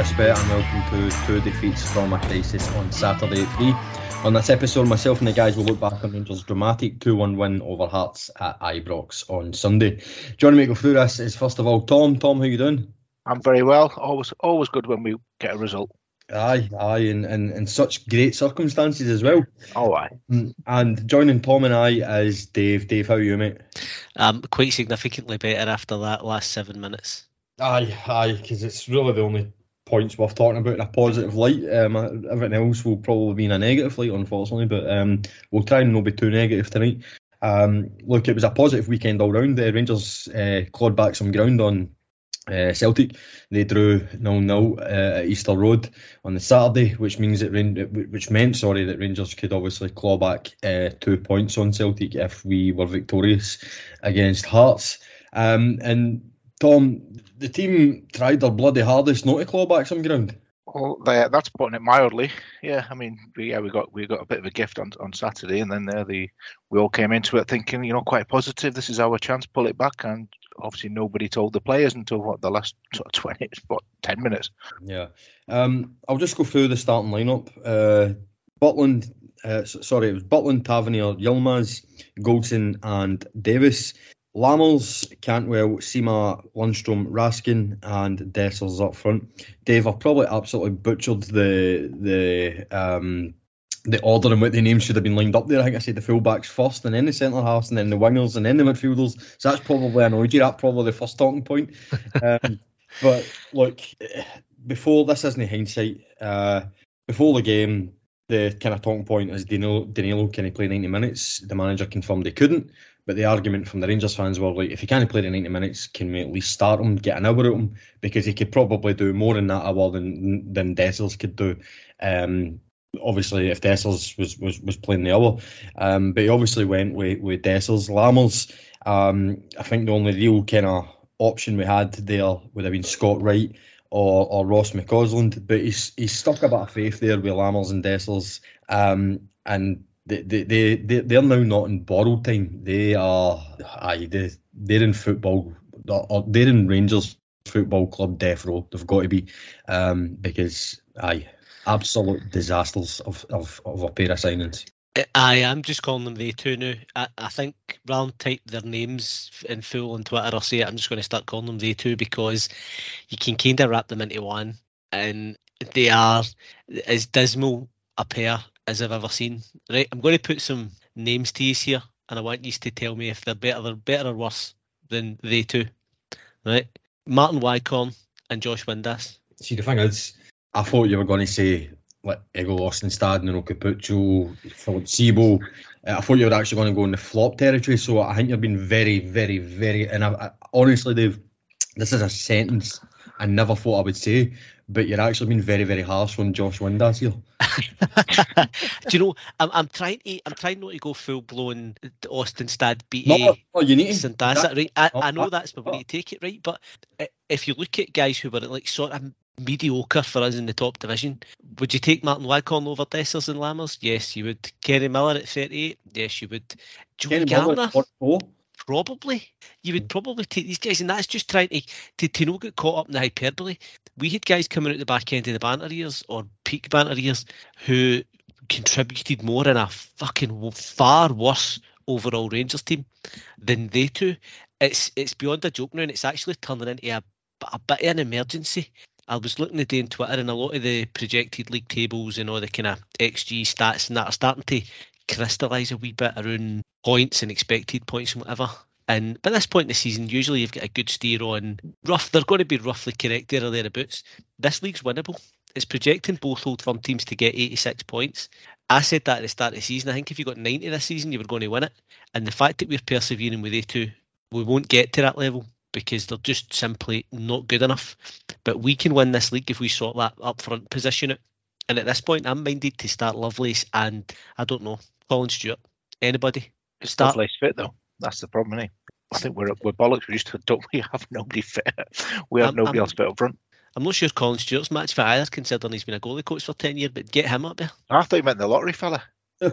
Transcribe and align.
My 0.00 0.04
name 0.04 0.12
is 0.12 0.16
Chris 0.16 0.28
Bett 0.28 0.38
and 0.38 0.48
welcome 0.48 1.10
to 1.10 1.26
two 1.26 1.40
defeats 1.42 1.92
from 1.92 2.14
a 2.14 2.18
crisis 2.18 2.74
on 2.74 2.90
Saturday 2.90 3.42
at 3.42 3.56
3. 3.58 3.74
On 4.24 4.32
this 4.32 4.48
episode, 4.48 4.88
myself 4.88 5.18
and 5.18 5.28
the 5.28 5.32
guys 5.34 5.58
will 5.58 5.64
look 5.64 5.78
back 5.78 6.02
on 6.02 6.12
Rangers' 6.12 6.42
dramatic 6.42 7.00
2 7.00 7.14
1 7.14 7.36
win 7.36 7.60
over 7.60 7.86
Hearts 7.86 8.30
at 8.40 8.58
Ibrox 8.60 9.28
on 9.28 9.52
Sunday. 9.52 10.00
Joining 10.38 10.56
me 10.56 10.62
to 10.64 10.68
go 10.68 10.74
through 10.74 10.94
this 10.94 11.20
is 11.20 11.36
first 11.36 11.58
of 11.58 11.66
all 11.66 11.82
Tom. 11.82 12.18
Tom, 12.18 12.38
how 12.38 12.44
you 12.44 12.56
doing? 12.56 12.94
I'm 13.26 13.42
very 13.42 13.62
well. 13.62 13.92
Always 13.94 14.32
always 14.40 14.70
good 14.70 14.86
when 14.86 15.02
we 15.02 15.16
get 15.38 15.54
a 15.54 15.58
result. 15.58 15.90
Aye, 16.32 16.70
aye, 16.78 16.98
and 17.00 17.26
in, 17.26 17.52
in 17.52 17.66
such 17.66 18.08
great 18.08 18.34
circumstances 18.34 19.06
as 19.06 19.22
well. 19.22 19.44
Oh, 19.76 19.92
aye. 19.92 20.18
And 20.66 21.08
joining 21.08 21.42
Tom 21.42 21.64
and 21.64 21.74
I 21.74 22.20
is 22.22 22.46
Dave. 22.46 22.88
Dave, 22.88 23.08
how 23.08 23.16
are 23.16 23.20
you, 23.20 23.36
mate? 23.36 23.58
Um, 24.16 24.40
quite 24.40 24.72
significantly 24.72 25.36
better 25.36 25.70
after 25.70 25.98
that 25.98 26.24
last 26.24 26.52
seven 26.52 26.80
minutes. 26.80 27.26
Aye, 27.60 27.94
aye, 28.06 28.32
because 28.32 28.62
it's 28.62 28.88
really 28.88 29.12
the 29.12 29.20
only 29.20 29.52
points 29.90 30.16
worth 30.16 30.34
talking 30.34 30.58
about 30.58 30.74
in 30.74 30.80
a 30.80 30.86
positive 30.86 31.34
light. 31.34 31.62
Um, 31.70 31.96
everything 32.30 32.54
else 32.54 32.84
will 32.84 32.96
probably 32.96 33.34
be 33.34 33.44
in 33.46 33.52
a 33.52 33.58
negative 33.58 33.98
light, 33.98 34.10
unfortunately, 34.10 34.66
but 34.66 34.88
um, 34.88 35.22
we'll 35.50 35.64
try 35.64 35.80
and 35.80 35.92
not 35.92 36.04
be 36.04 36.12
too 36.12 36.30
negative 36.30 36.70
tonight. 36.70 37.02
Um, 37.42 37.90
look, 38.02 38.28
it 38.28 38.34
was 38.34 38.44
a 38.44 38.50
positive 38.50 38.88
weekend 38.88 39.20
all 39.20 39.32
round. 39.32 39.58
The 39.58 39.72
Rangers 39.72 40.28
uh, 40.28 40.62
clawed 40.72 40.96
back 40.96 41.14
some 41.14 41.32
ground 41.32 41.60
on 41.60 41.90
uh, 42.46 42.72
Celtic. 42.72 43.16
They 43.50 43.64
drew 43.64 44.06
0 44.08 44.42
0 44.42 44.76
uh, 44.78 45.18
at 45.18 45.26
Easter 45.26 45.56
Road 45.56 45.90
on 46.24 46.34
the 46.34 46.40
Saturday, 46.40 46.92
which 46.94 47.18
means 47.18 47.40
that 47.40 47.52
which 48.10 48.30
meant 48.30 48.56
sorry 48.56 48.84
that 48.86 48.98
Rangers 48.98 49.34
could 49.34 49.52
obviously 49.52 49.90
claw 49.90 50.18
back 50.18 50.48
uh, 50.62 50.90
two 51.00 51.18
points 51.18 51.58
on 51.58 51.72
Celtic 51.72 52.14
if 52.14 52.44
we 52.44 52.72
were 52.72 52.86
victorious 52.86 53.58
against 54.02 54.46
Hearts. 54.46 54.98
Um, 55.32 55.78
and 55.82 56.29
Tom, 56.60 57.16
the 57.38 57.48
team 57.48 58.06
tried 58.12 58.40
their 58.40 58.50
bloody 58.50 58.82
hardest 58.82 59.24
not 59.24 59.38
to 59.38 59.46
claw 59.46 59.66
back 59.66 59.86
some 59.86 60.02
ground. 60.02 60.36
Well, 60.66 60.98
that's 61.04 61.48
putting 61.48 61.74
it 61.74 61.82
mildly. 61.82 62.30
Yeah, 62.62 62.86
I 62.88 62.94
mean, 62.94 63.18
we, 63.36 63.50
yeah, 63.50 63.58
we 63.58 63.70
got 63.70 63.92
we 63.92 64.06
got 64.06 64.22
a 64.22 64.26
bit 64.26 64.38
of 64.38 64.44
a 64.44 64.50
gift 64.50 64.78
on, 64.78 64.92
on 65.00 65.12
Saturday, 65.12 65.60
and 65.60 65.72
then 65.72 65.84
there 65.84 66.04
the 66.04 66.30
we 66.68 66.78
all 66.78 66.88
came 66.88 67.12
into 67.12 67.38
it 67.38 67.48
thinking, 67.48 67.82
you 67.82 67.92
know, 67.92 68.02
quite 68.02 68.28
positive. 68.28 68.74
This 68.74 68.90
is 68.90 69.00
our 69.00 69.18
chance, 69.18 69.46
pull 69.46 69.66
it 69.66 69.76
back, 69.76 70.04
and 70.04 70.28
obviously 70.60 70.90
nobody 70.90 71.28
told 71.28 71.54
the 71.54 71.60
players 71.60 71.94
until 71.94 72.18
what 72.18 72.40
the 72.40 72.50
last 72.50 72.76
sort 72.94 73.06
of 73.06 73.12
twenty, 73.20 73.48
what 73.66 73.82
ten 74.02 74.22
minutes. 74.22 74.50
Yeah, 74.84 75.08
um, 75.48 75.96
I'll 76.08 76.18
just 76.18 76.36
go 76.36 76.44
through 76.44 76.68
the 76.68 76.76
starting 76.76 77.10
lineup. 77.10 77.50
Uh, 77.64 78.14
Butland, 78.62 79.10
uh, 79.42 79.64
sorry, 79.64 80.10
it 80.10 80.14
was 80.14 80.24
Butland, 80.24 80.64
Tavernier, 80.64 81.14
Yilmaz, 81.14 81.84
Goldson, 82.20 82.78
and 82.82 83.26
Davies. 83.40 83.94
Lammers, 84.34 85.20
Cantwell, 85.20 85.78
Sima, 85.78 86.46
Lundstram, 86.54 87.06
Raskin, 87.08 87.78
and 87.82 88.18
Dessers 88.18 88.80
up 88.80 88.94
front. 88.94 89.44
Dave, 89.64 89.86
I've 89.86 89.98
probably 89.98 90.26
absolutely 90.26 90.70
butchered 90.70 91.22
the 91.22 91.90
the 91.92 92.66
um, 92.70 93.34
the 93.84 94.00
order 94.02 94.32
in 94.32 94.40
which 94.40 94.52
the 94.52 94.60
names 94.60 94.84
should 94.84 94.96
have 94.96 95.02
been 95.02 95.16
lined 95.16 95.34
up 95.34 95.48
there. 95.48 95.60
I 95.60 95.64
think 95.64 95.76
I 95.76 95.80
said 95.80 95.96
the 95.96 96.00
fullbacks 96.00 96.46
first, 96.46 96.84
and 96.84 96.94
then 96.94 97.06
the 97.06 97.12
centre 97.12 97.42
halves, 97.42 97.70
and 97.70 97.78
then 97.78 97.90
the 97.90 97.98
wingers, 97.98 98.36
and 98.36 98.46
then 98.46 98.56
the 98.56 98.64
midfielders. 98.64 99.20
So 99.38 99.50
that's 99.50 99.64
probably 99.64 100.04
annoyed 100.04 100.32
you. 100.32 100.40
That's 100.40 100.60
probably 100.60 100.84
the 100.84 100.92
first 100.92 101.18
talking 101.18 101.42
point. 101.42 101.70
Um, 102.22 102.60
but 103.00 103.24
look, 103.52 103.80
before 104.66 105.04
this 105.04 105.24
isn't 105.24 105.48
hindsight. 105.48 106.00
Uh, 106.20 106.62
before 107.06 107.34
the 107.34 107.42
game, 107.42 107.92
the 108.28 108.56
kind 108.60 108.74
of 108.74 108.82
talking 108.82 109.04
point 109.04 109.30
is 109.30 109.44
Danilo, 109.44 109.84
Danilo 109.84 110.28
can 110.28 110.44
he 110.44 110.50
play 110.50 110.68
90 110.68 110.88
minutes? 110.88 111.38
The 111.38 111.54
manager 111.54 111.86
confirmed 111.86 112.26
he 112.26 112.32
couldn't. 112.32 112.70
But 113.06 113.16
the 113.16 113.24
argument 113.24 113.68
from 113.68 113.80
the 113.80 113.88
Rangers 113.88 114.14
fans 114.14 114.38
were 114.38 114.52
like, 114.52 114.70
if 114.70 114.80
he 114.80 114.86
can't 114.86 115.08
play 115.08 115.22
the 115.22 115.30
90 115.30 115.48
minutes, 115.48 115.86
can 115.86 116.12
we 116.12 116.20
at 116.20 116.30
least 116.30 116.52
start 116.52 116.80
him, 116.80 116.96
get 116.96 117.16
an 117.16 117.26
hour 117.26 117.40
at 117.40 117.52
him? 117.52 117.74
Because 118.00 118.24
he 118.24 118.34
could 118.34 118.52
probably 118.52 118.94
do 118.94 119.12
more 119.12 119.36
in 119.38 119.46
that 119.48 119.64
hour 119.64 119.90
than 119.90 120.52
than 120.52 120.74
Dessers 120.74 121.18
could 121.18 121.36
do. 121.36 121.56
Um, 122.00 122.60
obviously, 123.02 123.50
if 123.50 123.60
Dessers 123.60 124.16
was, 124.18 124.38
was, 124.38 124.60
was 124.60 124.76
playing 124.76 125.04
the 125.04 125.14
hour. 125.14 125.38
Um, 125.76 126.12
but 126.12 126.22
he 126.24 126.28
obviously 126.28 126.64
went 126.64 126.94
with, 126.94 127.20
with 127.20 127.42
Dessers. 127.42 127.88
Lammers, 127.88 128.52
um, 128.84 129.42
I 129.58 129.62
think 129.62 129.86
the 129.86 129.92
only 129.92 130.14
real 130.14 130.44
kind 130.44 130.66
of 130.66 130.88
option 131.18 131.56
we 131.56 131.64
had 131.64 131.92
there 131.94 132.36
would 132.54 132.64
have 132.64 132.72
been 132.72 132.82
Scott 132.82 133.22
Wright 133.22 133.54
or, 133.90 134.26
or 134.26 134.46
Ross 134.46 134.70
McCausland, 134.70 135.46
but 135.46 135.60
he's 135.60 135.92
he's 135.96 136.12
stuck 136.12 136.42
a 136.42 136.48
bit 136.48 136.58
of 136.58 136.70
faith 136.70 137.00
there 137.00 137.18
with 137.18 137.32
Lammers 137.32 137.70
and 137.70 137.84
Dessers. 137.84 138.40
Um, 138.68 139.28
and 139.44 139.84
they, 140.18 140.42
they, 140.44 140.76
they, 140.76 141.00
they're 141.00 141.22
now 141.22 141.36
not 141.36 141.68
in 141.68 141.80
borrowed 141.80 142.24
time. 142.24 142.60
They 142.64 142.94
are, 142.94 143.42
aye, 143.64 144.06
they, 144.10 144.30
they're 144.52 144.82
in 144.82 144.92
football, 144.92 145.54
they're 145.84 146.48
in 146.48 146.66
Rangers 146.66 147.16
Football 147.46 147.86
Club 147.88 148.18
death 148.18 148.44
row. 148.44 148.66
They've 148.70 148.86
got 148.86 149.02
to 149.02 149.08
be, 149.08 149.26
um, 149.68 150.16
because, 150.20 150.80
aye, 151.00 151.28
absolute 151.66 152.30
disasters 152.30 153.00
of, 153.00 153.24
of, 153.30 153.60
of 153.64 153.82
a 153.82 153.90
pair 153.90 154.12
of 154.12 154.18
signings. 154.18 154.70
I 155.14 155.36
am 155.36 155.62
just 155.62 155.82
calling 155.82 156.04
them 156.04 156.16
they 156.16 156.32
two 156.32 156.56
now. 156.56 156.74
I, 156.96 157.06
I 157.16 157.28
think 157.28 157.54
than 157.84 158.12
type 158.18 158.40
their 158.44 158.62
names 158.62 159.30
in 159.48 159.62
full 159.62 159.92
on 159.92 160.02
Twitter 160.02 160.34
or 160.34 160.42
say 160.42 160.60
it, 160.60 160.66
I'm 160.66 160.76
just 160.76 160.88
going 160.88 160.98
to 160.98 161.04
start 161.04 161.26
calling 161.26 161.46
them 161.46 161.58
they 161.58 161.74
two 161.74 161.96
because 161.96 162.48
you 163.08 163.16
can 163.16 163.36
kind 163.36 163.60
of 163.60 163.70
wrap 163.70 163.86
them 163.86 164.00
into 164.00 164.20
one, 164.20 164.56
and 164.90 165.38
they 165.74 165.90
are 165.90 166.24
as 166.86 167.06
dismal 167.06 167.68
a 167.96 168.04
pair 168.04 168.42
as 168.70 168.80
I've 168.80 168.92
ever 168.92 169.08
seen. 169.08 169.42
Right, 169.68 169.88
I'm 169.90 170.00
going 170.00 170.16
to 170.16 170.22
put 170.22 170.40
some 170.40 170.70
names 170.94 171.32
to 171.32 171.44
you 171.44 171.54
here, 171.54 171.82
and 172.08 172.18
I 172.18 172.22
want 172.22 172.44
you 172.44 172.52
to 172.52 172.70
tell 172.70 172.94
me 172.94 173.10
if 173.10 173.24
they're 173.24 173.34
better, 173.34 173.60
they're 173.62 173.74
better 173.74 174.10
or 174.10 174.14
worse 174.14 174.54
than 174.88 175.18
they 175.22 175.42
two. 175.42 175.66
Right, 176.44 176.66
Martin 177.06 177.40
Waghorn 177.40 177.92
and 178.30 178.40
Josh 178.40 178.64
Windass. 178.64 179.18
See, 179.36 179.56
the 179.56 179.62
thing 179.62 179.78
is, 179.78 180.14
I 180.54 180.62
thought 180.62 180.88
you 180.88 180.98
were 180.98 181.04
going 181.04 181.20
to 181.20 181.26
say 181.26 181.70
like 182.02 182.20
Egil 182.34 182.58
Ostenstad, 182.58 183.22
Nuno 183.22 183.42
Capucho, 183.42 184.34
Filip 184.52 184.84
Sebo. 184.84 185.40
Uh, 185.86 185.96
I 185.98 186.00
thought 186.00 186.18
you 186.18 186.26
were 186.26 186.34
actually 186.34 186.62
going 186.62 186.74
to 186.74 186.78
go 186.78 186.84
in 186.84 186.92
the 186.92 186.96
flop 186.96 187.36
territory. 187.36 187.76
So 187.76 188.00
I 188.00 188.14
think 188.14 188.30
you've 188.30 188.40
been 188.40 188.56
very, 188.58 189.00
very, 189.00 189.38
very. 189.38 189.88
And 189.88 190.02
I, 190.02 190.12
I, 190.12 190.30
honestly, 190.52 190.94
Dave, 190.94 191.20
this 191.76 191.92
is 191.92 192.00
a 192.00 192.08
sentence 192.08 192.80
I 193.18 193.26
never 193.26 193.54
thought 193.54 193.80
I 193.80 193.82
would 193.82 193.96
say, 193.96 194.32
but 194.70 194.86
you're 194.86 195.00
actually 195.00 195.28
being 195.28 195.40
very, 195.40 195.64
very 195.64 195.82
harsh 195.82 196.18
on 196.18 196.32
Josh 196.32 196.60
Windass 196.60 197.00
here. 197.00 197.12
Do 198.88 198.96
you 198.96 198.98
know? 199.00 199.14
I'm, 199.38 199.50
I'm 199.52 199.68
trying 199.68 199.98
to. 199.98 200.20
I'm 200.24 200.34
trying 200.34 200.60
not 200.60 200.72
to 200.72 200.78
go 200.78 200.94
full 200.94 201.22
blown 201.22 201.74
Ostenstad 202.02 202.82
BA. 202.88 203.08
No, 203.08 203.36
no, 203.54 203.60
you 203.62 203.74
need 203.74 203.94
to, 203.94 204.08
that, 204.10 204.56
right? 204.56 204.72
I, 204.76 204.90
I 204.94 205.10
know 205.10 205.28
that's 205.28 205.52
the 205.52 205.62
way 205.62 205.78
to 205.78 205.84
take 205.84 206.12
it, 206.12 206.20
right? 206.22 206.40
But 206.42 206.60
if 207.28 207.48
you 207.48 207.54
look 207.58 207.78
at 207.80 207.92
guys 207.92 208.18
who 208.18 208.30
were 208.30 208.40
like 208.40 208.68
sort 208.68 208.92
of 208.92 209.12
mediocre 209.40 210.02
for 210.02 210.22
us 210.22 210.36
in 210.36 210.46
the 210.46 210.52
top 210.52 210.78
division. 210.78 211.20
Would 211.58 211.72
you 211.72 211.80
take 211.80 212.04
Martin 212.04 212.26
Waghorn 212.26 212.66
over 212.66 212.84
Dessers 212.84 213.28
and 213.28 213.38
Lammers? 213.38 213.78
Yes, 213.80 214.14
you 214.14 214.24
would. 214.26 214.52
Kenny 214.60 214.88
Miller 214.88 215.16
at 215.16 215.28
38? 215.28 215.78
Yes, 215.94 216.20
you 216.20 216.28
would. 216.28 216.54
Joey 216.98 217.24
Garner? 217.24 217.70
Probably. 218.66 219.26
You 219.62 219.74
would 219.74 219.84
hmm. 219.84 219.88
probably 219.88 220.24
take 220.24 220.46
these 220.46 220.58
guys, 220.58 220.80
and 220.80 220.90
that's 220.90 221.06
just 221.06 221.30
trying 221.30 221.48
to, 221.48 221.62
to, 221.98 222.08
to 222.08 222.26
not 222.26 222.40
get 222.40 222.56
caught 222.56 222.78
up 222.78 222.86
in 222.86 222.92
the 222.92 222.98
hyperbole. 222.98 223.56
We 223.96 224.10
had 224.10 224.24
guys 224.24 224.48
coming 224.48 224.72
out 224.72 224.78
the 224.78 224.86
back 224.86 225.12
end 225.12 225.26
of 225.28 225.32
the 225.32 225.40
banter 225.40 225.72
years 225.72 226.04
or 226.08 226.24
peak 226.44 226.70
banter 226.70 226.98
years 226.98 227.24
who 227.66 228.02
contributed 228.48 229.22
more 229.22 229.46
in 229.48 229.56
a 229.56 229.66
fucking 229.66 230.50
far 230.52 231.12
worse 231.12 231.60
overall 231.86 232.28
Rangers 232.28 232.62
team 232.62 232.84
than 233.38 233.68
they 233.68 233.88
two. 233.88 234.16
It's 234.60 234.90
it's 234.94 235.14
beyond 235.14 235.44
a 235.44 235.50
joke 235.50 235.74
now, 235.74 235.82
and 235.82 235.90
it's 235.90 236.04
actually 236.04 236.34
turning 236.34 236.68
into 236.68 236.90
a, 236.90 237.02
a 237.52 237.58
bit 237.58 237.80
of 237.80 237.86
an 237.86 237.98
emergency. 237.98 238.70
I 239.08 239.16
was 239.16 239.38
looking 239.38 239.58
today 239.58 239.80
on 239.80 239.88
Twitter, 239.88 240.12
and 240.12 240.30
a 240.30 240.34
lot 240.34 240.54
of 240.54 240.62
the 240.62 240.84
projected 240.84 241.50
league 241.50 241.68
tables 241.68 242.18
and 242.18 242.30
all 242.30 242.40
the 242.40 242.48
kind 242.48 242.68
of 242.68 242.82
XG 242.98 243.42
stats 243.42 243.88
and 243.88 243.96
that 243.96 244.06
are 244.06 244.12
starting 244.12 244.44
to 244.44 244.62
crystallise 245.08 245.72
a 245.72 245.76
wee 245.76 245.92
bit 245.92 246.12
around 246.16 246.62
points 246.84 247.22
and 247.22 247.30
expected 247.30 247.86
points 247.86 248.14
and 248.14 248.22
whatever. 248.22 248.48
And 248.88 249.22
by 249.22 249.30
this 249.30 249.46
point 249.46 249.64
in 249.64 249.68
the 249.68 249.74
season, 249.74 250.08
usually 250.08 250.40
you've 250.40 250.52
got 250.52 250.64
a 250.64 250.68
good 250.68 250.88
steer 250.88 251.22
on 251.22 251.60
rough. 251.84 252.10
They're 252.10 252.22
going 252.22 252.40
to 252.40 252.44
be 252.44 252.56
roughly 252.58 252.92
correct 252.92 253.28
there 253.28 253.44
or 253.44 253.50
thereabouts. 253.50 254.02
This 254.38 254.62
league's 254.62 254.82
winnable. 254.82 255.20
It's 255.54 255.64
projecting 255.64 256.16
both 256.16 256.46
old 256.46 256.62
firm 256.62 256.78
teams 256.78 257.04
to 257.06 257.16
get 257.16 257.34
86 257.34 257.84
points. 257.84 258.28
I 258.68 258.80
said 258.82 259.04
that 259.04 259.18
at 259.18 259.22
the 259.22 259.28
start 259.28 259.52
of 259.52 259.56
the 259.56 259.62
season. 259.62 259.90
I 259.90 259.92
think 259.92 260.10
if 260.10 260.18
you 260.18 260.24
got 260.24 260.36
90 260.36 260.68
this 260.68 260.84
season, 260.84 261.12
you 261.12 261.18
were 261.18 261.24
going 261.24 261.42
to 261.42 261.48
win 261.48 261.64
it. 261.64 261.72
And 262.14 262.26
the 262.26 262.32
fact 262.32 262.58
that 262.58 262.68
we're 262.68 262.80
persevering 262.84 263.42
with 263.42 263.52
A2, 263.52 263.92
we 264.32 264.42
won't 264.42 264.68
get 264.68 264.92
to 264.94 265.02
that 265.02 265.18
level 265.18 265.46
because 265.72 266.06
they're 266.06 266.18
just 266.18 266.52
simply 266.52 267.06
not 267.12 267.48
good 267.48 267.62
enough. 267.62 267.96
But 268.44 268.60
we 268.60 268.76
can 268.76 268.94
win 268.94 269.12
this 269.12 269.32
league 269.32 269.50
if 269.50 269.60
we 269.60 269.68
sort 269.68 269.96
that 269.96 270.14
up 270.22 270.40
front 270.40 270.70
position 270.70 271.12
it. 271.12 271.20
And 271.70 271.78
at 271.78 271.86
this 271.86 272.00
point, 272.00 272.26
I'm 272.26 272.42
minded 272.42 272.76
to 272.78 272.88
start 272.88 273.14
Lovelace 273.14 273.64
and 273.72 274.02
I 274.36 274.44
don't 274.44 274.64
know 274.64 274.80
Colin 275.08 275.28
Stewart. 275.28 275.60
Anybody? 276.02 276.50
Start 276.82 277.14
Lovelace 277.14 277.36
fit 277.38 277.56
though. 277.56 277.74
That's 278.00 278.20
the 278.20 278.26
problem, 278.26 278.58
eh? 278.58 278.66
I 279.14 279.18
think 279.18 279.36
we're 279.36 279.46
we're 279.62 279.70
bollocks. 279.70 280.08
We 280.08 280.14
just 280.14 280.34
don't 280.46 280.66
we 280.72 280.80
have 280.90 281.06
nobody 281.12 281.42
fit. 281.42 281.72
We 282.28 282.40
have 282.40 282.50
I'm, 282.50 282.56
nobody 282.56 282.80
I'm, 282.80 282.82
else 282.82 282.92
fit 282.94 283.06
up 283.06 283.16
front. 283.16 283.38
I'm 283.76 283.84
not 283.84 283.94
sure 283.94 284.08
Colin 284.08 284.40
Stewart's 284.40 284.72
match 284.72 284.94
for 284.94 285.02
either, 285.02 285.26
considering 285.30 285.72
he's 285.72 285.84
been 285.84 285.94
a 285.94 286.00
goalie 286.00 286.24
coach 286.24 286.44
for 286.44 286.54
ten 286.54 286.76
years. 286.76 286.90
But 286.92 287.12
get 287.12 287.28
him 287.28 287.44
up 287.44 287.58
there. 287.58 287.70
I 287.88 288.02
thought 288.02 288.16
you 288.16 288.24
meant 288.24 288.38
the 288.38 288.48
lottery 288.48 288.72
fella. 288.72 289.04
so 289.40 289.52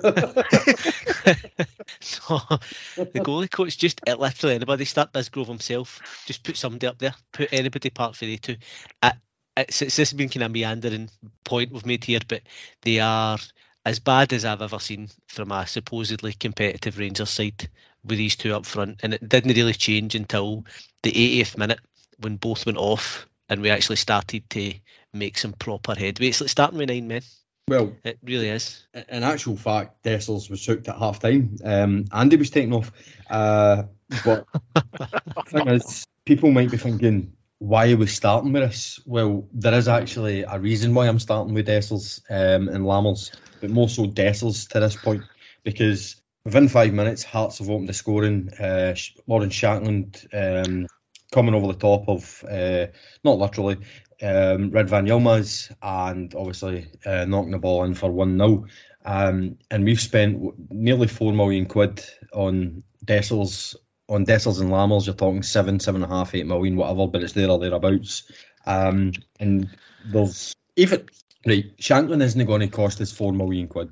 the 2.96 3.22
goalie 3.22 3.52
coach 3.52 3.78
just 3.78 4.02
literally 4.08 4.56
anybody 4.56 4.86
start 4.86 5.14
Bisgrove 5.14 5.46
himself. 5.46 6.24
Just 6.26 6.44
put 6.44 6.58
somebody 6.58 6.88
up 6.88 6.98
there. 6.98 7.14
Put 7.32 7.54
anybody 7.54 7.92
part 7.92 8.16
for 8.16 8.26
the 8.26 8.40
two. 8.40 8.56
Uh, 9.04 9.12
it's, 9.58 9.82
it's 9.82 9.96
this 9.96 10.14
been 10.14 10.30
kind 10.30 10.44
of 10.44 10.52
meandering 10.52 11.10
point 11.44 11.72
we've 11.72 11.86
made 11.86 12.04
here, 12.04 12.20
but 12.28 12.42
they 12.82 13.00
are 13.00 13.38
as 13.86 14.00
bad 14.00 14.34
as 14.34 14.46
I've 14.46 14.62
ever 14.62 14.80
seen 14.80 15.10
from 15.28 15.52
a 15.52 15.66
supposedly 15.66 16.34
competitive 16.34 16.98
Rangers 16.98 17.30
side 17.30 17.70
with 18.04 18.18
these 18.18 18.36
two 18.36 18.54
up 18.54 18.66
front, 18.66 19.02
and 19.04 19.14
it 19.14 19.28
didn't 19.28 19.56
really 19.56 19.74
change 19.74 20.16
until 20.16 20.66
the 21.04 21.12
80th 21.12 21.58
minute 21.58 21.80
when 22.20 22.38
both 22.38 22.66
went 22.66 22.78
off 22.78 23.28
and 23.50 23.62
we 23.62 23.70
actually 23.70 23.96
started 23.96 24.50
to 24.50 24.74
make 25.14 25.38
some 25.38 25.54
proper 25.54 25.96
headway. 25.96 26.28
It's 26.28 26.42
like 26.42 26.50
starting 26.50 26.78
with 26.78 26.90
nine 26.90 27.08
men. 27.08 27.22
Well, 27.68 27.94
it 28.04 28.18
really 28.24 28.50
is. 28.50 28.86
In 29.10 29.24
actual 29.24 29.58
fact, 29.58 30.04
Dessers 30.04 30.50
was 30.50 30.66
hooked 30.66 30.88
at 30.88 30.98
half 30.98 31.20
time. 31.20 31.58
Um, 31.64 32.06
Andy 32.14 32.38
was 32.38 32.50
taken 32.50 32.74
off. 32.74 32.92
Uh, 33.30 33.84
but 34.24 34.46
the 34.74 35.44
thing 35.48 35.68
is, 35.68 36.06
people 36.26 36.52
might 36.52 36.72
be 36.72 36.78
thinking, 36.78 37.34
why 37.60 37.92
are 37.92 37.98
we 37.98 38.08
starting 38.08 38.54
with 38.54 38.64
this? 38.64 39.00
Well, 39.06 39.48
there 39.52 39.74
is 39.74 39.88
actually 39.88 40.44
a 40.44 40.60
reason 40.60 40.94
why 40.94 41.08
I'm 41.08 41.20
starting 41.20 41.54
with 41.54 41.68
Dessers 41.68 42.22
um, 42.30 42.70
and 42.70 42.86
Lammers, 42.86 43.32
but 43.62 43.70
more 43.70 43.90
so 43.90 44.06
Dessers 44.06 44.70
to 44.70 44.80
this 44.80 44.96
point, 44.96 45.24
because 45.64 46.22
within 46.46 46.68
five 46.68 46.94
minutes, 46.94 47.24
Hearts 47.24 47.58
have 47.60 47.70
opened 47.70 47.90
the 47.90 47.94
scoring. 47.94 48.54
Uh, 48.54 48.96
Lawrence 49.26 49.56
Shankland 49.56 50.28
um, 50.34 50.88
coming 51.32 51.56
over 51.56 51.68
the 51.68 51.80
top 51.80 52.08
of, 52.08 52.44
uh, 52.50 52.88
not 53.24 53.40
literally, 53.40 53.78
um, 54.22 54.72
Ridvan 54.72 55.08
Yilmaz, 55.08 55.74
and 55.82 56.34
obviously 56.36 56.88
uh, 57.06 57.26
knocking 57.26 57.52
the 57.52 57.60
ball 57.60 57.84
in 57.86 57.96
for 57.96 58.12
1 58.12 58.38
0. 58.38 58.66
Um, 59.04 59.58
and 59.72 59.84
we've 59.84 60.02
spent 60.02 60.72
nearly 60.72 61.08
4 61.08 61.34
million 61.34 61.66
quid 61.66 62.04
on 62.34 62.84
Dessers 63.04 63.76
on 64.10 64.26
Dessers 64.26 64.62
and 64.62 64.72
Lammers, 64.72 65.06
you're 65.06 65.16
talking 65.16 65.44
seven, 65.44 65.80
seven 65.80 66.04
and 66.04 66.12
a 66.12 66.16
half, 66.16 66.34
eight 66.34 66.46
million, 66.46 66.76
whatever, 66.76 67.08
but 67.08 67.24
it's 67.24 67.34
there 67.34 67.50
or 67.50 67.60
thereabouts. 67.60 68.32
Um, 68.66 69.14
and 69.40 69.70
there's 70.06 70.54
even 70.76 71.08
right, 71.46 71.78
Shankland 71.78 72.22
isn't 72.24 72.46
going 72.46 72.62
to 72.62 72.68
cost 72.68 73.02
us 73.02 73.12
four 73.12 73.34
million 73.34 73.68
quid. 73.68 73.92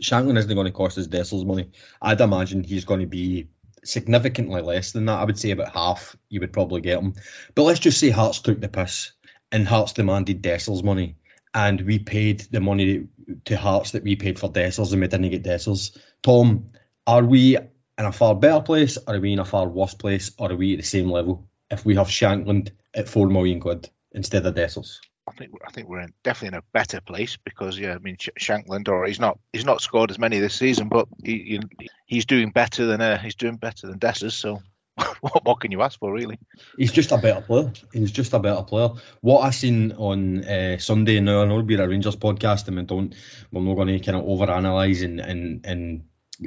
Shankland 0.00 0.38
isn't 0.38 0.54
going 0.54 0.66
to 0.66 0.72
cost 0.72 0.98
us 0.98 1.08
Dessers 1.08 1.46
money. 1.46 1.70
I'd 2.00 2.20
imagine 2.20 2.64
he's 2.64 2.84
going 2.84 3.00
to 3.00 3.06
be 3.06 3.48
significantly 3.84 4.62
less 4.62 4.92
than 4.92 5.06
that. 5.06 5.18
I 5.18 5.24
would 5.24 5.38
say 5.38 5.50
about 5.50 5.72
half. 5.72 6.16
You 6.28 6.40
would 6.40 6.52
probably 6.52 6.80
get 6.80 6.98
him. 6.98 7.14
But 7.54 7.64
let's 7.64 7.80
just 7.80 8.00
say 8.00 8.10
Hearts 8.10 8.40
took 8.40 8.60
the 8.60 8.68
piss 8.68 9.12
and 9.52 9.68
Hearts 9.68 9.92
demanded 9.92 10.42
Dessers 10.42 10.82
money, 10.82 11.16
and 11.54 11.80
we 11.80 11.98
paid 11.98 12.40
the 12.40 12.60
money 12.60 13.06
to 13.44 13.56
Hearts 13.56 13.92
that 13.92 14.02
we 14.02 14.16
paid 14.16 14.38
for 14.38 14.50
Dessers, 14.50 14.92
and 14.92 15.00
we 15.00 15.06
didn't 15.06 15.30
get 15.30 15.44
Dessers. 15.44 15.96
Tom, 16.22 16.70
are 17.06 17.24
we 17.24 17.58
in 17.98 18.04
a 18.04 18.12
far 18.12 18.34
better 18.34 18.60
place, 18.60 18.98
or 18.98 19.14
are 19.14 19.20
we 19.20 19.32
in 19.32 19.38
a 19.38 19.44
far 19.44 19.68
worse 19.68 19.94
place, 19.94 20.32
or 20.38 20.52
are 20.52 20.56
we 20.56 20.72
at 20.74 20.80
the 20.80 20.86
same 20.86 21.10
level 21.10 21.48
if 21.70 21.84
we 21.84 21.96
have 21.96 22.08
Shankland 22.08 22.70
at 22.94 23.08
four 23.08 23.28
million 23.28 23.60
quid 23.60 23.88
instead 24.12 24.46
of 24.46 24.54
Dessers? 24.54 24.98
I 25.26 25.32
think 25.32 25.52
I 25.66 25.70
think 25.70 25.88
we're 25.88 26.00
in, 26.00 26.12
definitely 26.22 26.58
in 26.58 26.62
a 26.62 26.72
better 26.72 27.00
place 27.00 27.36
because 27.36 27.78
yeah, 27.78 27.94
I 27.94 27.98
mean 27.98 28.16
Shankland, 28.16 28.88
or 28.88 29.06
he's 29.06 29.20
not 29.20 29.38
he's 29.52 29.64
not 29.64 29.80
scored 29.80 30.10
as 30.10 30.18
many 30.18 30.38
this 30.38 30.54
season, 30.54 30.88
but 30.88 31.08
he, 31.22 31.60
he's 32.06 32.26
doing 32.26 32.50
better 32.50 32.86
than 32.86 33.00
uh, 33.00 33.18
he's 33.18 33.36
doing 33.36 33.56
better 33.56 33.86
than 33.86 33.98
Dessers. 33.98 34.32
So 34.32 34.60
what 35.20 35.44
more 35.44 35.56
can 35.56 35.72
you 35.72 35.82
ask 35.82 35.98
for, 35.98 36.12
really? 36.12 36.38
He's 36.76 36.92
just 36.92 37.10
a 37.10 37.18
better 37.18 37.40
player. 37.40 37.72
He's 37.92 38.12
just 38.12 38.32
a 38.32 38.38
better 38.38 38.62
player. 38.62 38.90
What 39.22 39.40
I 39.40 39.50
seen 39.50 39.92
on 39.92 40.44
uh, 40.44 40.78
Sunday 40.78 41.20
now, 41.20 41.42
I 41.42 41.44
know 41.46 41.52
it'll 41.52 41.62
be 41.62 41.74
a 41.76 41.88
Rangers 41.88 42.16
podcast, 42.16 42.68
and 42.68 42.76
we 42.76 42.82
don't, 42.82 43.14
we're 43.50 43.62
not 43.62 43.74
going 43.74 43.88
to 43.88 43.98
kind 44.00 44.18
of 44.18 44.24
overanalyze 44.24 45.04
and 45.04 45.20
and 45.20 45.66
and 45.66 46.04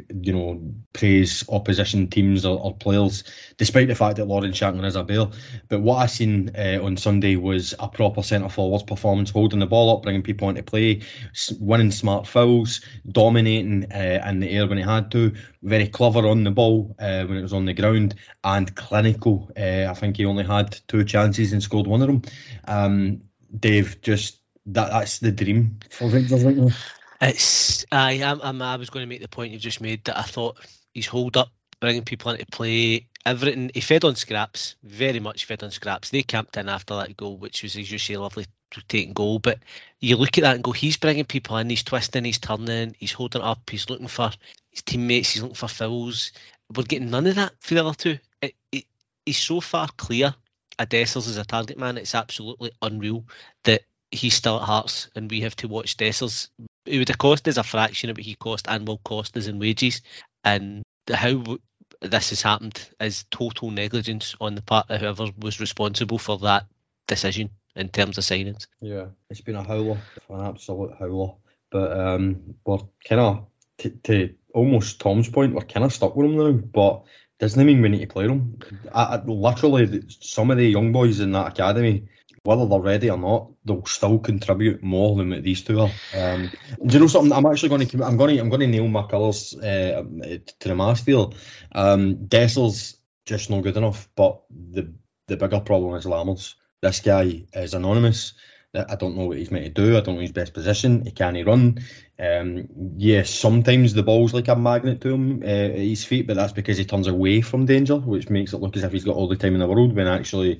you 0.09 0.33
know, 0.33 0.73
praise 0.94 1.44
opposition 1.49 2.07
teams 2.07 2.45
or, 2.45 2.59
or, 2.59 2.75
players, 2.75 3.23
despite 3.57 3.88
the 3.88 3.95
fact 3.95 4.17
that 4.17 4.25
Lawrence 4.25 4.59
Shankland 4.59 4.85
is 4.85 4.95
a 4.95 5.03
bear. 5.03 5.27
But 5.67 5.81
what 5.81 5.97
I 5.97 6.05
seen 6.07 6.51
uh, 6.55 6.79
on 6.81 6.97
Sunday 6.97 7.35
was 7.35 7.73
a 7.79 7.88
proper 7.88 8.23
centre 8.23 8.49
forwards 8.49 8.83
performance, 8.83 9.29
holding 9.29 9.59
the 9.59 9.65
ball 9.65 9.95
up, 9.95 10.03
bringing 10.03 10.23
people 10.23 10.49
into 10.49 10.63
play, 10.63 11.01
winning 11.59 11.91
smart 11.91 12.27
fouls, 12.27 12.81
dominating 13.09 13.91
uh, 13.91 14.25
in 14.27 14.39
the 14.39 14.49
air 14.49 14.67
when 14.67 14.77
he 14.77 14.83
had 14.83 15.11
to, 15.11 15.33
very 15.61 15.88
clever 15.88 16.27
on 16.27 16.44
the 16.44 16.51
ball 16.51 16.95
uh, 16.99 17.25
when 17.25 17.38
it 17.38 17.41
was 17.44 17.53
on 17.53 17.65
the 17.65 17.73
ground, 17.73 18.15
and 18.44 18.75
clinical. 18.75 19.51
Uh, 19.57 19.88
I 19.89 19.94
think 19.94 20.17
he 20.17 20.25
only 20.25 20.45
had 20.45 20.77
two 20.88 21.03
chances 21.03 21.53
and 21.53 21.63
scored 21.63 21.88
one 21.88 22.01
of 22.01 22.07
them. 22.07 22.21
Um, 22.67 23.21
Dave, 23.57 24.01
just 24.01 24.39
that 24.67 24.91
that's 24.91 25.19
the 25.19 25.31
dream 25.31 25.79
for 25.89 26.09
Rangers 26.09 26.44
right 26.44 26.55
now. 26.55 26.69
It's 27.19 27.86
I 27.92 28.22
I'm, 28.24 28.62
I 28.62 28.75
was 28.75 28.90
going 28.90 29.04
to 29.04 29.10
make 29.10 29.22
the 29.22 29.28
point 29.28 29.52
you 29.52 29.60
just 29.60 29.81
made 29.81 30.04
that 30.06 30.18
I 30.18 30.24
thought 30.24 30.58
he's 30.94 31.08
hold 31.08 31.36
up, 31.36 31.50
bringing 31.80 32.04
people 32.04 32.31
into 32.31 32.46
play, 32.46 33.08
everything. 33.25 33.72
He 33.74 33.81
fed 33.81 34.04
on 34.04 34.16
scraps, 34.16 34.75
very 34.84 35.19
much 35.19 35.46
fed 35.46 35.64
on 35.64 35.72
scraps. 35.72 36.10
They 36.10 36.24
camped 36.24 36.58
in 36.58 36.69
after 36.69 36.96
that 36.96 37.18
goal, 37.18 37.38
which 37.38 37.64
was 37.64 37.75
as 37.75 37.92
you 37.92 37.98
say, 37.98 38.18
lovely 38.18 38.46
taking 38.88 39.14
goal. 39.14 39.40
But 39.40 39.60
you 40.00 40.16
look 40.18 40.38
at 40.38 40.42
that 40.42 40.56
and 40.56 40.64
go, 40.64 40.72
he's 40.72 40.98
bringing 40.98 41.25
people 41.25 41.58
in, 41.58 41.69
he's 41.69 41.84
twisting, 41.84 42.25
he's 42.25 42.40
turning, 42.40 42.96
he's 43.00 43.14
holding 43.14 43.42
up, 43.42 43.68
he's 43.69 43.90
looking 43.90 44.08
for 44.08 44.31
his 44.69 44.84
teammates, 44.84 45.31
he's 45.31 45.42
looking 45.42 45.56
for 45.56 45.68
fouls. 45.68 46.31
We're 46.75 46.84
getting 46.84 47.10
none 47.10 47.28
of 47.28 47.36
that 47.36 47.54
for 47.60 47.74
the 47.74 47.86
other 47.86 47.96
two. 47.96 48.19
It, 48.42 48.54
it, 48.72 48.86
he's 49.25 49.38
so 49.38 49.60
far 49.60 49.88
clear. 49.98 50.36
Dessers 50.80 51.28
as 51.28 51.38
a 51.38 51.44
target 51.44 51.80
man, 51.80 51.98
it's 51.98 52.14
absolutely 52.14 52.69
unreal 52.84 53.25
that 53.64 53.81
he's 54.12 54.36
still 54.36 54.58
at 54.58 54.64
Hearts 54.64 55.10
and 55.16 55.30
we 55.30 55.42
have 55.42 55.56
to 55.56 55.68
watch 55.68 55.98
Dessers 55.98 56.50
it 56.88 56.98
would 56.98 57.10
have 57.10 57.18
cost 57.18 57.48
us 57.48 57.57
a 57.57 57.63
fraction 57.63 58.10
of 58.10 58.18
what 58.18 58.25
he 58.25 58.36
cost 58.36 58.68
and 58.68 58.88
will 58.88 59.00
cost 59.04 59.36
us 59.38 59.48
in 59.48 59.60
wages. 59.60 60.01
And 60.44 60.84
how 61.12 61.57
this 62.01 62.30
has 62.30 62.42
happened 62.42 62.89
is 63.00 63.25
total 63.30 63.72
negligence 63.72 64.36
on 64.39 64.56
the 64.56 64.62
part 64.62 64.89
of 64.89 65.01
whoever 65.01 65.28
was 65.38 65.60
responsible 65.60 66.18
for 66.18 66.38
that 66.39 66.66
decision 67.07 67.50
in 67.75 67.89
terms 67.89 68.18
of 68.18 68.24
signings. 68.24 68.68
Yeah, 68.81 69.07
it's 69.30 69.42
been 69.42 69.56
a 69.56 69.63
howler, 69.63 69.98
an 70.30 70.45
absolute 70.45 70.94
howler. 71.00 71.34
But 71.69 72.00
um, 72.00 72.56
we're 72.66 72.80
kind 73.07 73.22
of, 73.22 73.45
t- 73.78 73.98
to 74.04 74.33
almost 74.54 75.00
Tom's 75.00 75.30
point, 75.30 75.54
we're 75.54 75.62
kind 75.62 75.86
of 75.86 75.94
stuck 75.94 76.16
with 76.16 76.28
him 76.28 76.38
now. 76.38 76.51
But 76.51 77.04
doesn't 77.40 77.66
mean 77.66 77.81
we 77.81 77.90
need 77.90 78.00
to 78.00 78.07
play 78.07 78.28
them. 78.28 78.57
I, 78.94 79.04
I, 79.04 79.24
literally, 79.24 80.04
some 80.07 80.50
of 80.50 80.57
the 80.57 80.68
young 80.68 80.92
boys 80.92 81.19
in 81.19 81.33
that 81.33 81.47
academy 81.47 82.07
whether 82.44 82.65
they're 82.65 82.79
ready 82.79 83.09
or 83.09 83.17
not, 83.17 83.51
they'll 83.65 83.85
still 83.85 84.19
contribute 84.19 84.83
more 84.83 85.17
than 85.17 85.41
these 85.41 85.63
two 85.63 85.81
are. 85.81 85.91
Um, 86.15 86.51
do 86.85 86.94
you 86.94 86.99
know 86.99 87.07
something? 87.07 87.31
I'm 87.31 87.45
actually 87.45 87.69
going 87.69 87.87
to 87.87 88.03
I'm 88.03 88.17
going 88.17 88.35
to 88.35 88.41
I'm 88.41 88.49
going 88.49 88.61
to 88.61 88.67
nail 88.67 88.87
my 88.87 89.03
colours 89.03 89.56
uh, 89.56 90.03
to 90.59 90.67
the 90.67 90.75
mast 90.75 91.06
here. 91.06 91.27
Um, 91.73 92.17
Dessers 92.27 92.95
just 93.25 93.49
not 93.49 93.63
good 93.63 93.77
enough, 93.77 94.09
but 94.15 94.41
the 94.49 94.94
the 95.27 95.37
bigger 95.37 95.59
problem 95.59 95.95
is 95.95 96.06
Lammers. 96.06 96.56
This 96.81 97.01
guy 97.01 97.45
is 97.53 97.73
anonymous. 97.73 98.33
I 98.90 98.96
don't 98.96 99.16
know 99.16 99.26
what 99.26 99.38
he's 99.38 99.52
meant 99.52 99.66
to 99.66 99.72
do. 99.72 99.98
I 99.98 100.02
don't 100.02 100.16
know 100.16 100.22
his 100.22 100.31
best 100.31 100.54
position. 100.54 101.04
He 101.04 101.12
can't 101.12 101.46
run. 101.46 101.80
Um, 102.19 102.68
yes, 102.98 103.30
sometimes 103.30 103.94
the 103.94 104.04
ball's 104.04 104.34
like 104.34 104.48
a 104.48 104.56
magnet 104.56 105.02
to 105.02 105.10
him 105.10 105.44
uh, 105.44 105.46
at 105.46 105.76
his 105.76 106.04
feet, 106.04 106.28
but 106.28 106.36
that's 106.36 106.54
because 106.54 106.78
he 106.78 106.86
turns 106.86 107.07
away 107.07 107.42
from 107.42 107.66
danger, 107.66 107.96
which 107.96 108.30
makes 108.30 108.54
it 108.54 108.57
look 108.57 108.76
as 108.76 108.84
if 108.84 108.92
he's 108.92 109.04
got 109.04 109.16
all 109.16 109.28
the 109.28 109.36
time 109.36 109.54
in 109.54 109.60
the 109.60 109.68
world. 109.68 109.96
When 109.96 110.07
actually 110.07 110.60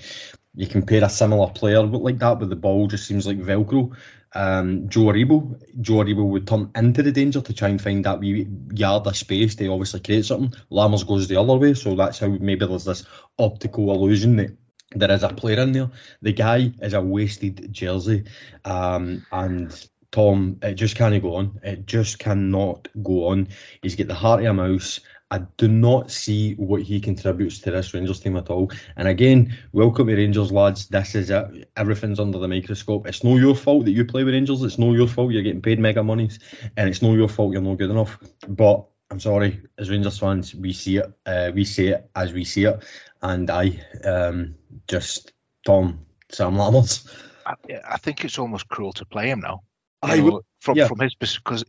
you 0.56 0.68
compare 0.68 1.04
a 1.04 1.10
similar 1.10 1.50
player 1.50 1.84
like 1.84 2.18
that, 2.20 2.40
but 2.40 2.50
the 2.50 2.56
ball 2.56 2.88
just 2.88 3.08
seems 3.08 3.28
like 3.28 3.40
Velcro. 3.40 3.96
Um, 4.34 4.90
Joe 4.90 5.06
Aribo, 5.06 5.60
Joe 5.80 6.04
Aribo 6.04 6.28
would 6.28 6.48
turn 6.48 6.72
into 6.76 7.02
the 7.02 7.12
danger 7.12 7.42
to 7.42 7.54
try 7.54 7.70
and 7.70 7.82
find 7.82 8.04
that 8.06 8.20
wee 8.20 8.48
yard 8.74 9.08
of 9.08 9.16
space 9.16 9.56
to 9.56 9.68
obviously 9.68 10.02
create 10.02 10.26
something. 10.26 10.60
Lammers 10.72 11.08
goes 11.08 11.28
the 11.28 11.40
other 11.40 11.56
way, 11.56 11.74
so 11.74 11.96
that's 11.96 12.20
how 12.20 12.28
maybe 12.28 12.66
there's 12.66 12.86
this 12.86 13.06
optical 13.40 13.92
illusion 13.94 14.36
that 14.36 14.58
there 15.00 15.12
is 15.12 15.24
a 15.24 15.30
player 15.30 15.60
in 15.60 15.72
there. 15.72 15.89
The 16.22 16.34
guy 16.34 16.74
is 16.82 16.94
a 16.94 17.01
wasted 17.01 17.72
jersey, 17.72 18.25
um, 18.66 19.25
and 19.32 19.88
Tom, 20.12 20.60
it 20.62 20.75
just 20.75 20.96
can't 20.96 21.22
go 21.22 21.36
on. 21.36 21.60
It 21.63 21.86
just 21.86 22.20
cannot 22.20 22.88
go 23.04 23.27
on. 23.27 23.50
He's 23.82 23.96
got 23.96 24.08
the 24.08 24.16
heart 24.16 24.42
of 24.42 24.48
a 24.48 24.54
mouse. 24.54 25.00
I 25.30 25.39
do 25.58 25.68
not 25.68 26.10
see 26.10 26.54
what 26.54 26.84
he 26.84 27.01
contributes 27.01 27.60
to 27.60 27.72
this 27.72 27.94
Rangers 27.94 28.22
team 28.22 28.38
at 28.38 28.50
all. 28.50 28.72
And 28.96 29.10
again, 29.10 29.58
welcome 29.74 30.08
to 30.08 30.16
Rangers, 30.16 30.54
lads. 30.54 30.88
This 30.88 31.16
is 31.16 31.30
it. 31.30 31.70
Everything's 31.75 32.22
under 32.22 32.39
the 32.39 32.48
microscope. 32.48 33.08
It's 33.08 33.25
no 33.25 33.36
your 33.36 33.54
fault 33.54 33.86
that 33.86 33.92
you 33.92 34.06
play 34.06 34.24
with 34.24 34.34
Rangers. 34.34 34.63
It's 34.63 34.77
no 34.77 34.94
your 34.94 35.08
fault 35.08 35.34
you're 35.34 35.44
getting 35.44 35.62
paid 35.62 35.80
mega 35.80 36.01
monies, 36.01 36.39
and 36.77 36.88
it's 36.88 37.01
no 37.01 37.13
your 37.13 37.27
fault 37.27 37.51
you're 37.51 37.62
not 37.62 37.77
good 37.77 37.92
enough. 37.92 38.18
But 38.48 38.86
I'm 39.12 39.20
sorry, 39.20 39.62
as 39.77 39.89
Rangers 39.89 40.18
fans, 40.18 40.56
we 40.56 40.72
see 40.72 40.98
it. 40.98 41.13
Uh, 41.25 41.51
we 41.54 41.66
see 41.66 41.88
it 41.88 42.10
as 42.16 42.32
we 42.32 42.46
see 42.46 42.63
it, 42.63 42.84
and 43.22 43.50
I 43.50 43.80
um, 44.04 44.56
just 44.88 45.34
Tom 45.66 46.06
Sam 46.30 46.56
Lammers. 46.56 47.10
I, 47.46 47.54
I 47.90 47.98
think 47.98 48.26
it's 48.26 48.40
almost 48.40 48.68
cruel 48.68 48.94
to 48.94 49.06
play 49.06 49.30
him 49.30 49.40
now. 49.40 49.64
I 50.02 50.18
know, 50.18 50.42
from 50.60 50.78
yeah. 50.78 50.88
from 50.88 51.00
his 51.00 51.16
because 51.16 51.64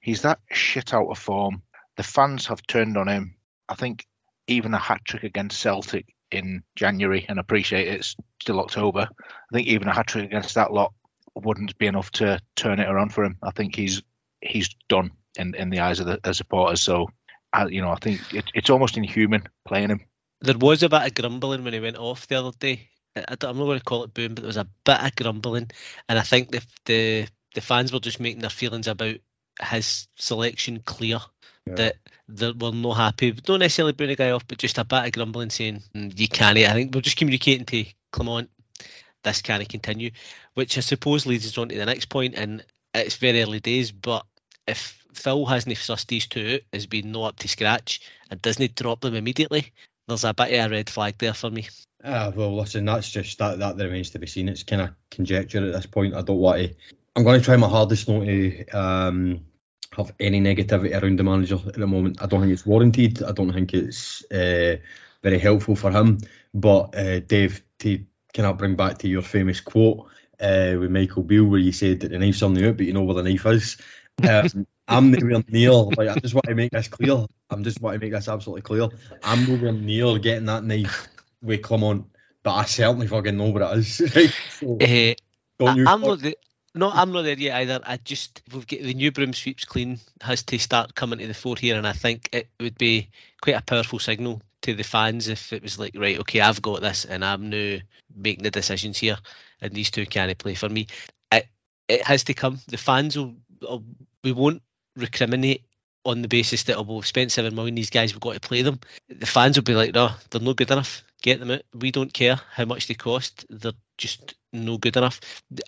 he's 0.00 0.22
that 0.22 0.40
shit 0.50 0.92
out 0.92 1.08
of 1.08 1.18
form 1.18 1.62
the 1.98 2.02
fans 2.04 2.46
have 2.46 2.62
turned 2.66 2.96
on 2.96 3.08
him. 3.08 3.34
I 3.68 3.74
think 3.74 4.06
even 4.46 4.72
a 4.72 4.78
hat 4.78 5.04
trick 5.04 5.24
against 5.24 5.60
Celtic 5.60 6.06
in 6.30 6.62
January, 6.76 7.26
and 7.28 7.38
appreciate 7.38 7.88
it's 7.88 8.16
still 8.40 8.60
October. 8.60 9.08
I 9.10 9.52
think 9.52 9.66
even 9.66 9.88
a 9.88 9.94
hat 9.94 10.06
trick 10.06 10.24
against 10.24 10.54
that 10.54 10.72
lot 10.72 10.94
wouldn't 11.34 11.76
be 11.76 11.86
enough 11.86 12.10
to 12.12 12.40
turn 12.56 12.78
it 12.78 12.88
around 12.88 13.12
for 13.12 13.24
him. 13.24 13.36
I 13.42 13.50
think 13.50 13.74
he's 13.74 14.02
he's 14.40 14.70
done 14.88 15.10
in, 15.36 15.54
in 15.56 15.70
the 15.70 15.80
eyes 15.80 15.98
of 15.98 16.06
the, 16.06 16.20
the 16.22 16.32
supporters. 16.32 16.80
So, 16.80 17.08
I, 17.52 17.66
you 17.66 17.82
know, 17.82 17.90
I 17.90 17.96
think 17.96 18.32
it, 18.32 18.44
it's 18.54 18.70
almost 18.70 18.96
inhuman 18.96 19.48
playing 19.66 19.90
him. 19.90 20.00
There 20.40 20.58
was 20.58 20.82
a 20.82 20.88
bit 20.88 21.06
of 21.06 21.14
grumbling 21.14 21.64
when 21.64 21.72
he 21.72 21.80
went 21.80 21.96
off 21.96 22.26
the 22.26 22.36
other 22.36 22.56
day 22.58 22.90
I, 23.16 23.46
am 23.46 23.58
not 23.58 23.64
going 23.64 23.78
to 23.78 23.84
call 23.84 24.04
it 24.04 24.14
boom, 24.14 24.34
but 24.34 24.42
there 24.42 24.48
was 24.48 24.56
a 24.56 24.68
bit 24.84 25.00
of 25.00 25.16
grumbling, 25.16 25.70
and 26.08 26.18
I 26.18 26.22
think 26.22 26.50
the 26.50 26.64
the 26.84 27.28
the 27.54 27.60
fans 27.60 27.92
were 27.92 28.00
just 28.00 28.20
making 28.20 28.40
their 28.40 28.50
feelings 28.50 28.86
about 28.86 29.16
his 29.62 30.08
selection 30.16 30.80
clear. 30.84 31.18
Yeah. 31.66 31.74
That 31.74 31.96
they 32.28 32.50
were 32.52 32.72
not 32.72 32.94
happy, 32.94 33.30
Don't 33.32 33.60
necessarily 33.60 33.92
booing 33.92 34.10
a 34.10 34.16
guy 34.16 34.30
off, 34.30 34.46
but 34.48 34.56
just 34.56 34.78
a 34.78 34.84
bit 34.84 35.04
of 35.04 35.12
grumbling 35.12 35.50
saying 35.50 35.82
mm, 35.94 36.18
you 36.18 36.26
can't. 36.26 36.56
I 36.56 36.72
think 36.72 36.94
we're 36.94 37.02
just 37.02 37.18
communicating 37.18 37.66
to 37.66 37.84
Clement 38.10 38.48
this 39.22 39.42
can't 39.42 39.68
continue, 39.68 40.12
which 40.54 40.78
I 40.78 40.80
suppose 40.80 41.26
leads 41.26 41.46
us 41.46 41.58
on 41.58 41.68
to 41.68 41.76
the 41.76 41.84
next 41.84 42.06
point. 42.06 42.36
point, 42.36 42.42
and 42.42 42.64
it's 42.94 43.16
very 43.16 43.42
early 43.42 43.60
days, 43.60 43.92
but 43.92 44.24
if 44.66 45.04
Phil 45.12 45.44
hasn't 45.44 45.76
sussed 45.76 46.06
these 46.06 46.26
two 46.26 46.54
out 46.54 46.60
as 46.72 46.86
being 46.86 47.12
not 47.12 47.28
up 47.28 47.36
to 47.40 47.48
scratch 47.48 48.00
and 48.30 48.40
doesn't 48.40 48.74
drop 48.74 49.00
them 49.00 49.14
immediately, 49.14 49.72
there's 50.08 50.24
a 50.24 50.34
bit 50.34 50.58
of 50.58 50.72
a 50.72 50.74
red 50.74 50.90
flag 50.90 51.14
there 51.18 51.34
for 51.34 51.50
me. 51.50 51.68
Ah, 52.02 52.32
well, 52.34 52.56
listen, 52.56 52.84
that's 52.84 53.10
just 53.10 53.38
that 53.38 53.58
that 53.58 53.76
remains 53.76 54.10
to 54.10 54.18
be 54.18 54.26
seen. 54.26 54.48
It's 54.48 54.62
kind 54.62 54.82
of 54.82 54.90
conjecture 55.10 55.64
at 55.64 55.72
this 55.72 55.86
point. 55.86 56.14
I 56.14 56.22
don't 56.22 56.38
want 56.38 56.58
to. 56.58 56.74
I'm 57.14 57.24
going 57.24 57.38
to 57.38 57.44
try 57.44 57.56
my 57.56 57.68
hardest 57.68 58.08
not 58.08 58.24
to 58.24 58.66
um, 58.68 59.40
have 59.96 60.12
any 60.18 60.40
negativity 60.40 61.00
around 61.00 61.18
the 61.18 61.24
manager 61.24 61.58
at 61.66 61.74
the 61.74 61.86
moment. 61.86 62.22
I 62.22 62.26
don't 62.26 62.40
think 62.40 62.52
it's 62.52 62.66
warranted. 62.66 63.22
I 63.22 63.32
don't 63.32 63.52
think 63.52 63.74
it's 63.74 64.24
uh, 64.30 64.76
very 65.22 65.38
helpful 65.38 65.76
for 65.76 65.90
him. 65.90 66.18
But 66.54 66.96
uh, 66.96 67.20
Dave, 67.20 67.62
to 67.80 68.04
kind 68.32 68.46
of 68.46 68.58
bring 68.58 68.76
back 68.76 68.98
to 68.98 69.08
your 69.08 69.22
famous 69.22 69.60
quote 69.60 70.06
uh, 70.40 70.76
with 70.78 70.90
Michael 70.90 71.24
Beale, 71.24 71.44
where 71.44 71.60
you 71.60 71.72
said 71.72 72.00
that 72.00 72.10
the 72.10 72.18
knife's 72.18 72.42
on 72.42 72.54
the 72.54 72.68
out, 72.68 72.76
but 72.76 72.86
you 72.86 72.92
know 72.92 73.02
where 73.02 73.20
the 73.20 73.28
knife 73.28 73.46
is. 73.46 73.76
Um, 74.26 74.66
I'm 74.88 75.10
nowhere 75.10 75.44
near. 75.48 75.72
Like 75.72 76.08
I 76.08 76.14
just 76.18 76.34
want 76.34 76.46
to 76.46 76.54
make 76.54 76.72
this 76.72 76.88
clear. 76.88 77.26
I'm 77.50 77.62
just 77.62 77.80
want 77.80 77.94
to 77.94 78.00
make 78.00 78.12
this 78.12 78.28
absolutely 78.28 78.62
clear. 78.62 78.88
I'm 79.22 79.46
nowhere 79.46 79.72
near 79.72 80.18
getting 80.18 80.46
that 80.46 80.64
knife 80.64 81.08
with 81.42 81.62
Clement, 81.62 82.06
but 82.42 82.54
I 82.54 82.64
certainly 82.64 83.06
fucking 83.06 83.36
know 83.36 83.50
what 83.50 83.62
it 83.62 83.78
is. 83.78 83.96
so, 84.50 84.78
uh, 84.80 85.14
I, 85.66 85.92
am 85.92 86.00
not 86.00 86.20
the, 86.20 86.36
no, 86.74 86.90
I'm 86.90 87.12
not 87.12 87.22
there 87.22 87.38
yet 87.38 87.56
either. 87.56 87.80
I 87.84 87.98
just 87.98 88.42
we've 88.52 88.66
got 88.66 88.80
the 88.80 88.94
new 88.94 89.12
broom 89.12 89.34
sweeps 89.34 89.64
clean 89.64 89.98
has 90.22 90.42
to 90.44 90.58
start 90.58 90.94
coming 90.94 91.18
to 91.18 91.26
the 91.26 91.34
fore 91.34 91.56
here, 91.56 91.76
and 91.76 91.86
I 91.86 91.92
think 91.92 92.30
it 92.32 92.48
would 92.58 92.78
be 92.78 93.10
quite 93.42 93.56
a 93.56 93.62
powerful 93.62 93.98
signal 93.98 94.40
to 94.62 94.74
the 94.74 94.84
fans 94.84 95.28
if 95.28 95.52
it 95.52 95.62
was 95.62 95.78
like, 95.78 95.94
right, 95.96 96.18
okay, 96.20 96.40
I've 96.40 96.62
got 96.62 96.80
this, 96.80 97.04
and 97.04 97.24
I'm 97.24 97.50
now 97.50 97.78
making 98.16 98.42
the 98.42 98.50
decisions 98.50 98.98
here, 98.98 99.18
and 99.60 99.72
these 99.72 99.90
two 99.90 100.06
can't 100.06 100.36
play 100.38 100.54
for 100.54 100.68
me. 100.68 100.86
It 101.30 101.46
it 101.88 102.02
has 102.02 102.24
to 102.24 102.34
come. 102.34 102.58
The 102.68 102.78
fans 102.78 103.18
will, 103.18 103.34
will 103.60 103.84
we 104.24 104.32
won't 104.32 104.62
recriminate 104.98 105.62
on 106.04 106.22
the 106.22 106.28
basis 106.28 106.64
that 106.64 106.76
oh, 106.76 106.82
well, 106.82 106.96
we've 106.96 107.06
spent 107.06 107.32
seven 107.32 107.54
million, 107.54 107.74
these 107.74 107.90
guys 107.90 108.12
we've 108.12 108.20
got 108.20 108.34
to 108.34 108.40
play 108.40 108.62
them. 108.62 108.80
The 109.08 109.26
fans 109.26 109.56
will 109.56 109.64
be 109.64 109.74
like, 109.74 109.94
no, 109.94 110.10
they're 110.30 110.40
not 110.40 110.56
good 110.56 110.70
enough. 110.70 111.02
Get 111.20 111.40
them 111.40 111.50
out. 111.50 111.62
We 111.74 111.90
don't 111.90 112.12
care 112.12 112.40
how 112.52 112.64
much 112.64 112.86
they 112.86 112.94
cost. 112.94 113.44
They're 113.50 113.72
just 113.96 114.34
no 114.52 114.78
good 114.78 114.96
enough. 114.96 115.20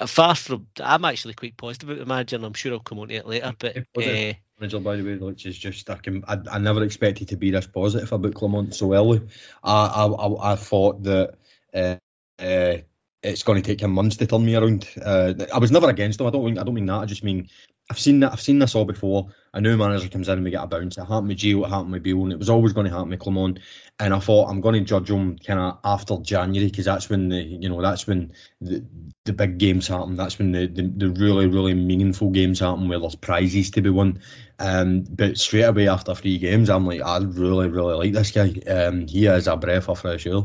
Far 0.07 0.35
from, 0.35 0.67
I'm 0.81 1.05
actually 1.05 1.35
quite 1.35 1.57
positive 1.57 1.91
about 1.91 1.99
the 1.99 2.07
manager, 2.07 2.37
and 2.37 2.45
I'm 2.45 2.55
sure 2.55 2.73
I'll 2.73 2.81
come 2.81 3.01
on 3.01 3.09
to 3.09 3.15
it 3.15 3.27
later. 3.27 3.53
But 3.59 3.77
uh, 3.77 4.33
manager, 4.59 4.81
by 4.81 4.97
the 4.97 5.03
way, 5.03 5.17
which 5.17 5.47
is 5.47 5.59
just 5.59 5.91
I 5.91 5.97
can 5.97 6.25
I, 6.27 6.39
I 6.51 6.59
never 6.59 6.83
expected 6.85 7.29
to 7.29 7.37
be 7.37 7.51
this 7.51 7.67
positive 7.67 8.13
about 8.13 8.35
Clement 8.35 8.75
so 8.75 8.95
early. 8.95 9.23
I 9.63 9.87
I, 9.87 10.53
I, 10.53 10.57
thought 10.57 11.03
that. 11.05 11.35
Uh, 11.75 11.97
uh, 12.39 12.79
it's 13.23 13.43
going 13.43 13.61
to 13.61 13.67
take 13.67 13.83
him 13.83 13.93
months 13.93 14.17
to 14.17 14.27
turn 14.27 14.45
me 14.45 14.57
around. 14.57 14.89
Uh, 15.05 15.35
I 15.53 15.59
was 15.59 15.71
never 15.71 15.91
against 15.91 16.21
him. 16.21 16.27
I 16.27 16.31
don't 16.31 16.45
mean 16.45 16.59
I 16.59 16.63
don't 16.63 16.75
mean 16.75 16.87
that. 16.87 17.01
I 17.01 17.05
just 17.05 17.23
mean 17.23 17.51
I've 17.91 17.99
seen 17.99 18.21
that. 18.21 18.33
I've 18.33 18.41
seen 18.41 18.61
this 18.61 18.77
all 18.77 18.85
before. 18.85 19.31
A 19.53 19.61
new 19.61 19.77
manager 19.77 20.09
comes 20.09 20.29
in 20.29 20.35
and 20.35 20.45
we 20.45 20.53
get 20.53 20.63
a 20.63 20.67
bounce. 20.69 20.97
It 20.97 21.01
happened 21.01 21.27
with 21.27 21.39
Gio. 21.39 21.67
It 21.67 21.71
happened 21.71 21.91
with 21.91 22.05
Beale, 22.05 22.23
and 22.23 22.33
it 22.33 22.39
was 22.39 22.49
always 22.49 22.73
going 22.73 22.87
to 22.87 22.93
happen 22.93 23.09
with 23.09 23.19
Clement. 23.19 23.59
And 23.99 24.15
I 24.15 24.21
thought 24.21 24.49
I'm 24.49 24.61
going 24.61 24.77
to 24.77 24.81
judge 24.83 25.11
him 25.11 25.37
kind 25.39 25.59
of 25.59 25.79
after 25.83 26.19
January 26.19 26.71
because 26.71 26.85
that's 26.85 27.11
when 27.11 27.29
the 27.31 27.43
you 27.43 27.69
know 27.69 27.83
that's 27.83 28.07
when 28.07 28.33
the 28.61 28.85
the 29.25 29.33
big 29.33 29.59
games 29.59 29.89
happen. 29.89 30.15
That's 30.15 30.39
when 30.39 30.53
the, 30.53 30.69
the, 30.69 30.83
the 30.83 31.11
really 31.11 31.49
really 31.49 31.75
meaningful 31.75 32.31
games 32.31 32.61
happen 32.61 32.89
where 32.89 33.01
there's 33.01 33.17
prizes 33.17 33.73
to 33.73 33.83
be 33.83 33.91
won. 33.91 34.21
Um, 34.61 35.03
but 35.03 35.37
straight 35.37 35.63
away 35.63 35.89
after 35.89 36.15
three 36.15 36.39
games, 36.39 36.71
I'm 36.71 36.87
like 36.87 37.03
I 37.03 37.19
really 37.19 37.69
really 37.69 37.95
like 37.95 38.13
this 38.13 38.31
guy. 38.31 38.53
Um, 38.69 39.09
he 39.09 39.27
is 39.27 39.49
a 39.49 39.57
breath 39.57 39.89
of 39.89 39.99
fresh 39.99 40.29
air. 40.29 40.43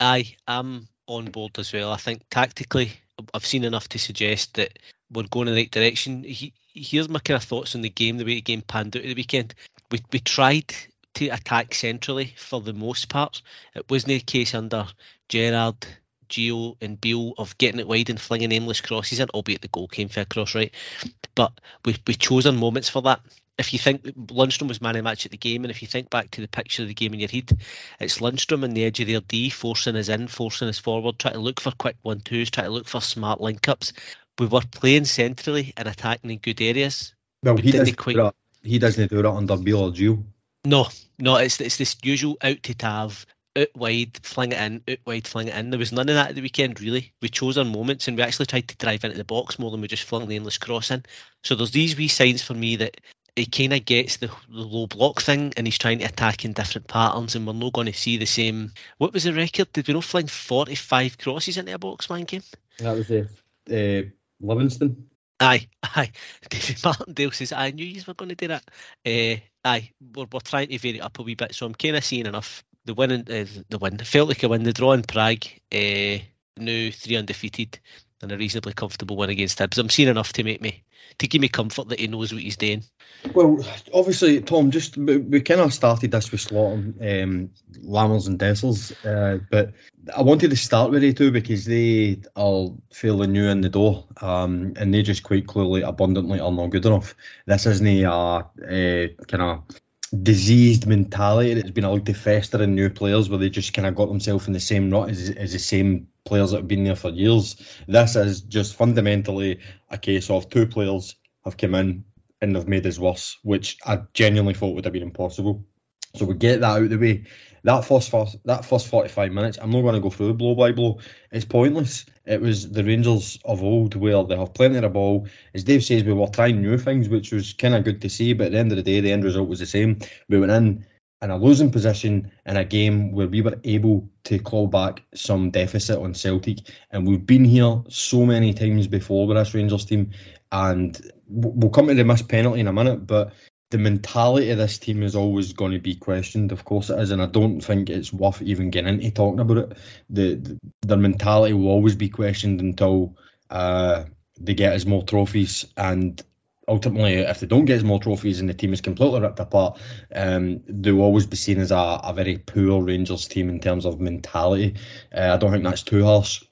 Aye, 0.00 0.34
I'm 0.48 0.88
on 1.06 1.26
board 1.26 1.60
as 1.60 1.72
well. 1.72 1.92
I 1.92 1.96
think 1.96 2.22
tactically, 2.28 2.90
I've 3.32 3.46
seen 3.46 3.62
enough 3.62 3.88
to 3.90 4.00
suggest 4.00 4.54
that 4.54 4.80
we're 5.10 5.24
going 5.24 5.48
in 5.48 5.54
the 5.54 5.60
right 5.60 5.70
direction. 5.70 6.24
He, 6.24 6.52
here's 6.80 7.08
my 7.08 7.18
kind 7.18 7.36
of 7.36 7.44
thoughts 7.44 7.74
on 7.74 7.82
the 7.82 7.90
game, 7.90 8.18
the 8.18 8.24
way 8.24 8.34
the 8.34 8.40
game 8.40 8.62
panned 8.62 8.96
out 8.96 9.02
at 9.02 9.08
the 9.08 9.14
weekend. 9.14 9.54
We 9.90 10.00
we 10.12 10.20
tried 10.20 10.74
to 11.14 11.28
attack 11.28 11.74
centrally 11.74 12.34
for 12.36 12.60
the 12.60 12.72
most 12.72 13.08
part. 13.08 13.42
It 13.74 13.88
wasn't 13.90 14.08
the 14.08 14.20
case 14.20 14.54
under 14.54 14.86
Gerrard, 15.28 15.86
Gio, 16.28 16.76
and 16.80 17.00
Beale 17.00 17.34
of 17.38 17.58
getting 17.58 17.80
it 17.80 17.88
wide 17.88 18.10
and 18.10 18.20
flinging 18.20 18.52
aimless 18.52 18.80
crosses 18.80 19.20
in, 19.20 19.28
albeit 19.30 19.62
the 19.62 19.68
goal 19.68 19.88
came 19.88 20.08
for 20.08 20.20
a 20.20 20.26
cross 20.26 20.54
right. 20.54 20.72
But 21.34 21.52
we 21.84 21.96
we 22.06 22.14
chose 22.14 22.46
our 22.46 22.52
moments 22.52 22.88
for 22.88 23.02
that. 23.02 23.20
If 23.58 23.72
you 23.72 23.80
think 23.80 24.04
Lundstram 24.04 24.68
was 24.68 24.80
man 24.80 24.94
of 24.94 25.02
match 25.02 25.26
at 25.26 25.32
the 25.32 25.36
game, 25.36 25.64
and 25.64 25.72
if 25.72 25.82
you 25.82 25.88
think 25.88 26.10
back 26.10 26.30
to 26.32 26.40
the 26.40 26.46
picture 26.46 26.82
of 26.82 26.88
the 26.88 26.94
game 26.94 27.12
in 27.14 27.20
your 27.20 27.28
head, 27.28 27.50
it's 27.98 28.18
Lundstram 28.18 28.62
on 28.62 28.70
the 28.70 28.84
edge 28.84 29.00
of 29.00 29.08
their 29.08 29.20
D, 29.20 29.50
forcing 29.50 29.96
us 29.96 30.08
in, 30.08 30.28
forcing 30.28 30.68
us 30.68 30.78
forward, 30.78 31.18
trying 31.18 31.34
to 31.34 31.40
look 31.40 31.60
for 31.60 31.72
quick 31.72 31.96
one 32.02 32.20
twos, 32.20 32.50
trying 32.50 32.66
to 32.66 32.72
look 32.72 32.86
for 32.86 33.00
smart 33.00 33.40
link 33.40 33.68
ups 33.68 33.92
we 34.38 34.46
were 34.46 34.60
playing 34.60 35.04
centrally 35.04 35.72
and 35.76 35.88
attacking 35.88 36.30
in 36.30 36.38
good 36.38 36.60
areas. 36.60 37.14
Well, 37.42 37.56
he 37.56 37.72
doesn't, 37.72 37.96
quite... 37.96 38.16
do 38.16 38.22
that. 38.22 38.34
he 38.62 38.78
doesn't 38.78 39.10
do 39.10 39.22
that 39.22 39.30
under 39.30 39.56
Beale 39.56 39.84
or 39.84 39.90
Gio. 39.90 40.22
No, 40.64 40.88
no, 41.18 41.36
it's 41.36 41.60
it's 41.60 41.76
this 41.76 41.96
usual 42.02 42.36
out 42.42 42.62
to 42.64 42.74
Tav, 42.74 43.24
out 43.56 43.68
wide, 43.74 44.18
fling 44.22 44.52
it 44.52 44.60
in, 44.60 44.82
out 44.88 44.98
wide, 45.06 45.26
fling 45.26 45.48
it 45.48 45.54
in. 45.54 45.70
There 45.70 45.78
was 45.78 45.92
none 45.92 46.08
of 46.08 46.14
that 46.14 46.30
at 46.30 46.34
the 46.34 46.42
weekend, 46.42 46.80
really. 46.80 47.12
We 47.22 47.28
chose 47.28 47.58
our 47.58 47.64
moments 47.64 48.08
and 48.08 48.16
we 48.16 48.22
actually 48.22 48.46
tried 48.46 48.68
to 48.68 48.76
drive 48.76 49.04
into 49.04 49.16
the 49.16 49.24
box 49.24 49.58
more 49.58 49.70
than 49.70 49.80
we 49.80 49.88
just 49.88 50.04
flung 50.04 50.26
the 50.26 50.36
endless 50.36 50.58
cross 50.58 50.90
in. 50.90 51.04
So 51.44 51.54
there's 51.54 51.70
these 51.70 51.96
wee 51.96 52.08
signs 52.08 52.42
for 52.42 52.54
me 52.54 52.76
that 52.76 53.00
he 53.36 53.46
kind 53.46 53.72
of 53.72 53.84
gets 53.84 54.16
the, 54.16 54.28
the, 54.48 54.60
low 54.60 54.86
block 54.86 55.22
thing 55.22 55.52
and 55.56 55.66
he's 55.66 55.78
trying 55.78 56.00
to 56.00 56.04
attack 56.04 56.44
in 56.44 56.52
different 56.52 56.88
patterns 56.88 57.36
and 57.36 57.46
we're 57.46 57.52
not 57.52 57.72
going 57.72 57.86
to 57.86 57.92
see 57.92 58.16
the 58.16 58.26
same. 58.26 58.72
What 58.98 59.12
was 59.12 59.24
the 59.24 59.32
record? 59.32 59.72
Did 59.72 59.86
we 59.86 59.94
not 59.94 60.04
fling 60.04 60.26
45 60.26 61.18
crosses 61.18 61.56
into 61.56 61.74
a 61.74 61.78
box 61.78 62.10
man 62.10 62.24
game? 62.24 62.42
That 62.78 62.96
was 62.96 63.10
it. 63.10 63.28
Uh, 63.70 64.10
Livingston. 64.40 65.08
Aye, 65.40 65.68
aye. 65.82 66.12
David 66.48 66.84
Martindale 66.84 67.30
says, 67.30 67.52
I 67.52 67.70
knew 67.70 67.84
you 67.84 68.02
were 68.06 68.14
going 68.14 68.30
to 68.30 68.34
do 68.34 68.48
that. 68.48 68.64
Uh, 69.06 69.40
aye, 69.64 69.92
we're, 70.14 70.26
we're 70.32 70.40
trying 70.40 70.68
to 70.68 70.78
vary 70.78 70.98
it 70.98 71.00
up 71.00 71.18
a 71.18 71.22
wee 71.22 71.34
bit, 71.34 71.54
so 71.54 71.66
I'm 71.66 71.74
kind 71.74 71.96
of 71.96 72.04
seeing 72.04 72.26
enough. 72.26 72.64
The 72.84 72.94
win, 72.94 73.12
uh, 73.12 73.44
the 73.68 73.78
win, 73.78 73.98
felt 73.98 74.28
like 74.28 74.42
a 74.42 74.48
win. 74.48 74.62
The 74.62 74.72
draw 74.72 74.92
in 74.92 75.02
Prague, 75.02 75.44
uh, 75.72 76.18
three 76.56 77.16
undefeated, 77.16 77.78
and 78.22 78.32
a 78.32 78.36
reasonably 78.36 78.72
comfortable 78.72 79.16
win 79.16 79.30
against 79.30 79.58
Hibs. 79.58 79.78
I'm 79.78 79.88
seeing 79.88 80.08
enough 80.08 80.32
to 80.34 80.44
make 80.44 80.60
me 80.60 80.84
to 81.18 81.28
give 81.28 81.40
me 81.40 81.48
comfort 81.48 81.88
that 81.88 82.00
he 82.00 82.06
knows 82.06 82.32
what 82.32 82.42
he's 82.42 82.56
doing. 82.56 82.84
Well, 83.34 83.64
obviously, 83.92 84.40
Tom, 84.40 84.70
just 84.70 84.96
we, 84.96 85.18
we 85.18 85.40
kind 85.40 85.60
of 85.60 85.72
started 85.72 86.10
this 86.10 86.30
with 86.30 86.40
Slaughter, 86.40 86.74
um, 86.74 87.50
Lammers 87.82 88.28
and 88.28 88.38
Dessers, 88.38 88.92
uh, 89.04 89.40
but 89.50 89.72
I 90.16 90.22
wanted 90.22 90.50
to 90.50 90.56
start 90.56 90.90
with 90.90 91.02
they 91.02 91.12
too 91.12 91.30
because 91.30 91.64
they 91.64 92.20
are 92.36 92.68
fairly 92.92 93.26
new 93.26 93.48
in 93.48 93.60
the 93.60 93.68
door, 93.68 94.06
um, 94.20 94.74
and 94.76 94.92
they 94.92 95.02
just 95.02 95.22
quite 95.22 95.46
clearly, 95.46 95.82
abundantly 95.82 96.40
are 96.40 96.52
not 96.52 96.70
good 96.70 96.86
enough. 96.86 97.14
This 97.46 97.66
isn't 97.66 97.86
a 97.86 98.04
uh, 98.04 98.42
kind 99.26 99.42
of 99.42 99.64
diseased 100.10 100.86
mentality 100.86 101.54
that's 101.54 101.70
been 101.70 101.84
allowed 101.84 102.06
to 102.06 102.14
fester 102.14 102.62
in 102.62 102.74
new 102.74 102.90
players 102.90 103.28
where 103.28 103.38
they 103.38 103.50
just 103.50 103.74
kind 103.74 103.86
of 103.86 103.94
got 103.94 104.08
themselves 104.08 104.46
in 104.46 104.52
the 104.52 104.60
same 104.60 104.90
rut 104.90 105.10
as, 105.10 105.30
as 105.30 105.52
the 105.52 105.58
same 105.58 106.08
players 106.24 106.50
that 106.50 106.58
have 106.58 106.68
been 106.68 106.84
there 106.84 106.96
for 106.96 107.10
years. 107.10 107.56
This 107.86 108.16
is 108.16 108.40
just 108.42 108.74
fundamentally 108.74 109.60
a 109.90 109.98
case 109.98 110.30
of 110.30 110.48
two 110.48 110.66
players 110.66 111.16
have 111.44 111.56
come 111.56 111.74
in 111.74 112.04
and 112.40 112.54
they've 112.54 112.68
made 112.68 112.86
us 112.86 112.98
worse, 112.98 113.38
which 113.42 113.78
I 113.84 114.02
genuinely 114.14 114.54
thought 114.54 114.74
would 114.74 114.84
have 114.84 114.92
been 114.92 115.02
impossible. 115.02 115.66
So 116.14 116.24
we 116.24 116.34
get 116.34 116.60
that 116.60 116.70
out 116.70 116.82
of 116.82 116.90
the 116.90 116.98
way. 116.98 117.24
That 117.64 117.84
first, 117.84 118.10
first 118.10 118.36
that 118.44 118.64
first 118.64 118.88
45 118.88 119.32
minutes, 119.32 119.58
I'm 119.60 119.70
not 119.70 119.82
going 119.82 119.94
to 119.94 120.00
go 120.00 120.10
through 120.10 120.34
blow 120.34 120.54
by 120.54 120.72
blow. 120.72 121.00
It's 121.30 121.44
pointless. 121.44 122.06
It 122.28 122.42
was 122.42 122.70
the 122.70 122.84
Rangers 122.84 123.38
of 123.42 123.62
old 123.62 123.94
where 123.94 124.22
they 124.22 124.36
have 124.36 124.52
plenty 124.52 124.76
of 124.76 124.92
ball. 124.92 125.26
As 125.54 125.64
Dave 125.64 125.82
says, 125.82 126.04
we 126.04 126.12
were 126.12 126.26
trying 126.26 126.60
new 126.60 126.76
things, 126.76 127.08
which 127.08 127.32
was 127.32 127.54
kind 127.54 127.74
of 127.74 127.84
good 127.84 128.02
to 128.02 128.10
see. 128.10 128.34
But 128.34 128.48
at 128.48 128.52
the 128.52 128.58
end 128.58 128.70
of 128.70 128.76
the 128.76 128.82
day, 128.82 129.00
the 129.00 129.12
end 129.12 129.24
result 129.24 129.48
was 129.48 129.60
the 129.60 129.66
same. 129.66 130.00
We 130.28 130.38
went 130.38 130.52
in 130.52 130.86
in 131.20 131.30
a 131.30 131.38
losing 131.38 131.72
position 131.72 132.30
in 132.46 132.56
a 132.56 132.64
game 132.64 133.12
where 133.12 133.26
we 133.26 133.40
were 133.40 133.58
able 133.64 134.08
to 134.24 134.38
claw 134.38 134.66
back 134.66 135.02
some 135.14 135.50
deficit 135.50 135.98
on 135.98 136.14
Celtic. 136.14 136.58
And 136.90 137.08
we've 137.08 137.24
been 137.24 137.44
here 137.44 137.82
so 137.88 138.24
many 138.26 138.52
times 138.52 138.86
before 138.86 139.26
with 139.26 139.36
this 139.36 139.54
Rangers 139.54 139.86
team. 139.86 140.10
And 140.52 141.00
we'll 141.28 141.70
come 141.70 141.88
to 141.88 141.94
the 141.94 142.04
missed 142.04 142.28
penalty 142.28 142.60
in 142.60 142.68
a 142.68 142.72
minute, 142.72 143.06
but 143.06 143.32
the 143.70 143.78
mentality 143.78 144.50
of 144.50 144.58
this 144.58 144.78
team 144.78 145.02
is 145.02 145.14
always 145.14 145.52
going 145.52 145.72
to 145.72 145.78
be 145.78 145.94
questioned. 145.94 146.52
Of 146.52 146.64
course 146.64 146.90
it 146.90 146.98
is, 146.98 147.10
and 147.10 147.20
I 147.22 147.26
don't 147.26 147.60
think 147.60 147.90
it's 147.90 148.12
worth 148.12 148.40
even 148.42 148.70
getting 148.70 148.94
into 148.94 149.10
talking 149.10 149.40
about 149.40 149.58
it. 149.58 149.78
The, 150.08 150.34
the 150.36 150.58
their 150.82 150.96
mentality 150.96 151.52
will 151.52 151.68
always 151.68 151.94
be 151.94 152.08
questioned 152.08 152.60
until 152.60 153.16
uh, 153.50 154.04
they 154.40 154.54
get 154.54 154.72
us 154.72 154.86
more 154.86 155.02
trophies, 155.02 155.66
and 155.76 156.20
ultimately, 156.66 157.14
if 157.14 157.40
they 157.40 157.46
don't 157.46 157.66
get 157.66 157.76
as 157.76 157.84
more 157.84 158.00
trophies 158.00 158.40
and 158.40 158.48
the 158.48 158.54
team 158.54 158.72
is 158.72 158.80
completely 158.80 159.20
ripped 159.20 159.40
apart, 159.40 159.78
um, 160.14 160.62
they'll 160.66 161.00
always 161.00 161.26
be 161.26 161.36
seen 161.36 161.58
as 161.60 161.70
a, 161.70 162.00
a 162.04 162.12
very 162.14 162.38
poor 162.38 162.82
Rangers 162.82 163.28
team 163.28 163.48
in 163.48 163.60
terms 163.60 163.84
of 163.84 164.00
mentality. 164.00 164.76
Uh, 165.14 165.34
I 165.34 165.36
don't 165.36 165.50
think 165.50 165.64
that's 165.64 165.82
too 165.82 166.04
harsh 166.04 166.42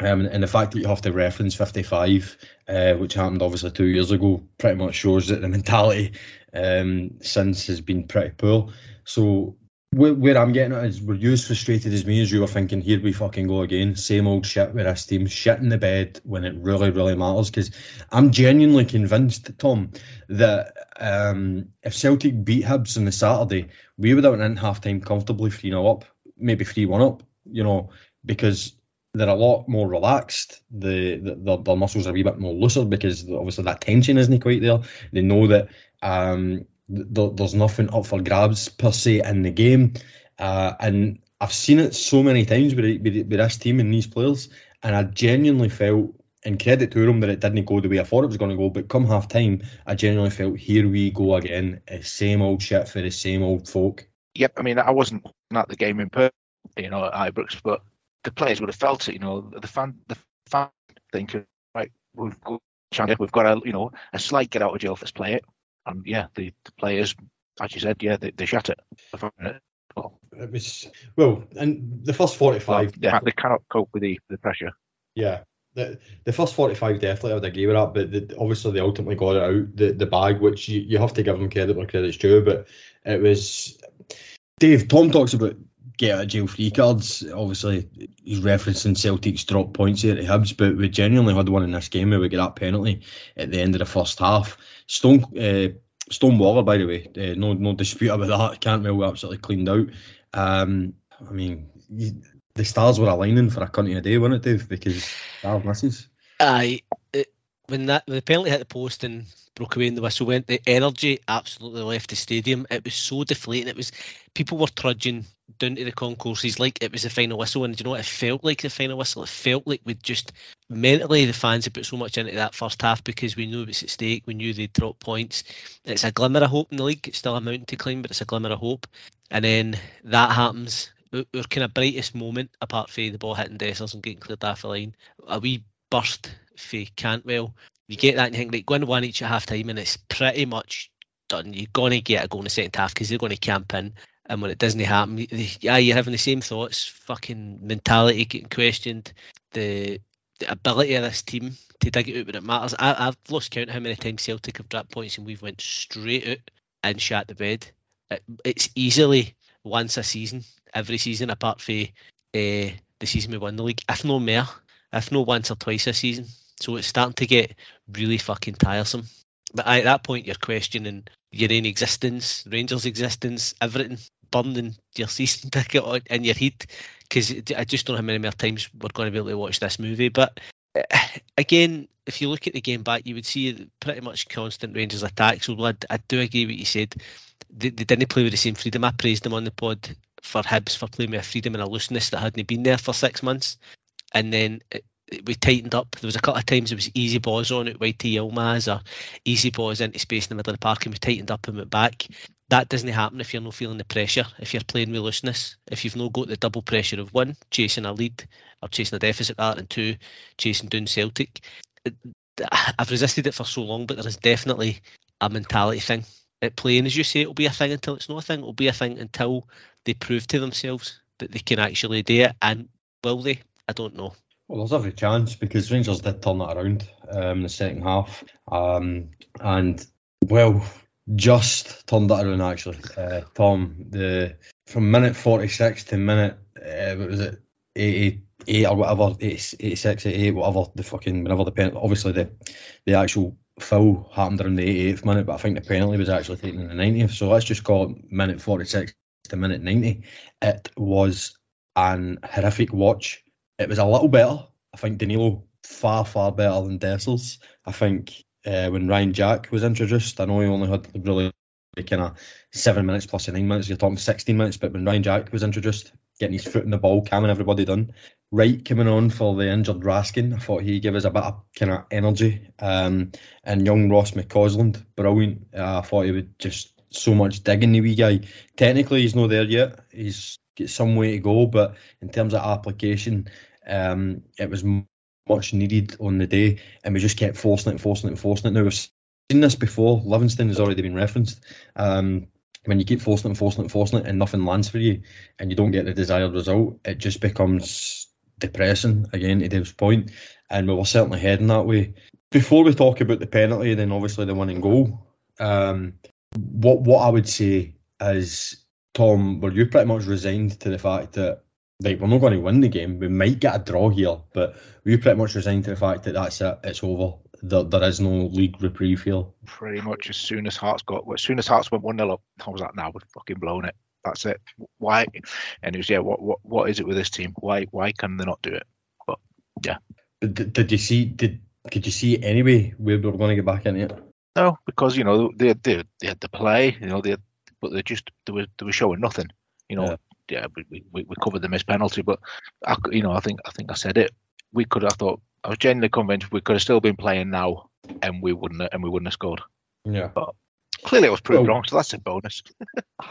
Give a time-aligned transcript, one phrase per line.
[0.00, 2.36] Um, and the fact that you have to reference 55,
[2.68, 6.12] uh, which happened obviously two years ago, pretty much shows that the mentality
[6.52, 8.72] um, since has been pretty poor.
[9.04, 9.56] So
[9.90, 12.46] where, where I'm getting at is, were you as frustrated as me as you were
[12.46, 15.78] thinking, here we fucking go again, same old shit with this team, shit in the
[15.78, 17.50] bed when it really, really matters?
[17.50, 17.70] Because
[18.10, 19.92] I'm genuinely convinced, Tom,
[20.28, 24.80] that um, if Celtic beat Hibs on the Saturday, we would have went in half
[24.80, 26.04] time comfortably 3 0 up,
[26.36, 27.90] maybe 3 1 up, you know,
[28.24, 28.74] because
[29.14, 30.60] they're a lot more relaxed.
[30.70, 34.18] The, the their, their muscles are a wee bit more looser because obviously that tension
[34.18, 34.80] isn't quite there.
[35.12, 35.68] They know that
[36.02, 39.94] um, th- there's nothing up for grabs per se in the game,
[40.38, 44.06] uh, and I've seen it so many times with, with, with this team and these
[44.06, 44.48] players,
[44.82, 46.14] and I genuinely felt.
[46.44, 48.52] And credit to them that it didn't go the way I thought it was going
[48.52, 48.70] to go.
[48.70, 51.80] But come half time, I genuinely felt here we go again.
[52.02, 54.06] Same old shit for the same old folk.
[54.34, 56.30] Yep, I mean I wasn't at the game in person,
[56.76, 57.82] you know, at Ibrox, but
[58.22, 59.14] the players would have felt it.
[59.14, 60.68] You know, the fan, the fan
[61.12, 62.60] thinking, right, we've got,
[63.18, 65.40] we've got a, you know, a slight get out of jail for play
[65.88, 67.14] and yeah, the, the players,
[67.60, 68.78] as you said, yeah, they, they shut it.
[70.40, 72.92] It was well, and the first forty-five.
[73.00, 74.70] Yeah, they cannot cope with the, the pressure.
[75.14, 75.40] Yeah,
[75.74, 79.14] the, the first 45 definitely I would agree with that, but the, obviously they ultimately
[79.14, 81.86] got it out the, the bag, which you, you have to give them credit where
[81.86, 82.44] credit's due.
[82.44, 82.66] But
[83.04, 83.78] it was
[84.58, 84.88] Dave.
[84.88, 85.56] Tom talks about
[85.98, 87.24] get of jail free cards.
[87.30, 87.88] Obviously,
[88.24, 91.72] he's referencing Celtic's drop points here at the Hibs, but we genuinely had one in
[91.72, 93.02] this game where we get that penalty
[93.36, 94.56] at the end of the first half.
[94.86, 95.68] Stone uh,
[96.10, 98.60] Stone Waller, by the way, uh, no no dispute about that.
[98.60, 99.88] Cantwell we absolutely cleaned out.
[100.32, 100.94] Um,
[101.28, 101.68] I mean,
[102.54, 104.68] the stars were aligning for a country a day, weren't it, Dave?
[104.68, 105.04] Because
[105.42, 106.08] Darv misses.
[106.40, 106.82] Aye,
[107.68, 110.60] when that the penalty hit the post and broke away and the whistle went, the
[110.66, 112.66] energy absolutely left the stadium.
[112.70, 113.68] It was so deflating.
[113.68, 113.92] It was
[114.34, 115.26] people were trudging
[115.58, 118.00] down to the concourses like it was the final whistle, and you know what?
[118.00, 119.22] It felt like the final whistle.
[119.22, 120.32] It felt like we'd just
[120.70, 123.68] mentally the fans had put so much into that first half because we knew it
[123.68, 124.24] was at stake.
[124.26, 125.44] We knew they'd drop points.
[125.84, 127.06] It's a glimmer of hope in the league.
[127.06, 128.86] It's still a mountain to climb, but it's a glimmer of hope.
[129.30, 130.90] And then that happens.
[131.12, 134.62] Our kind of brightest moment, apart from the ball hitting Dessers and getting cleared off
[134.62, 134.94] the line,
[135.26, 137.54] a wee burst for Cantwell.
[137.86, 139.78] You get that and you think, like, go and one each at half time, and
[139.78, 140.90] it's pretty much
[141.28, 141.52] done.
[141.52, 143.72] You're going to get a goal in the second half because they're going to camp
[143.74, 143.94] in.
[144.26, 145.26] And when it doesn't happen,
[145.60, 146.86] yeah, you're having the same thoughts.
[146.86, 149.12] Fucking mentality getting questioned.
[149.52, 150.00] The,
[150.38, 152.74] the ability of this team to dig it out when it matters.
[152.78, 156.28] I, have lost count how many times Celtic have dropped points and we've went straight
[156.28, 156.50] out
[156.82, 157.70] and shot the bed.
[158.10, 160.44] It, it's easily once a season,
[160.74, 161.86] every season, apart from
[162.34, 164.48] uh, the season we won the league, if no more,
[164.92, 166.26] if no once or twice a season.
[166.60, 167.54] So it's starting to get
[167.92, 169.06] really fucking tiresome.
[169.54, 173.98] But at that point, you're questioning your own existence, Rangers' existence, everything,
[174.30, 176.66] burning your season ticket on, in your head.
[177.08, 179.38] Because I just don't know how many more times we're going to be able to
[179.38, 180.10] watch this movie.
[180.10, 180.40] But
[181.38, 185.02] again, if you look at the game back, you would see pretty much constant Rangers
[185.02, 185.46] attacks.
[185.46, 186.94] So I, I do agree with what you said.
[187.50, 188.84] They, they didn't play with the same freedom.
[188.84, 189.88] I praised them on the pod
[190.22, 192.92] for Hibs for playing with a freedom and a looseness that hadn't been there for
[192.92, 193.58] six months.
[194.12, 194.84] And then it,
[195.24, 195.90] we tightened up.
[195.92, 198.82] There was a couple of times it was easy balls on it, Whitey Yilmaz, or
[199.24, 201.56] easy balls into space in the middle of the park, and we tightened up and
[201.56, 202.06] went back.
[202.50, 205.84] That doesn't happen if you're not feeling the pressure, if you're playing with looseness, if
[205.84, 208.26] you've not got the double pressure of one, chasing a lead
[208.62, 209.96] or chasing a deficit that, and two,
[210.38, 211.40] chasing down Celtic.
[212.78, 214.80] I've resisted it for so long, but there is definitely
[215.20, 216.04] a mentality thing
[216.40, 216.78] at play.
[216.78, 218.40] And as you say, it'll be a thing until it's not a thing.
[218.40, 219.48] It'll be a thing until
[219.84, 222.32] they prove to themselves that they can actually do it.
[222.40, 222.68] And
[223.02, 223.40] will they?
[223.66, 224.14] I don't know.
[224.48, 228.24] Well, there's every chance because Rangers did turn that around um, in the second half,
[228.50, 229.86] um, and
[230.24, 230.64] well,
[231.14, 232.78] just turned that around actually.
[232.96, 237.42] Uh, Tom, the from minute 46 to minute uh, what was it
[237.76, 241.78] 88 or whatever, 86, 88, whatever the fucking whenever the penalty.
[241.80, 242.30] Obviously, the
[242.86, 246.38] the actual foul happened around the 88th minute, but I think the penalty was actually
[246.38, 247.10] taken in the 90th.
[247.10, 248.94] So let's just call it minute 46
[249.28, 250.04] to minute 90.
[250.40, 251.36] It was
[251.76, 253.22] an horrific watch
[253.58, 254.44] it was a little better.
[254.72, 257.38] I think Danilo far far better than Dessers.
[257.64, 261.32] I think uh, when Ryan Jack was introduced, I know he only had really
[261.86, 262.18] kind of
[262.52, 263.68] seven minutes plus nine minutes.
[263.68, 266.78] You're talking 16 minutes, but when Ryan Jack was introduced, getting his foot in the
[266.78, 267.92] ball, calming everybody down.
[268.30, 270.34] Wright coming on for the injured Raskin.
[270.34, 272.48] I thought he gave us a bit of kind of energy.
[272.58, 273.12] Um,
[273.44, 275.46] and young Ross McCausland, brilliant.
[275.56, 278.20] Uh, I thought he would just so much digging the wee guy.
[278.56, 279.80] Technically, he's not there yet.
[279.90, 283.28] He's got some way to go, but in terms of application,
[283.68, 284.64] um, it was
[285.28, 288.50] much needed on the day, and we just kept forcing it, forcing it, and forcing
[288.50, 288.54] it.
[288.54, 290.02] Now we've seen this before.
[290.04, 291.40] Livingston has already been referenced.
[291.76, 292.28] Um,
[292.64, 295.02] when you keep forcing it, forcing it, and forcing it, and nothing lands for you,
[295.38, 300.10] and you don't get the desired result, it just becomes depressing, again, to Dave's point,
[300.50, 301.94] and we were certainly heading that way.
[302.30, 305.06] Before we talk about the penalty, and then obviously the winning goal,
[305.40, 305.94] um,
[306.34, 311.14] what what I would say is, Tom, were you pretty much resigned to the fact
[311.14, 311.42] that
[311.80, 312.98] like we're not going to win the game.
[312.98, 316.14] We might get a draw here, but we pretty much resigned to the fact that
[316.14, 316.58] that's it.
[316.64, 317.18] It's over.
[317.40, 319.24] There, there is no league reprieve here.
[319.46, 322.22] Pretty much as soon as Hearts got, as soon as Hearts went one 0 up,
[322.44, 323.76] I was like, "Now nah, we've fucking blown it.
[324.04, 324.40] That's it.
[324.78, 325.06] Why?"
[325.62, 327.32] And he was, "Yeah, what, what, what is it with this team?
[327.36, 328.66] Why, why can they not do it?"
[329.06, 329.20] But
[329.64, 329.76] yeah.
[330.20, 331.04] Did, did you see?
[331.04, 333.92] Did could you see anyway where we were going to get back into it?
[334.34, 337.16] No, because you know they they, they had to play, you know they,
[337.60, 339.28] but they just they were they were showing nothing.
[339.68, 339.96] You know, yeah
[340.30, 342.20] yeah, we, we, we covered the missed penalty, but
[342.66, 344.12] I, you know, I think I think I said it.
[344.52, 347.70] We could have thought I was genuinely convinced we could have still been playing now,
[348.02, 349.40] and we wouldn't have, and we wouldn't have scored.
[349.84, 350.34] Yeah, but
[350.84, 352.42] clearly it was proved well, wrong, so that's a bonus.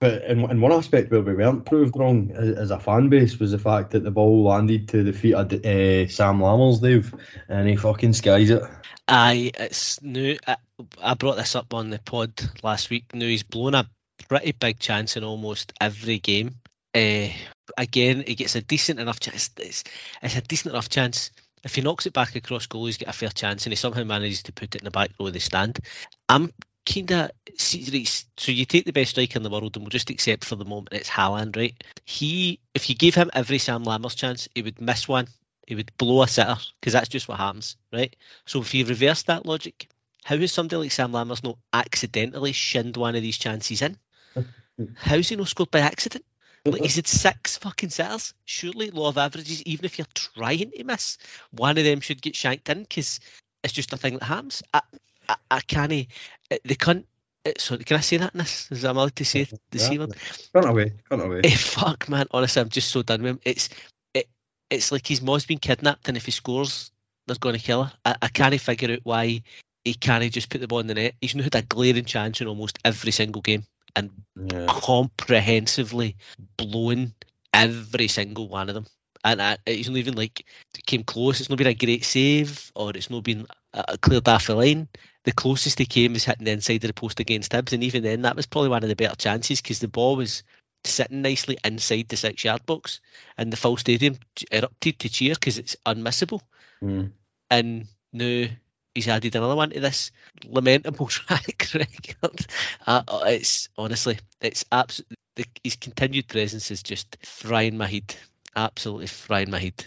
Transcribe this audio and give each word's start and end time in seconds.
but 0.00 0.24
in, 0.24 0.50
in 0.50 0.60
one 0.60 0.72
aspect 0.72 1.10
where 1.10 1.20
we 1.20 1.34
weren't 1.34 1.66
proved 1.66 1.96
wrong 1.96 2.32
as, 2.32 2.70
a 2.70 2.80
fan 2.80 3.08
base 3.08 3.38
was 3.38 3.52
the 3.52 3.58
fact 3.58 3.90
that 3.90 4.02
the 4.02 4.10
ball 4.10 4.44
landed 4.44 4.88
to 4.88 5.02
the 5.02 5.12
feet 5.12 5.34
of 5.34 5.52
uh, 5.52 6.08
Sam 6.08 6.40
Lammers, 6.40 6.80
Dave, 6.80 7.14
and 7.48 7.68
he 7.68 7.76
fucking 7.76 8.14
skies 8.14 8.50
it. 8.50 8.62
Aye, 9.06 9.50
it's 9.58 10.00
new. 10.02 10.38
I, 10.46 10.56
I 11.02 11.14
brought 11.14 11.36
this 11.36 11.56
up 11.56 11.74
on 11.74 11.90
the 11.90 11.98
pod 11.98 12.32
last 12.62 12.90
week. 12.90 13.06
Now 13.12 13.26
he's 13.26 13.42
blown 13.42 13.74
a 13.74 13.88
pretty 14.30 14.52
big 14.52 14.78
chance 14.78 15.16
in 15.16 15.24
almost 15.24 15.72
every 15.80 16.20
game. 16.20 16.54
Uh, 16.94 17.26
again, 17.76 18.22
he 18.24 18.36
gets 18.36 18.54
a 18.54 18.62
decent 18.62 19.00
enough 19.00 19.18
chance. 19.18 19.50
It's, 19.56 19.84
it's, 20.22 20.36
a 20.36 20.40
decent 20.40 20.72
enough 20.72 20.88
chance. 20.88 21.32
If 21.64 21.74
he 21.74 21.82
knocks 21.82 22.06
it 22.06 22.12
back 22.12 22.36
across 22.36 22.66
goal, 22.66 22.86
he's 22.86 22.96
got 22.96 23.08
a 23.08 23.12
fair 23.12 23.30
chance, 23.30 23.66
and 23.66 23.72
he 23.72 23.76
somehow 23.76 24.04
manages 24.04 24.44
to 24.44 24.52
put 24.52 24.76
it 24.76 24.82
in 24.82 24.84
the 24.84 24.92
back 24.92 25.10
row 25.18 25.26
of 25.26 25.32
the 25.32 25.40
stand. 25.40 25.80
I'm 26.28 26.52
kind 26.86 27.10
of 27.10 27.30
so 27.58 28.52
you 28.52 28.64
take 28.64 28.84
the 28.84 28.92
best 28.92 29.10
striker 29.10 29.36
in 29.36 29.42
the 29.42 29.50
world, 29.50 29.76
and 29.76 29.84
we'll 29.84 29.90
just 29.90 30.10
accept 30.10 30.44
for 30.44 30.54
the 30.54 30.64
moment 30.64 30.90
it's 30.92 31.10
Haaland, 31.10 31.56
right? 31.56 31.74
He, 32.06 32.60
if 32.72 32.88
you 32.88 32.94
gave 32.94 33.16
him 33.16 33.30
every 33.34 33.58
Sam 33.58 33.84
Lammers 33.84 34.16
chance, 34.16 34.48
he 34.54 34.62
would 34.62 34.80
miss 34.80 35.08
one. 35.08 35.26
He 35.66 35.74
would 35.74 35.90
blow 35.98 36.22
a 36.22 36.28
sitter 36.28 36.56
because 36.80 36.92
that's 36.92 37.08
just 37.08 37.28
what 37.28 37.38
happens, 37.38 37.76
right? 37.92 38.14
So 38.46 38.60
if 38.60 38.74
you 38.74 38.86
reverse 38.86 39.24
that 39.24 39.44
logic, 39.44 39.88
how 40.24 40.36
has 40.36 40.52
somebody 40.52 40.76
like 40.76 40.92
Sam 40.92 41.12
Lammers 41.12 41.42
not 41.42 41.58
accidentally 41.72 42.52
shinned 42.52 42.96
one 42.96 43.16
of 43.16 43.22
these 43.22 43.38
chances 43.38 43.82
in? 43.82 43.96
How's 44.96 45.28
he 45.28 45.36
not 45.36 45.48
scored 45.48 45.70
by 45.70 45.80
accident? 45.80 46.24
Like 46.64 46.82
he's 46.82 46.96
had 46.96 47.06
six 47.06 47.56
fucking 47.56 47.90
sitters. 47.90 48.34
Surely, 48.44 48.90
law 48.90 49.08
of 49.08 49.18
averages, 49.18 49.62
even 49.62 49.86
if 49.86 49.98
you're 49.98 50.06
trying 50.14 50.70
to 50.72 50.84
miss, 50.84 51.16
one 51.52 51.78
of 51.78 51.84
them 51.84 52.00
should 52.00 52.20
get 52.20 52.36
shanked 52.36 52.68
in 52.68 52.82
because 52.82 53.20
it's 53.64 53.72
just 53.72 53.92
a 53.92 53.96
thing 53.96 54.14
that 54.14 54.24
happens. 54.24 54.62
I, 54.72 54.82
I, 55.28 55.36
I 55.50 55.60
can't. 55.60 56.06
Uh, 56.50 56.56
they 56.64 56.74
can't. 56.74 57.06
Uh, 57.46 57.52
sorry, 57.56 57.84
can 57.84 57.96
I 57.96 58.00
say 58.00 58.18
that 58.18 58.34
in 58.34 58.38
this? 58.38 58.70
Is 58.70 58.82
that 58.82 58.92
allowed 58.92 59.16
to 59.16 59.24
say 59.24 59.48
the 59.70 59.78
C 59.78 59.98
word? 59.98 60.14
Run 60.52 60.66
away, 60.66 60.92
run 61.10 61.20
away. 61.20 61.40
Hey, 61.44 61.54
fuck, 61.54 62.08
man. 62.10 62.26
Honestly, 62.30 62.60
I'm 62.60 62.68
just 62.68 62.90
so 62.90 63.02
done 63.02 63.22
with 63.22 63.30
him. 63.30 63.40
It's 63.44 63.70
it, 64.12 64.28
it's 64.68 64.92
like 64.92 65.06
his 65.06 65.22
mom's 65.22 65.46
been 65.46 65.58
kidnapped, 65.58 66.08
and 66.08 66.16
if 66.18 66.26
he 66.26 66.30
scores, 66.30 66.90
they're 67.26 67.36
going 67.36 67.56
to 67.56 67.62
kill 67.62 67.84
her. 67.84 67.92
I, 68.04 68.16
I 68.20 68.28
can't 68.28 68.60
figure 68.60 68.92
out 68.92 69.00
why 69.04 69.42
he 69.82 69.94
can't 69.94 70.30
just 70.30 70.50
put 70.50 70.60
the 70.60 70.68
ball 70.68 70.80
in 70.80 70.88
the 70.88 70.94
net. 70.94 71.14
He's 71.22 71.34
now 71.34 71.44
had 71.44 71.54
a 71.54 71.62
glaring 71.62 72.04
chance 72.04 72.42
in 72.42 72.48
almost 72.48 72.78
every 72.84 73.12
single 73.12 73.40
game 73.40 73.64
and 73.96 74.10
yeah. 74.36 74.66
comprehensively 74.68 76.16
blowing 76.56 77.14
every 77.52 78.08
single 78.08 78.48
one 78.48 78.68
of 78.68 78.74
them. 78.74 78.86
And 79.22 79.42
I, 79.42 79.58
it's 79.66 79.88
not 79.88 79.98
even 79.98 80.14
like 80.14 80.46
it 80.76 80.86
came 80.86 81.04
close. 81.04 81.40
It's 81.40 81.50
not 81.50 81.58
been 81.58 81.66
a 81.66 81.74
great 81.74 82.04
save, 82.04 82.72
or 82.74 82.90
it's 82.94 83.10
not 83.10 83.22
been 83.22 83.46
a, 83.74 83.98
cleared 83.98 84.28
off 84.28 84.46
the 84.46 84.54
line. 84.54 84.88
The 85.24 85.32
closest 85.32 85.78
he 85.78 85.84
came 85.84 86.14
was 86.14 86.24
hitting 86.24 86.46
the 86.46 86.52
inside 86.52 86.82
of 86.84 86.88
the 86.88 86.94
post 86.94 87.20
against 87.20 87.52
Hibs, 87.52 87.72
and 87.72 87.84
even 87.84 88.02
then, 88.02 88.22
that 88.22 88.36
was 88.36 88.46
probably 88.46 88.70
one 88.70 88.82
of 88.82 88.88
the 88.88 88.96
better 88.96 89.16
chances 89.16 89.60
because 89.60 89.78
the 89.78 89.88
ball 89.88 90.16
was 90.16 90.42
sitting 90.84 91.20
nicely 91.20 91.58
inside 91.62 92.08
the 92.08 92.16
six 92.16 92.44
yard 92.44 92.64
box, 92.64 93.00
and 93.36 93.52
the 93.52 93.58
full 93.58 93.76
stadium 93.76 94.16
erupted 94.50 94.98
to 95.00 95.10
cheer 95.10 95.34
because 95.34 95.58
it's 95.58 95.76
unmissable. 95.84 96.40
Mm. 96.82 97.10
And 97.50 97.86
now 98.14 98.46
he's 99.00 99.08
added 99.08 99.34
another 99.34 99.56
one 99.56 99.70
to 99.70 99.80
this 99.80 100.12
lamentable 100.44 101.06
track 101.08 101.66
record. 101.74 102.46
Uh, 102.86 103.02
it's 103.26 103.70
honestly, 103.78 104.18
it's 104.42 104.66
absolutely 104.70 105.16
his 105.64 105.76
continued 105.76 106.28
presence 106.28 106.70
is 106.70 106.82
just 106.82 107.16
frying 107.24 107.78
my 107.78 107.86
head, 107.86 108.14
absolutely 108.54 109.06
frying 109.06 109.50
my 109.50 109.58
head. 109.58 109.84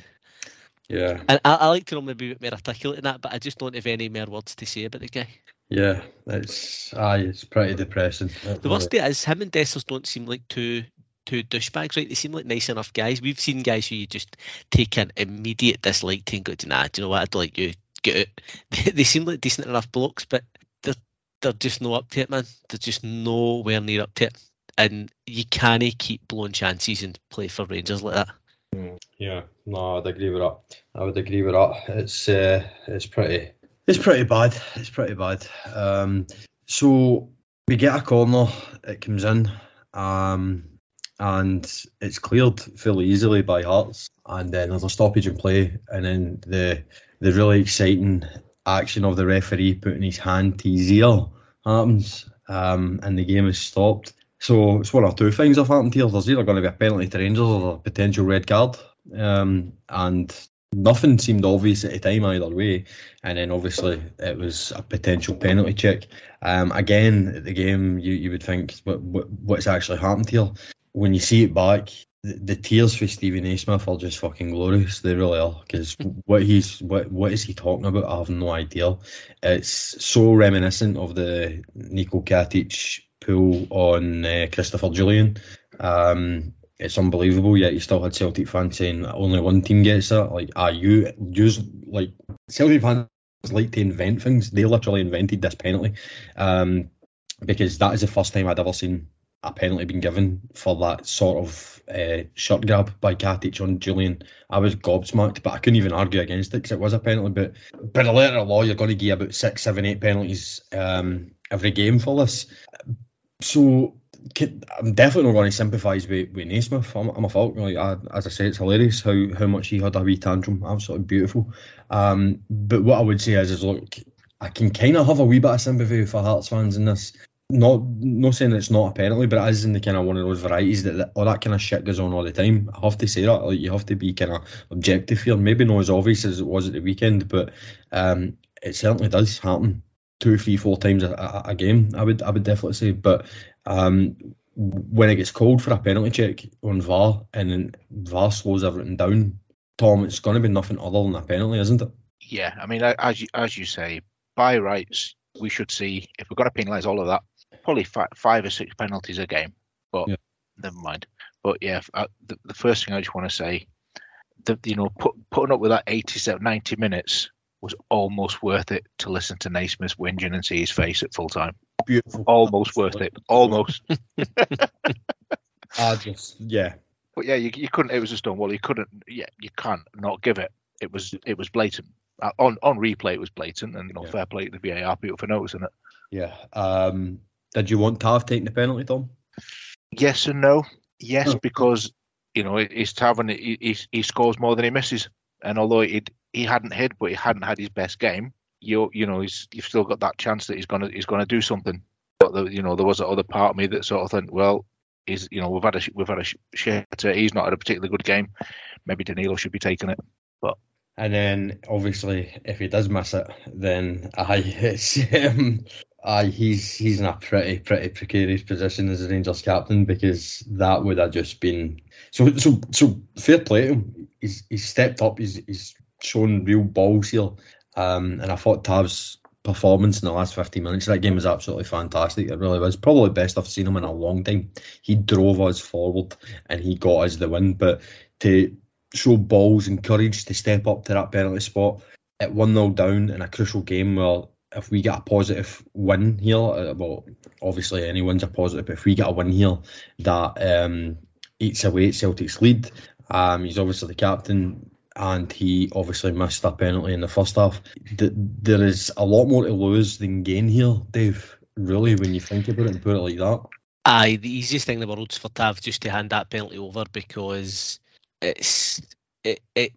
Yeah, 0.90 1.22
and 1.28 1.40
I, 1.46 1.56
I 1.56 1.68
like 1.68 1.86
to 1.86 1.96
know 1.96 2.14
be 2.14 2.32
a 2.32 2.36
bit 2.36 2.42
more 2.42 2.52
articulate 2.54 2.98
than 2.98 3.04
that, 3.04 3.22
but 3.22 3.34
I 3.34 3.38
just 3.38 3.60
don't 3.60 3.76
have 3.76 3.86
any 3.86 4.10
more 4.10 4.26
words 4.26 4.56
to 4.56 4.66
say 4.66 4.86
about 4.86 5.02
the 5.02 5.08
guy. 5.08 5.28
Yeah, 5.70 6.02
it's 6.26 6.94
aye, 6.94 7.20
it's 7.20 7.44
pretty 7.44 7.76
depressing. 7.76 8.32
The 8.44 8.70
worst 8.70 8.90
bit 8.90 9.04
is 9.06 9.24
him 9.24 9.44
and 9.44 9.52
Dessers 9.52 9.86
don't 9.86 10.08
seem 10.08 10.26
like 10.26 10.48
two 10.48 10.84
two 11.26 11.44
douchebags, 11.44 11.96
right? 11.96 12.10
They 12.10 12.16
seem 12.16 12.32
like 12.32 12.46
nice 12.46 12.70
enough 12.70 12.92
guys. 12.94 13.22
We've 13.22 13.40
seen 13.40 13.62
guys 13.62 13.88
who 13.88 13.96
you 13.96 14.08
just 14.08 14.36
take 14.72 14.98
an 14.98 15.12
immediate 15.16 15.82
dislike 15.82 16.26
to 16.26 16.36
and 16.36 16.46
go, 16.46 16.54
nah, 16.66 16.88
do 16.92 17.02
you 17.02 17.06
know 17.06 17.10
what? 17.10 17.22
I 17.22 17.26
don't 17.26 17.42
like 17.42 17.58
you 17.58 17.74
get 18.04 18.30
They, 18.72 18.92
they 18.92 19.04
seem 19.04 19.26
like 19.26 19.42
decent 19.42 19.68
enough 19.68 19.92
blokes, 19.92 20.26
but 20.26 20.44
they're 20.84 20.96
they're 21.42 21.54
just 21.54 21.82
no 21.82 21.94
up 21.94 22.10
to 22.12 22.22
it, 22.22 22.30
man. 22.30 22.46
They're 22.70 22.78
just 22.78 23.04
nowhere 23.04 23.82
near 23.82 24.04
up 24.04 24.14
to 24.16 24.26
it, 24.26 24.38
and 24.78 25.12
you 25.26 25.46
can't 25.46 25.84
keep 25.98 26.28
blowing 26.28 26.52
chances 26.52 27.04
and 27.04 27.18
play 27.30 27.48
for 27.48 27.66
Rangers 27.66 28.04
like 28.04 28.16
that. 28.16 28.30
Mm, 28.76 29.00
yeah, 29.18 29.42
no, 29.66 29.98
I'd 29.98 30.08
agree 30.08 30.30
with 30.30 30.42
that. 30.42 30.58
I 30.96 31.04
would 31.04 31.18
agree 31.18 31.42
with 31.42 31.54
that. 31.54 31.84
It's 31.88 32.30
uh, 32.30 32.68
it's 32.88 33.06
pretty 33.06 33.52
it's 33.88 33.98
pretty 33.98 34.24
bad. 34.24 34.56
It's 34.76 34.90
pretty 34.90 35.16
bad. 35.16 35.46
Um, 35.74 36.28
so 36.66 37.30
we 37.68 37.76
get 37.76 37.96
a 37.96 38.02
corner. 38.02 38.48
It 38.84 39.02
comes 39.02 39.24
in. 39.24 39.50
Um, 39.94 40.74
and 41.20 41.72
it's 42.02 42.20
cleared 42.20 42.60
fairly 42.60 43.06
easily 43.06 43.44
by 43.44 43.64
Hearts, 43.64 44.10
and 44.26 44.52
then 44.52 44.70
there's 44.70 44.84
a 44.84 44.90
stoppage 44.90 45.28
in 45.28 45.38
play, 45.38 45.78
and 45.88 46.06
then 46.06 46.40
the 46.46 46.84
the 47.24 47.32
really 47.32 47.62
exciting 47.62 48.26
action 48.66 49.06
of 49.06 49.16
the 49.16 49.26
referee 49.26 49.76
putting 49.76 50.02
his 50.02 50.18
hand 50.18 50.60
to 50.60 50.70
his 50.70 50.92
ear 50.92 51.26
happens, 51.66 52.30
um, 52.50 53.00
and 53.02 53.18
the 53.18 53.24
game 53.24 53.48
is 53.48 53.58
stopped. 53.58 54.12
So 54.40 54.82
it's 54.82 54.94
one 54.94 55.06
or 55.06 55.14
two 55.14 55.32
things 55.32 55.56
have 55.56 55.70
happened 55.70 55.94
here. 55.94 56.08
There's 56.08 56.30
either 56.30 56.44
going 56.44 56.58
to 56.58 56.62
be 56.62 56.68
a 56.68 56.74
penalty 56.74 57.08
to 57.08 57.18
Rangers 57.18 57.48
or 57.48 57.76
a 57.76 57.78
potential 57.78 58.26
red 58.26 58.46
card, 58.46 58.78
um, 59.18 59.72
and 59.88 60.36
nothing 60.74 61.18
seemed 61.18 61.46
obvious 61.46 61.86
at 61.86 61.92
the 61.92 62.00
time 62.00 62.26
either 62.26 62.50
way. 62.50 62.84
And 63.24 63.38
then 63.38 63.52
obviously 63.52 64.04
it 64.20 64.38
was 64.38 64.74
a 64.76 64.82
potential 64.82 65.36
penalty 65.36 65.76
check. 65.76 66.08
Um, 66.42 66.74
again, 66.74 67.42
the 67.46 67.54
game 67.54 68.00
you, 68.00 68.16
you 68.16 68.32
would 68.32 68.44
think 68.44 68.74
what, 68.84 69.00
what, 69.00 69.30
what's 69.30 69.68
actually 69.68 70.00
happened 70.00 70.30
here. 70.30 70.52
When 70.92 71.14
you 71.14 71.22
see 71.22 71.44
it 71.46 71.54
back, 71.54 71.90
the, 72.24 72.56
tears 72.56 72.96
for 72.96 73.08
Steven 73.08 73.44
Naismith 73.44 73.88
are 73.88 73.98
just 73.98 74.20
fucking 74.20 74.52
glorious. 74.52 75.02
They 75.02 75.14
really 75.14 75.40
are 75.40 75.62
because 75.62 75.96
what 76.26 76.44
he's 76.44 76.82
what 76.82 77.12
what 77.12 77.34
is 77.34 77.44
he 77.44 77.54
talking 77.54 77.86
about? 77.86 78.06
I 78.06 78.18
have 78.18 78.30
no 78.30 78.50
idea. 78.50 78.98
It's 79.42 80.04
so 80.04 80.34
reminiscent 80.34 80.98
of 80.98 81.16
the 81.16 81.64
Niko 81.78 82.24
Katic 82.24 83.02
pull 83.20 83.68
on 83.70 84.26
uh, 84.26 84.48
Christopher 84.52 84.90
Jullien. 84.90 85.40
Um, 85.80 86.54
it's 86.80 86.98
unbelievable. 86.98 87.58
Yet 87.58 87.74
you 87.74 87.80
still 87.80 88.02
had 88.02 88.16
Celtic 88.16 88.48
fans 88.48 88.78
saying 88.78 89.06
only 89.06 89.40
one 89.42 89.62
team 89.62 89.84
gets 89.84 90.12
it. 90.12 90.22
Like, 90.22 90.52
are 90.56 90.72
you 90.72 91.12
use 91.32 91.60
like 91.88 92.12
Celtic 92.50 92.82
fans 92.82 93.08
like 93.52 93.72
to 93.72 93.82
invent 93.82 94.22
things. 94.22 94.52
They 94.52 94.66
literally 94.66 95.02
invented 95.02 95.42
this 95.42 95.56
penalty. 95.56 95.96
Um, 96.38 96.90
because 97.44 97.78
that 97.80 97.94
is 97.94 98.02
the 98.02 98.08
first 98.08 98.34
time 98.34 98.48
I'd 98.48 98.60
ever 98.60 98.72
seen 98.72 99.08
a 99.44 99.52
penalty 99.52 99.86
been 99.86 100.00
given 100.00 100.42
for 100.56 100.76
that 100.78 101.06
sort 101.06 101.46
of 101.46 101.82
uh, 101.94 102.24
shirt 102.34 102.66
grab 102.66 103.00
by 103.02 103.14
Katic 103.16 103.62
on 103.62 103.80
Jullien. 103.80 104.24
I 104.50 104.60
was 104.60 104.76
gobsmacked, 104.76 105.44
but 105.44 105.54
I 105.54 105.58
couldn't 105.58 105.78
even 105.78 105.92
argue 105.92 106.22
against 106.22 106.54
it 106.54 106.58
because 106.58 106.72
it 106.72 106.80
was 106.80 106.94
a 106.94 107.00
penalty. 107.00 107.34
But 107.34 107.94
by 107.94 108.04
the 108.04 108.14
letter 108.14 108.38
of 108.38 108.48
law, 108.48 108.64
you're 108.64 108.76
going 108.76 108.90
to 108.90 108.96
give 108.96 109.20
about 109.20 109.36
six, 109.36 109.62
seven, 109.62 109.86
eight 109.86 110.00
penalties 110.00 110.62
um, 110.72 111.32
every 111.52 111.72
game 111.72 112.00
for 112.00 112.18
this. 112.22 112.46
So 113.42 113.98
I'm 114.80 114.94
definitely 114.94 115.32
not 115.32 115.38
going 115.38 115.52
to 115.52 115.58
sympathise 115.58 116.08
with, 116.08 116.32
with 116.32 116.48
Naismith. 116.48 116.96
I'm, 116.96 117.10
I'm 117.10 117.26
a 117.26 117.30
fault. 117.30 117.58
Like, 117.58 117.76
I, 117.76 117.98
as 118.14 118.26
I 118.26 118.30
say, 118.30 118.48
it's 118.48 118.58
hilarious 118.58 119.02
how, 119.02 119.28
how 119.38 119.48
much 119.48 119.68
he 119.68 119.80
had 119.80 119.98
a 119.98 120.02
wee 120.02 120.18
tantrum. 120.18 120.64
Absolutely 120.66 121.06
beautiful. 121.06 121.52
Um, 121.90 122.40
but 122.50 122.84
what 122.84 123.00
I 123.00 123.02
would 123.02 123.20
say 123.20 123.34
is, 123.34 123.52
is 123.52 123.64
look, 123.64 123.96
I 124.40 124.50
can 124.50 124.72
kind 124.72 124.96
of 124.96 125.08
have 125.08 125.20
a 125.20 125.26
wee 125.26 125.40
bit 125.40 125.52
of 125.52 125.62
sympathy 125.62 126.06
for 126.06 126.22
Hearts 126.22 126.48
fans 126.48 126.78
in 126.78 126.86
this 126.86 127.12
not 127.54 127.84
not 127.86 128.36
saying 128.36 128.52
it's 128.54 128.70
not 128.70 128.90
a 128.90 128.94
penalty, 128.94 129.28
but 129.28 129.46
it 129.48 129.52
is 129.52 129.66
in 129.66 129.74
the 129.74 129.80
kind 129.80 129.98
of 129.98 130.06
one 130.06 130.18
of 130.18 130.26
those 130.26 130.42
varieties 130.42 130.84
that, 130.84 130.94
that 130.94 131.12
all 131.16 131.26
that 131.26 131.42
kind 131.42 131.54
of 131.54 131.62
shit 131.62 131.86
goes 131.86 132.00
on 132.00 132.14
all 132.14 132.24
the 132.24 132.32
time. 132.32 132.70
I 132.74 132.80
have 132.82 132.98
to 133.00 133.08
say 133.08 133.22
that, 133.22 133.46
like 133.46 133.60
you 133.60 133.72
have 133.72 133.86
to 133.88 133.96
be 133.96 134.14
kind 134.14 134.32
of 134.32 134.44
objective 134.72 135.22
here. 135.22 135.38
Maybe 135.38 135.66
not 135.66 135.80
as 135.80 135.90
obvious 135.90 136.26
as 136.26 136.40
it 136.40 136.46
was 136.46 136.68
at 136.68 136.74
the 136.74 136.80
weekend, 136.80 137.28
but 137.28 137.52
um, 137.92 138.38
it 138.62 138.76
certainly 138.76 139.10
does 139.10 139.38
happen 139.38 139.84
two, 140.20 140.38
three, 140.38 140.58
four 140.58 140.78
times 140.78 141.04
a, 141.04 141.12
a, 141.12 141.50
a 141.50 141.56
game. 141.56 141.90
I 141.96 142.04
would 142.04 142.22
I 142.22 142.32
would 142.32 142.44
definitely 142.44 142.74
say, 142.74 142.92
but 142.92 143.26
um, 143.66 144.16
when 144.56 145.10
it 145.10 145.16
gets 145.16 145.32
called 145.32 145.62
for 145.62 145.72
a 145.72 145.78
penalty 145.78 146.12
check 146.12 146.46
on 146.62 146.82
VAR 146.82 147.26
and 147.34 147.52
then 147.52 147.76
VAR 147.92 148.32
slows 148.32 148.64
everything 148.64 148.98
down, 148.98 149.40
Tom, 149.78 150.06
it's 150.06 150.20
going 150.20 150.36
to 150.36 150.42
be 150.42 150.50
nothing 150.50 150.80
other 150.80 151.04
than 151.04 151.16
a 151.16 151.22
penalty, 151.22 151.60
isn't 151.60 151.82
it? 151.82 151.90
Yeah, 152.22 152.54
I 152.60 152.68
mean, 152.68 152.82
as 152.82 153.22
you 153.22 153.28
as 153.34 153.58
you 153.58 153.66
say, 153.66 154.02
by 154.36 154.58
rights, 154.58 155.16
we 155.40 155.50
should 155.50 155.72
see 155.72 156.08
if 156.20 156.30
we're 156.30 156.36
going 156.36 156.50
to 156.50 156.64
penalise 156.64 156.86
all 156.86 157.02
of 157.02 157.08
that, 157.08 157.24
probably 157.64 157.84
five, 157.84 158.10
five 158.16 158.46
or 158.46 158.50
six 158.50 158.74
penalties 158.76 159.20
a 159.20 159.28
game. 159.28 159.54
But 159.92 160.10
yeah. 160.10 160.16
never 160.62 160.76
mind. 160.76 161.08
But 161.44 161.58
yeah, 161.62 161.82
uh, 161.94 162.08
the, 162.26 162.38
the 162.46 162.54
first 162.54 162.86
thing 162.86 162.94
I 162.94 163.02
just 163.02 163.14
want 163.16 163.30
to 163.30 163.36
say, 163.36 163.68
that 164.46 164.66
you 164.66 164.76
know, 164.76 164.90
put, 164.90 165.16
putting 165.30 165.54
up 165.54 165.60
with 165.60 165.72
that 165.72 165.84
87, 165.88 166.44
90 166.44 166.76
minutes 166.78 167.30
was 167.62 167.76
almost 167.90 168.44
worth 168.44 168.72
it 168.72 168.86
to 169.00 169.10
listen 169.10 169.38
to 169.40 169.50
Naismith 169.50 169.98
whinging 169.98 170.34
and 170.34 170.44
see 170.44 170.60
his 170.60 170.72
face 170.72 171.02
at 171.02 171.14
full 171.14 171.30
time. 171.30 171.56
Beautiful. 171.86 172.24
Almost 172.28 172.76
worth 172.76 173.00
it. 173.02 173.14
Almost. 173.30 173.82
I 175.78 175.96
just, 175.96 176.40
yeah. 176.40 176.74
But 177.16 177.26
yeah, 177.26 177.36
you, 177.36 177.52
you 177.56 177.70
couldn't. 177.70 177.92
It 177.92 178.00
was 178.00 178.12
a 178.12 178.18
stone 178.18 178.38
wall. 178.38 178.52
You 178.52 178.60
couldn't. 178.60 178.90
Yeah, 179.08 179.28
you 179.40 179.50
can't 179.56 179.82
not 179.96 180.22
give 180.22 180.40
it. 180.40 180.52
It 180.82 180.92
was 180.92 181.14
it 181.26 181.38
was 181.38 181.50
blatant. 181.50 181.88
Uh, 182.22 182.32
on 182.40 182.58
on 182.64 182.78
replay, 182.78 183.14
it 183.14 183.20
was 183.20 183.30
blatant, 183.30 183.76
and 183.76 183.90
you 183.90 183.94
know, 183.94 184.06
yeah. 184.06 184.12
fair 184.12 184.26
play 184.26 184.46
to 184.46 184.58
the 184.58 184.72
VAR 184.72 184.98
people 184.98 185.18
for 185.18 185.28
noticing 185.28 185.64
it. 185.64 185.72
Yeah. 186.12 186.34
Um. 186.54 187.20
Did 187.54 187.70
you 187.70 187.78
want 187.78 188.00
to 188.00 188.24
taking 188.26 188.46
the 188.46 188.52
penalty, 188.52 188.84
Tom? 188.84 189.10
Yes 189.92 190.28
and 190.28 190.42
no. 190.42 190.64
Yes, 191.00 191.30
oh. 191.30 191.40
because 191.42 191.92
you 192.34 192.44
know 192.44 192.58
he's 192.58 192.94
Taven. 192.94 193.30
He, 193.30 193.58
he, 193.60 193.78
he 193.92 194.02
scores 194.02 194.40
more 194.40 194.56
than 194.56 194.66
he 194.66 194.72
misses, 194.72 195.10
and 195.44 195.60
although 195.60 195.82
he 195.82 196.04
he 196.32 196.46
hadn't 196.46 196.74
hit, 196.74 196.94
but 197.00 197.10
he 197.10 197.16
hadn't 197.16 197.44
had 197.44 197.60
his 197.60 197.70
best 197.70 198.00
game, 198.00 198.34
you 198.60 198.90
you 198.94 199.06
know 199.06 199.22
he's 199.22 199.48
you've 199.54 199.66
still 199.66 199.84
got 199.84 200.00
that 200.00 200.18
chance 200.18 200.48
that 200.48 200.56
he's 200.56 200.66
gonna 200.66 200.90
he's 200.90 201.06
gonna 201.06 201.26
do 201.26 201.42
something. 201.42 201.82
But 202.20 202.34
the, 202.34 202.46
you 202.46 202.64
know 202.64 202.76
there 202.76 202.86
was 202.86 203.00
that 203.00 203.08
other 203.08 203.24
part 203.24 203.52
of 203.52 203.58
me 203.58 203.68
that 203.68 203.86
sort 203.86 204.04
of 204.04 204.12
think, 204.12 204.32
well, 204.32 204.66
he's 205.06 205.28
you 205.32 205.42
know 205.42 205.50
we've 205.50 205.64
had 205.64 205.76
a 205.76 205.82
we've 205.94 206.08
had 206.08 206.20
a 206.20 206.58
share. 206.58 206.86
He's 207.02 207.34
not 207.34 207.46
had 207.46 207.54
a 207.54 207.58
particularly 207.58 207.90
good 207.90 208.04
game. 208.04 208.30
Maybe 208.86 209.04
Danilo 209.04 209.36
should 209.36 209.52
be 209.52 209.60
taking 209.60 209.90
it, 209.90 210.00
but. 210.42 210.58
And 210.96 211.12
then 211.12 211.60
obviously, 211.68 212.40
if 212.46 212.60
he 212.60 212.68
does 212.68 212.88
miss 212.88 213.16
it, 213.16 213.26
then 213.52 214.12
I 214.18 214.38
it's 214.38 215.00
um, 215.12 215.66
aye, 216.04 216.26
he's 216.26 216.74
he's 216.76 217.00
in 217.00 217.06
a 217.06 217.14
pretty 217.14 217.60
pretty 217.60 217.90
precarious 217.90 218.44
position 218.44 218.90
as 218.90 219.04
a 219.04 219.10
Rangers 219.10 219.42
captain 219.42 219.86
because 219.86 220.44
that 220.52 220.84
would 220.84 220.98
have 220.98 221.12
just 221.12 221.40
been 221.40 221.82
so 222.12 222.36
so 222.36 222.60
so 222.72 223.02
fair 223.18 223.40
play 223.40 223.68
to 223.68 223.74
him. 223.74 224.08
He's 224.20 224.44
he's 224.50 224.66
stepped 224.66 225.02
up. 225.02 225.20
He's 225.20 225.36
he's 225.36 225.76
shown 226.02 226.46
real 226.46 226.64
balls 226.64 227.10
here. 227.10 227.30
Um, 227.76 228.20
and 228.20 228.32
I 228.32 228.36
thought 228.36 228.64
Tav's 228.64 229.18
performance 229.42 230.02
in 230.02 230.06
the 230.06 230.14
last 230.14 230.36
15 230.36 230.64
minutes 230.64 230.88
of 230.88 230.94
that 230.94 231.00
game 231.00 231.16
was 231.16 231.26
absolutely 231.26 231.66
fantastic. 231.66 232.30
It 232.30 232.40
really 232.40 232.60
was. 232.60 232.76
Probably 232.76 233.10
the 233.10 233.14
best 233.14 233.38
I've 233.38 233.48
seen 233.48 233.68
him 233.68 233.78
in 233.78 233.84
a 233.84 233.92
long 233.92 234.24
time. 234.24 234.52
He 234.82 234.96
drove 234.96 235.42
us 235.42 235.60
forward 235.60 236.16
and 236.48 236.62
he 236.62 236.76
got 236.76 237.02
us 237.02 237.18
the 237.18 237.28
win. 237.28 237.56
But 237.56 237.82
to 238.22 238.56
show 238.94 239.18
balls 239.18 239.68
and 239.68 239.84
courage 239.84 240.26
to 240.26 240.34
step 240.34 240.68
up 240.68 240.86
to 240.86 240.94
that 240.94 241.12
penalty 241.12 241.42
spot 241.42 241.82
at 242.20 242.34
1 242.34 242.54
0 242.54 242.70
down 242.70 243.10
in 243.10 243.22
a 243.22 243.28
crucial 243.28 243.62
game 243.62 243.96
where 243.96 244.24
if 244.56 244.70
we 244.70 244.82
get 244.82 244.98
a 244.98 245.02
positive 245.02 245.64
win 245.74 246.18
here, 246.18 246.38
uh, 246.38 246.74
well, 246.74 247.06
obviously 247.42 247.88
any 247.88 248.02
win's 248.02 248.24
a 248.24 248.28
positive, 248.28 248.66
but 248.66 248.74
if 248.74 248.86
we 248.86 248.96
get 248.96 249.08
a 249.08 249.12
win 249.12 249.32
here, 249.32 249.58
that 250.00 250.64
um, 250.66 250.98
eats 251.40 251.64
away 251.64 251.90
at 251.90 251.96
Celtic's 251.96 252.42
lead. 252.42 252.72
Um, 253.10 253.44
he's 253.44 253.60
obviously 253.60 253.90
the 253.90 253.96
captain 253.96 254.70
and 254.96 255.32
he 255.32 255.72
obviously 255.76 256.12
missed 256.12 256.44
a 256.44 256.52
penalty 256.52 256.94
in 256.94 257.02
the 257.02 257.08
first 257.08 257.36
half. 257.36 257.62
There 257.98 258.64
is 258.64 258.92
a 258.96 259.06
lot 259.06 259.26
more 259.26 259.46
to 259.46 259.54
lose 259.54 259.98
than 259.98 260.24
gain 260.24 260.48
here, 260.48 260.76
Dave. 260.92 261.38
Really, 261.56 261.96
when 261.96 262.14
you 262.14 262.20
think 262.20 262.48
about 262.48 262.66
it 262.66 262.72
and 262.72 262.82
put 262.82 262.96
it 262.96 263.00
like 263.00 263.18
that. 263.18 263.42
Aye, 263.86 264.16
the 264.16 264.32
easiest 264.32 264.66
thing 264.66 264.76
in 264.76 264.80
the 264.80 264.88
world 264.88 265.12
for 265.12 265.30
Tav 265.30 265.62
just 265.62 265.82
to 265.82 265.90
hand 265.90 266.12
that 266.12 266.30
penalty 266.30 266.58
over 266.58 266.86
because 266.92 267.80
it's 268.22 268.82
it, 269.24 269.42
it 269.54 269.74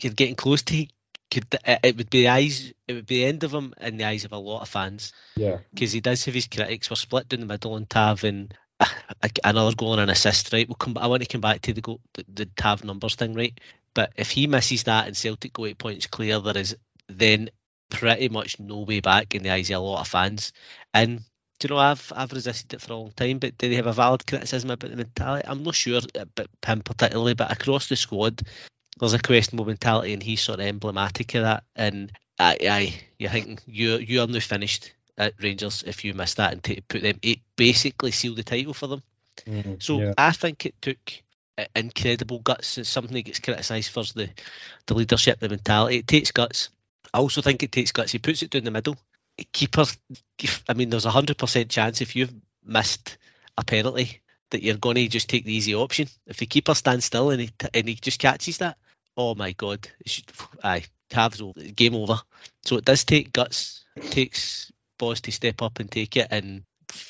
you're 0.00 0.12
getting 0.12 0.34
close 0.34 0.62
to 0.62 0.86
could 1.30 1.46
it 1.64 1.96
would 1.96 2.10
be 2.10 2.22
the 2.22 2.28
eyes 2.28 2.72
it 2.86 2.94
would 2.94 3.06
be 3.06 3.18
the 3.18 3.26
end 3.26 3.44
of 3.44 3.52
him 3.52 3.74
in 3.80 3.96
the 3.96 4.04
eyes 4.04 4.24
of 4.24 4.32
a 4.32 4.38
lot 4.38 4.62
of 4.62 4.68
fans. 4.68 5.12
Yeah, 5.36 5.58
because 5.72 5.92
he 5.92 6.00
does 6.00 6.24
have 6.24 6.34
his 6.34 6.46
critics. 6.46 6.90
We're 6.90 6.96
split 6.96 7.28
down 7.28 7.40
the 7.40 7.46
middle 7.46 7.74
on 7.74 7.86
Tav 7.86 8.24
and 8.24 8.54
another 9.44 9.74
goal 9.74 9.92
and 9.94 10.02
an 10.02 10.10
assist. 10.10 10.52
Right, 10.52 10.68
we'll 10.68 10.76
come. 10.76 10.96
I 10.98 11.06
want 11.08 11.22
to 11.22 11.28
come 11.28 11.40
back 11.40 11.62
to 11.62 11.72
the 11.72 11.80
goal, 11.80 12.00
the, 12.14 12.24
the 12.32 12.46
Tav 12.46 12.84
numbers 12.84 13.16
thing. 13.16 13.34
Right, 13.34 13.58
but 13.94 14.12
if 14.16 14.30
he 14.30 14.46
misses 14.46 14.84
that 14.84 15.06
and 15.06 15.16
Celtic 15.16 15.52
go 15.52 15.66
eight 15.66 15.78
points 15.78 16.06
clear, 16.06 16.38
there 16.40 16.56
is 16.56 16.76
then 17.08 17.50
pretty 17.88 18.28
much 18.28 18.58
no 18.58 18.80
way 18.80 19.00
back 19.00 19.34
in 19.34 19.42
the 19.42 19.50
eyes 19.50 19.70
of 19.70 19.76
a 19.76 19.80
lot 19.80 20.00
of 20.00 20.08
fans. 20.08 20.52
And 20.92 21.20
do 21.58 21.68
you 21.68 21.74
know 21.74 21.80
I've 21.80 22.12
I've 22.14 22.32
resisted 22.32 22.74
it 22.74 22.82
for 22.82 22.92
a 22.92 22.96
long 22.96 23.12
time, 23.12 23.38
but 23.38 23.56
do 23.56 23.68
they 23.68 23.76
have 23.76 23.86
a 23.86 23.92
valid 23.92 24.26
criticism 24.26 24.70
about 24.70 24.90
the 24.90 24.96
mentality? 24.96 25.46
I'm 25.48 25.62
not 25.62 25.74
sure 25.74 25.98
uh, 25.98 26.22
about 26.22 26.48
him 26.64 26.80
particularly, 26.82 27.34
but 27.34 27.50
across 27.50 27.88
the 27.88 27.96
squad, 27.96 28.42
there's 28.98 29.14
a 29.14 29.18
questionable 29.18 29.66
mentality, 29.66 30.12
and 30.12 30.22
he's 30.22 30.40
sort 30.40 30.60
of 30.60 30.66
emblematic 30.66 31.34
of 31.34 31.42
that. 31.42 31.64
And 31.74 32.12
I, 32.38 32.58
I 32.68 32.94
you 33.18 33.28
think 33.28 33.60
you 33.66 33.96
you 33.96 34.22
are 34.22 34.26
now 34.26 34.40
finished 34.40 34.92
at 35.18 35.34
Rangers 35.40 35.82
if 35.86 36.04
you 36.04 36.14
miss 36.14 36.34
that 36.34 36.52
and 36.52 36.62
t- 36.62 36.82
put 36.86 37.02
them 37.02 37.18
it 37.22 37.38
basically 37.56 38.10
seal 38.10 38.34
the 38.34 38.42
title 38.42 38.74
for 38.74 38.86
them. 38.86 39.02
Mm, 39.46 39.82
so 39.82 40.00
yeah. 40.00 40.14
I 40.16 40.32
think 40.32 40.66
it 40.66 40.74
took 40.80 40.98
incredible 41.74 42.38
guts. 42.40 42.78
It's 42.78 42.88
something 42.88 43.14
that 43.14 43.22
gets 43.22 43.40
criticised 43.40 43.90
for 43.90 44.04
the, 44.04 44.28
the 44.86 44.94
leadership, 44.94 45.40
the 45.40 45.48
mentality. 45.48 45.98
It 45.98 46.06
takes 46.06 46.30
guts. 46.32 46.70
I 47.12 47.18
also 47.18 47.40
think 47.40 47.62
it 47.62 47.72
takes 47.72 47.92
guts. 47.92 48.12
He 48.12 48.18
puts 48.18 48.42
it 48.42 48.50
down 48.50 48.64
the 48.64 48.70
middle. 48.70 48.96
Keeper, 49.52 49.84
I 50.68 50.74
mean, 50.74 50.90
there's 50.90 51.04
a 51.04 51.10
hundred 51.10 51.38
percent 51.38 51.68
chance 51.70 52.00
if 52.00 52.16
you've 52.16 52.32
missed 52.64 53.18
a 53.58 53.64
penalty 53.64 54.20
that 54.50 54.62
you're 54.62 54.76
going 54.76 54.96
to 54.96 55.08
just 55.08 55.28
take 55.28 55.44
the 55.44 55.54
easy 55.54 55.74
option. 55.74 56.08
If 56.26 56.38
the 56.38 56.46
keeper 56.46 56.74
stands 56.74 57.04
still 57.04 57.30
and 57.30 57.42
he 57.42 57.50
and 57.74 57.88
he 57.88 57.94
just 57.94 58.18
catches 58.18 58.58
that, 58.58 58.78
oh 59.16 59.34
my 59.34 59.52
god, 59.52 59.88
should, 60.04 60.24
aye, 60.62 60.84
halves 61.10 61.40
over, 61.40 61.60
game 61.60 61.94
over. 61.94 62.20
So 62.64 62.76
it 62.76 62.84
does 62.84 63.04
take 63.04 63.32
guts. 63.32 63.84
It 63.96 64.10
takes 64.10 64.70
boys 64.98 65.20
to 65.22 65.32
step 65.32 65.62
up 65.62 65.78
and 65.80 65.90
take 65.90 66.16
it, 66.16 66.28
and 66.30 66.62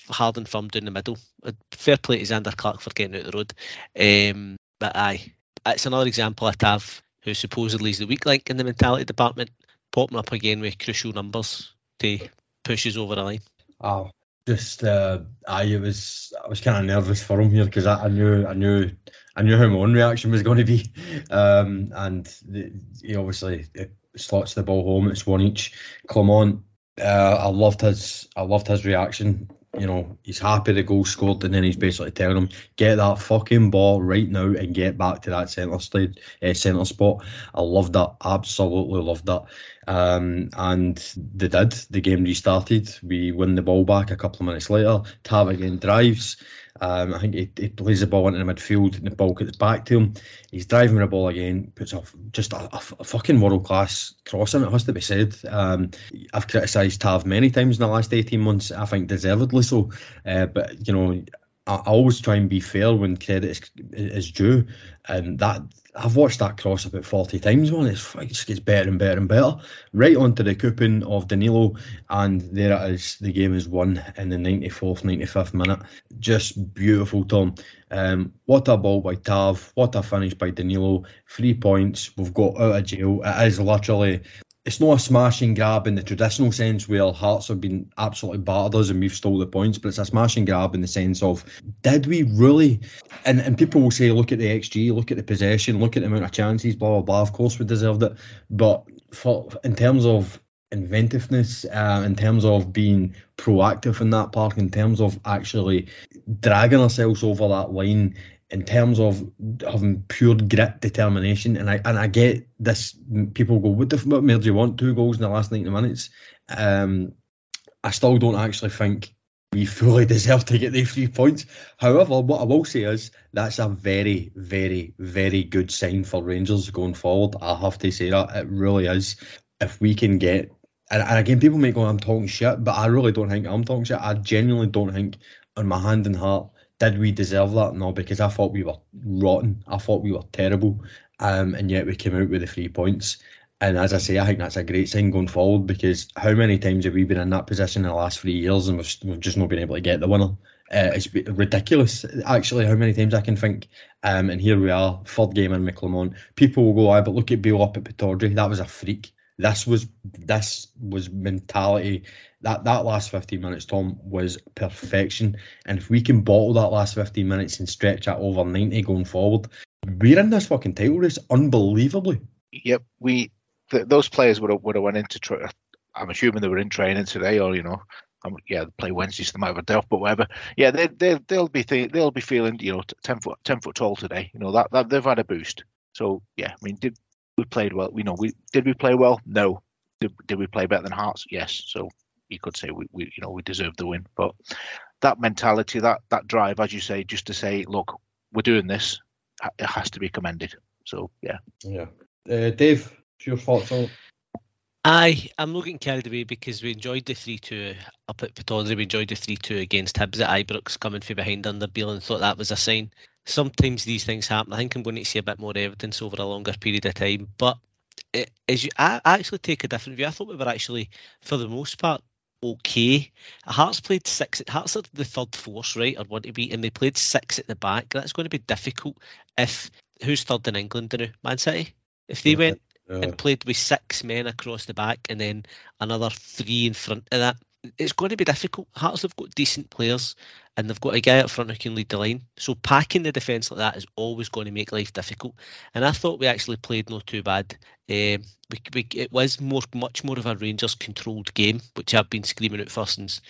hard 0.09 0.37
and 0.37 0.49
firm 0.49 0.69
down 0.69 0.85
the 0.85 0.91
middle. 0.91 1.19
Uh, 1.43 1.53
fair 1.73 1.97
play 1.97 2.19
to 2.19 2.25
Zander 2.25 2.57
Clark 2.57 2.81
for 2.81 2.91
getting 2.91 3.17
out 3.17 3.31
the 3.31 3.37
road. 3.37 3.53
Um, 3.99 4.57
but 4.79 4.97
aye, 4.97 5.33
it's 5.67 5.87
another 5.87 6.07
example 6.07 6.49
of 6.49 6.59
Tav, 6.59 7.03
who 7.23 7.35
supposedly 7.35 7.91
is 7.91 7.99
the 7.99 8.07
weak 8.07 8.27
link 8.27 8.51
in 8.51 8.57
the 8.57 8.65
mentality 8.65 9.05
department, 9.05 9.51
popping 9.93 10.19
up 10.19 10.33
again 10.33 10.61
with 10.61 10.79
crucial 10.79 11.13
numbers 11.13 11.73
to 12.01 12.19
push 12.65 12.87
us 12.87 12.97
over 12.97 13.15
the 13.15 13.23
line. 13.23 13.41
Oh, 13.81 14.11
just 14.47 14.85
uh, 14.85 15.21
I 15.47 15.77
was 15.77 16.33
I 16.43 16.49
was 16.49 16.61
kind 16.61 16.79
of 16.79 16.85
nervous 16.85 17.23
for 17.23 17.41
him 17.41 17.51
here 17.51 17.65
because 17.65 17.87
I, 17.87 18.05
I, 18.05 18.09
knew 18.09 18.47
I 18.47 18.55
knew 18.55 18.91
I 19.35 19.43
knew 19.43 19.57
how 19.57 19.67
my 19.67 19.77
own 19.77 19.93
reaction 19.93 20.31
was 20.31 20.43
going 20.43 20.59
to 20.59 20.65
be, 20.65 20.91
um, 21.31 21.93
and 21.95 22.27
the, 22.47 22.73
he 23.03 23.17
obviously 23.17 23.67
slots 24.17 24.55
the 24.55 24.63
ball 24.63 24.85
home. 24.85 25.11
It's 25.11 25.27
one 25.27 25.41
each. 25.41 25.73
Clement, 26.07 26.61
uh, 27.01 27.39
I 27.41 27.49
loved 27.49 27.81
his 27.81 28.29
I 28.37 28.43
loved 28.43 28.69
his 28.69 28.87
reaction 28.87 29.49
you 29.79 29.87
know, 29.87 30.19
he's 30.23 30.39
happy 30.39 30.73
the 30.73 30.83
goal 30.83 31.05
scored, 31.05 31.45
and 31.45 31.53
then 31.53 31.63
he's 31.63 31.77
basically 31.77 32.11
telling 32.11 32.37
him, 32.37 32.49
"Get 32.77 32.97
that 32.97 33.19
fucking 33.19 33.71
ball 33.71 34.03
right 34.03 34.29
now 34.29 34.47
and 34.47 34.75
get 34.75 34.97
back 34.97 35.23
to 35.23 35.31
that 35.31 35.51
centre 35.51 35.79
state, 35.81 36.21
uh, 36.43 36.55
centre 36.55 36.85
spot." 36.85 37.25
I 37.55 37.61
loved 37.61 37.93
that, 37.95 38.17
absolutely 38.25 39.03
loved 39.03 39.27
that. 39.27 39.45
Um, 39.87 40.51
and 40.57 40.97
they 41.17 41.49
did. 41.49 41.73
The 41.91 42.01
game 42.01 42.25
restarted. 42.25 42.99
We 43.03 43.33
win 43.33 43.55
the 43.55 43.63
ball 43.63 43.85
back 43.85 44.11
a 44.11 44.17
couple 44.17 44.41
of 44.41 44.47
minutes 44.47 44.71
later. 44.71 45.03
Tav 45.23 45.49
again 45.49 45.79
drives. 45.79 46.37
Um, 46.81 47.15
I 47.15 47.19
think 47.19 47.35
he, 47.35 47.51
he, 47.57 47.69
plays 47.69 48.01
the 48.01 48.07
ball 48.07 48.29
into 48.29 48.39
the 48.39 48.45
midfield 48.45 48.99
and 48.99 49.07
the 49.07 49.17
ball 49.17 49.33
gets 49.33 49.57
back 49.57 49.87
to 49.87 49.99
him. 49.99 50.15
He's 50.51 50.67
driving 50.67 50.97
the 50.97 51.07
ball 51.07 51.29
again, 51.29 51.73
puts 51.75 51.95
off 51.95 52.15
just 52.33 52.53
a, 52.53 52.57
a, 52.57 52.83
a 53.01 53.05
fucking 53.05 53.41
world 53.41 53.65
class 53.65 54.15
crossing, 54.27 54.63
it 54.63 54.71
has 54.71 54.85
to 54.85 54.93
be 54.93 55.01
said. 55.01 55.35
Um, 55.49 55.93
I've 56.35 56.49
criticised 56.49 57.01
Tav 57.01 57.25
many 57.25 57.51
times 57.51 57.77
in 57.77 57.81
the 57.81 57.87
last 57.87 58.13
18 58.13 58.41
months, 58.41 58.73
I 58.73 58.85
think 58.85 59.09
deservedly 59.09 59.63
so. 59.63 59.91
Uh, 60.25 60.47
but, 60.47 60.87
you 60.87 60.93
know, 60.93 61.23
I, 61.67 61.77
always 61.77 62.21
try 62.21 62.37
and 62.37 62.49
be 62.49 62.61
fair 62.61 62.95
when 62.95 63.17
credit 63.17 63.51
is, 63.51 63.61
is 63.93 64.31
due. 64.31 64.67
And 65.09 65.39
that 65.41 65.63
I've 65.99 66.17
watched 66.17 66.41
that 66.41 66.59
cross 66.59 66.85
about 66.85 67.07
40 67.07 67.39
times, 67.39 67.73
man. 67.73 67.87
It's, 67.87 68.15
it 68.17 68.27
just 68.27 68.47
gets 68.47 68.61
better 68.61 68.89
and 68.89 68.99
better 68.99 69.19
and 69.19 69.29
better. 69.29 69.57
Right 69.93 70.17
onto 70.17 70.43
the 70.43 70.55
coupon 70.55 71.03
of 71.05 71.27
Danilo, 71.27 71.77
and 72.11 72.41
there 72.41 72.73
it 72.73 72.93
is. 72.93 73.17
The 73.19 73.33
game 73.33 73.55
is 73.55 73.67
won 73.67 74.03
in 74.17 74.29
the 74.29 74.37
94th, 74.37 75.03
95th 75.03 75.55
minute. 75.55 75.81
Just 76.19 76.75
beautiful, 76.75 77.25
Tom. 77.25 77.55
Um, 77.91 78.35
what 78.45 78.69
a 78.69 78.77
ball 78.77 79.01
by 79.01 79.15
Tav. 79.15 79.73
What 79.75 79.95
a 79.95 80.03
finish 80.03 80.35
by 80.35 80.51
Danilo. 80.51 81.05
Three 81.29 81.55
points. 81.55 82.15
We've 82.17 82.35
got 82.35 82.61
out 82.61 82.77
of 82.77 82.85
jail. 82.85 83.23
It 83.25 83.47
is 83.47 83.59
literally 83.59 84.23
it's 84.67 84.81
not 84.81 84.97
a 84.97 84.99
smash 84.99 85.43
and 85.43 85.55
grab 85.55 85.87
in 85.87 85.95
the 85.95 86.03
traditional 86.03 86.51
sense 86.51 86.89
where 86.89 87.13
Hearts 87.13 87.47
have 87.49 87.61
been 87.61 87.93
absolutely 87.97 88.41
battered 88.41 88.75
us 88.75 88.91
and 88.91 88.99
we've 88.99 89.15
stole 89.15 89.39
the 89.39 89.47
points, 89.47 89.79
but 89.79 89.89
it's 89.89 89.99
a 89.99 90.05
smash 90.05 90.37
and 90.37 90.45
grab 90.45 90.75
in 90.75 90.81
the 90.81 90.89
sense 90.89 91.23
of 91.23 91.45
did 91.83 92.07
we 92.07 92.25
really? 92.25 92.81
And 93.25 93.41
and 93.41 93.57
people 93.57 93.81
will 93.81 93.93
say, 93.93 94.11
look 94.11 94.33
at 94.33 94.41
the 94.41 94.47
XG, 94.47 94.93
look 94.93 95.13
at 95.13 95.17
the 95.19 95.23
possession, 95.23 95.79
look 95.79 95.97
at 95.97 96.01
the 96.01 96.09
amount 96.09 96.25
of 96.25 96.33
chances, 96.33 96.75
blah 96.75 96.89
blah 96.91 97.03
blah. 97.03 97.23
Of 97.23 97.33
course 97.33 97.61
we 97.61 97.65
deserved 97.65 98.03
it, 98.03 98.15
but 98.51 98.85
for 99.13 99.49
in 99.63 99.77
terms 99.77 100.05
of 100.05 100.41
inventiveness, 100.73 101.65
uh, 101.65 102.03
in 102.05 102.17
terms 102.17 102.45
of 102.45 102.73
being 102.73 103.15
proactive 103.37 104.01
in 104.01 104.11
that 104.11 104.33
park, 104.33 104.59
in 104.59 104.71
terms 104.71 105.01
of 105.01 105.19
actually 105.25 105.87
dragging 106.41 106.81
ourselves 106.81 107.23
over 107.23 107.47
that 107.49 107.73
line 107.73 108.17
in 108.51 108.65
terms 108.65 109.01
of 109.01 109.25
having 109.61 110.03
pure 110.03 110.37
grit, 110.37 110.81
determination, 110.81 111.57
and 111.57 111.69
I 111.69 111.81
and 111.85 111.99
I 111.99 112.07
get 112.07 112.49
this. 112.59 112.97
People 113.35 113.59
go, 113.59 113.71
"What 113.71 113.91
the 113.91 113.97
what 113.99 114.25
do 114.25 114.47
you 114.47 114.55
want? 114.55 114.79
Two 114.79 114.95
goals 114.95 115.17
in 115.17 115.23
the 115.23 115.29
last 115.29 115.51
ninety 115.51 115.71
minutes." 115.71 116.11
Um, 116.49 117.13
I 117.83 117.91
still 117.91 118.19
don't 118.19 118.37
actually 118.37 118.71
think 118.71 119.15
we 119.53 119.65
fully 119.65 120.07
deserve 120.15 120.45
to 120.47 120.59
get 120.59 120.73
the 120.73 120.85
three 120.85 121.09
points. 121.09 121.47
However, 121.77 122.21
what 122.21 122.41
I 122.41 122.45
will 122.45 122.65
say 122.65 122.83
is 122.83 123.11
that's 123.33 123.59
a 123.59 123.69
very, 123.69 124.33
very, 124.35 124.95
very 124.99 125.43
good 125.43 125.71
sign 125.71 126.05
for 126.05 126.23
Rangers 126.23 126.71
going 126.71 126.95
forward. 126.95 127.37
I 127.41 127.57
have 127.57 127.79
to 127.79 127.91
say 127.91 128.11
that 128.11 128.37
it 128.37 128.47
really 128.49 128.87
is. 128.87 129.17
If 129.61 129.81
we 129.81 129.95
can 129.95 130.19
get, 130.19 130.53
and, 130.91 131.03
and 131.03 131.19
again, 131.19 131.41
people 131.41 131.59
may 131.59 131.73
go, 131.73 131.83
"I'm 131.83 131.99
talking 131.99 132.29
shit," 132.29 132.63
but 132.63 132.73
I 132.73 132.87
really 132.87 133.13
don't 133.13 133.29
think 133.29 133.47
I'm 133.47 133.65
talking 133.65 133.85
shit. 133.85 133.99
I 134.01 134.15
genuinely 134.15 134.69
don't 134.69 134.93
think, 134.93 135.17
on 135.57 135.67
my 135.67 135.81
hand 135.81 136.07
and 136.07 136.15
heart, 136.15 136.51
did 136.79 136.99
we 136.99 137.13
deserve 137.13 137.53
that? 137.53 137.75
No, 137.75 137.93
because 137.93 138.21
I 138.21 138.29
thought 138.29 138.53
we 138.53 138.63
were 138.63 138.79
rotten. 139.05 139.65
I 139.67 139.79
thought 139.79 140.03
we 140.03 140.13
were 140.13 140.25
terrible. 140.33 140.85
Um, 141.19 141.55
and 141.55 141.71
yet 141.71 141.87
we 141.87 141.97
came 141.97 142.15
out 142.15 142.29
with 142.29 142.43
the 142.43 142.47
three 142.47 142.69
points. 142.69 143.19
And 143.61 143.79
as 143.79 143.95
I 143.95 143.99
say, 143.99 144.19
I 144.19 144.27
think 144.27 144.39
that's 144.39 144.59
a 144.59 144.65
great 144.65 144.89
sign 144.89 145.11
going 145.11 145.29
forward 145.29 145.67
because 145.67 146.09
how 146.15 146.33
many 146.33 146.59
times 146.59 146.85
have 146.85 146.93
we 146.93 147.05
been 147.05 147.21
in 147.21 147.31
that 147.31 147.47
position 147.47 147.85
in 147.85 147.89
the 147.89 147.95
last 147.95 148.21
three 148.21 148.35
years 148.35 148.69
and 148.69 148.77
we've, 148.77 148.97
we've 149.03 149.21
just 149.21 149.39
not 149.39 149.49
been 149.49 149.61
able 149.61 149.77
to 149.77 149.81
get 149.81 150.01
the 150.01 150.09
winner? 150.09 150.37
Uh, 150.71 150.91
it's 150.95 151.15
ridiculous, 151.15 152.05
actually, 152.27 152.67
how 152.67 152.75
many 152.75 152.93
times 152.93 153.15
I 153.15 153.21
can 153.21 153.37
think. 153.37 153.69
Um, 154.03 154.29
and 154.31 154.41
here 154.41 154.61
we 154.61 154.71
are, 154.71 155.01
third 155.07 155.35
game 155.35 155.53
in 155.53 155.65
McClelmont. 155.65 156.17
People 156.35 156.65
will 156.65 156.85
go, 156.85 156.91
"I 156.91 157.01
but 157.01 157.15
look 157.15 157.31
at 157.31 157.41
Beale 157.41 157.63
up 157.63 157.77
at 157.77 157.85
Pittodrie. 157.85 158.35
That 158.35 158.51
was 158.51 158.59
a 158.59 158.67
freak. 158.67 159.13
This 159.39 159.67
was 159.67 159.87
this 160.03 160.67
was 160.81 161.09
mentality 161.09 162.05
that 162.47 162.63
that 162.63 162.85
last 162.85 163.11
15 163.11 163.41
minutes, 163.41 163.65
Tom, 163.65 163.99
was 164.05 164.39
perfection. 164.55 165.37
And 165.67 165.79
if 165.79 165.91
we 165.91 166.01
can 166.01 166.21
bottle 166.21 166.53
that 166.53 166.69
last 166.69 166.95
15 166.95 167.27
minutes 167.27 167.59
and 167.59 167.69
stretch 167.69 168.07
that 168.07 168.19
over 168.19 168.45
90 168.45 168.83
going 168.83 169.05
forward, 169.05 169.49
we're 169.85 170.21
in 170.21 170.31
this 170.31 170.47
fucking 170.47 170.75
title 170.77 170.99
race 170.99 171.19
unbelievably. 171.29 172.21
Yep, 172.53 172.85
we 173.01 173.33
th- 173.71 173.89
those 173.89 174.09
players 174.09 174.41
would 174.41 174.53
have 174.53 174.63
would 174.63 174.77
have 174.77 174.85
went 174.85 174.97
into. 174.97 175.19
Tra- 175.19 175.51
I'm 175.93 176.11
assuming 176.11 176.41
they 176.41 176.49
were 176.49 176.59
in 176.59 176.69
training 176.69 177.07
today, 177.07 177.41
or 177.41 177.57
you 177.57 177.65
know, 177.65 177.83
um, 178.25 178.37
yeah, 178.49 178.65
they 178.65 178.71
play 178.79 178.93
Wednesday, 178.93 179.25
so 179.25 179.33
they 179.35 179.41
might 179.41 179.49
have 179.49 179.59
a 179.59 179.63
day 179.63 179.75
off, 179.75 179.89
but 179.89 179.99
whatever. 179.99 180.29
Yeah, 180.57 180.71
they 180.71 180.87
they 180.87 181.19
they'll 181.27 181.49
be 181.49 181.65
th- 181.65 181.91
they'll 181.91 182.13
be 182.13 182.21
feeling 182.21 182.61
you 182.61 182.75
know 182.75 182.83
ten 183.03 183.19
foot 183.19 183.41
ten 183.43 183.61
foot 183.61 183.75
tall 183.75 183.97
today. 183.97 184.31
You 184.33 184.39
know 184.39 184.53
that, 184.53 184.71
that 184.71 184.89
they've 184.89 185.03
had 185.03 185.19
a 185.19 185.25
boost. 185.25 185.65
So 185.95 186.23
yeah, 186.37 186.53
I 186.53 186.57
mean, 186.63 186.77
did 186.77 186.97
we 187.37 187.45
played 187.45 187.73
well? 187.73 187.91
You 187.93 188.05
know 188.05 188.15
we 188.17 188.35
did 188.53 188.67
we 188.67 188.75
play 188.75 188.95
well? 188.95 189.21
No. 189.27 189.63
Did, 189.99 190.13
did 190.27 190.39
we 190.39 190.47
play 190.47 190.67
better 190.67 190.83
than 190.83 190.93
Hearts? 190.93 191.25
Yes. 191.31 191.63
So 191.67 191.89
you 192.29 192.39
could 192.39 192.57
say 192.57 192.71
we, 192.71 192.87
we 192.93 193.05
you 193.05 193.23
know 193.23 193.31
we 193.31 193.43
deserve 193.43 193.77
the 193.77 193.87
win. 193.87 194.07
But 194.17 194.35
that 195.01 195.21
mentality, 195.21 195.81
that 195.81 196.01
that 196.11 196.27
drive, 196.27 196.61
as 196.61 196.73
you 196.73 196.81
say, 196.81 197.05
just 197.05 197.27
to 197.27 197.35
say, 197.35 197.65
look, 197.67 198.01
we're 198.33 198.43
doing 198.43 198.67
this, 198.67 199.01
it 199.59 199.67
has 199.67 199.91
to 199.91 200.01
be 200.01 200.09
commended. 200.09 200.55
So 200.85 201.11
yeah. 201.23 201.39
Yeah. 201.63 201.87
Uh, 202.29 202.51
Dave, 202.51 202.93
your 203.25 203.37
thoughts 203.37 203.73
on? 203.73 203.89
Aye, 204.89 205.31
I'm 205.37 205.53
not 205.53 205.65
getting 205.65 205.81
carried 205.81 206.07
away 206.07 206.23
because 206.23 206.63
we 206.63 206.71
enjoyed 206.71 207.05
the 207.07 207.15
3 207.15 207.39
2 207.39 207.75
up 208.09 208.23
at 208.23 208.35
Pittodrie. 208.37 208.77
We 208.77 208.85
enjoyed 208.85 209.09
the 209.09 209.17
3 209.17 209.37
2 209.37 209.57
against 209.59 209.97
Hibs 209.97 210.21
at 210.21 210.47
Ibrox 210.47 210.79
coming 210.79 211.01
from 211.01 211.17
behind 211.17 211.45
under 211.47 211.67
Beale 211.67 211.91
and 211.91 212.01
thought 212.03 212.21
that 212.21 212.39
was 212.39 212.53
a 212.53 212.57
sign. 212.57 212.93
Sometimes 213.25 213.83
these 213.83 214.05
things 214.05 214.29
happen. 214.29 214.53
I 214.53 214.59
think 214.59 214.77
I'm 214.77 214.85
going 214.85 214.95
to 214.95 215.05
see 215.05 215.19
a 215.19 215.25
bit 215.25 215.41
more 215.41 215.53
evidence 215.57 216.01
over 216.03 216.17
a 216.21 216.25
longer 216.25 216.53
period 216.53 216.87
of 216.87 216.95
time. 216.95 217.27
But 217.37 217.59
it, 218.13 218.31
as 218.49 218.63
you, 218.63 218.71
I 218.79 219.01
actually 219.05 219.39
take 219.39 219.65
a 219.65 219.69
different 219.69 219.97
view. 219.97 220.07
I 220.07 220.11
thought 220.11 220.29
we 220.29 220.37
were 220.37 220.49
actually, 220.49 220.91
for 221.21 221.37
the 221.37 221.49
most 221.49 221.81
part, 221.81 222.01
okay. 222.53 223.13
Hearts 223.45 223.81
played 223.81 224.07
six. 224.07 224.43
Hearts 224.49 224.77
are 224.77 224.83
the 224.93 225.05
third 225.05 225.35
force, 225.35 225.77
right, 225.77 225.99
or 225.99 226.05
want 226.05 226.25
to 226.25 226.33
be, 226.33 226.51
and 226.53 226.63
they 226.63 226.71
played 226.71 226.97
six 226.97 227.39
at 227.39 227.47
the 227.47 227.57
back. 227.57 227.91
That's 227.91 228.13
going 228.13 228.25
to 228.25 228.31
be 228.31 228.39
difficult 228.39 228.97
if 229.37 229.71
who's 230.05 230.25
third 230.25 230.49
in 230.49 230.57
England 230.57 230.95
now? 230.99 231.07
Man 231.23 231.39
City. 231.39 231.75
If 232.09 232.23
they 232.23 232.37
went 232.37 232.61
and 232.89 233.19
played 233.19 233.45
with 233.45 233.57
six 233.57 234.05
men 234.05 234.27
across 234.27 234.67
the 234.67 234.75
back 234.75 235.01
and 235.09 235.21
then 235.21 235.45
another 235.81 236.11
three 236.11 236.67
in 236.67 236.75
front 236.75 237.09
of 237.11 237.19
that, 237.19 237.37
it's 237.79 237.93
going 237.93 238.11
to 238.11 238.17
be 238.17 238.25
difficult. 238.25 238.69
Hearts 238.75 239.03
have 239.03 239.17
got 239.17 239.35
decent 239.35 239.71
players 239.71 240.17
and 240.57 240.69
they've 240.69 240.81
got 240.81 240.95
a 240.95 241.01
guy 241.01 241.19
up 241.19 241.31
front 241.31 241.51
who 241.51 241.57
can 241.57 241.75
lead 241.75 241.89
the 241.89 241.99
line. 241.99 242.23
So 242.37 242.55
packing 242.55 243.03
the 243.03 243.13
defence 243.13 243.51
like 243.51 243.59
that 243.59 243.77
is 243.77 243.87
always 243.97 244.29
going 244.29 244.47
to 244.47 244.53
make 244.53 244.73
life 244.73 244.93
difficult. 244.93 245.35
And 245.75 245.85
I 245.85 245.91
thought 245.91 246.21
we 246.21 246.27
actually 246.27 246.57
played 246.57 246.91
not 246.91 247.07
too 247.07 247.23
bad. 247.23 247.57
Um, 247.89 248.25
we, 248.51 248.61
we, 248.75 248.87
it 248.95 249.13
was 249.13 249.41
more, 249.41 249.63
much 249.75 250.05
more 250.05 250.19
of 250.19 250.27
a 250.27 250.37
Rangers 250.37 250.75
controlled 250.75 251.33
game, 251.35 251.61
which 251.75 251.95
I've 251.95 252.11
been 252.11 252.25
screaming 252.25 252.61
at 252.61 252.71
for 252.71 252.87
since 252.87 253.21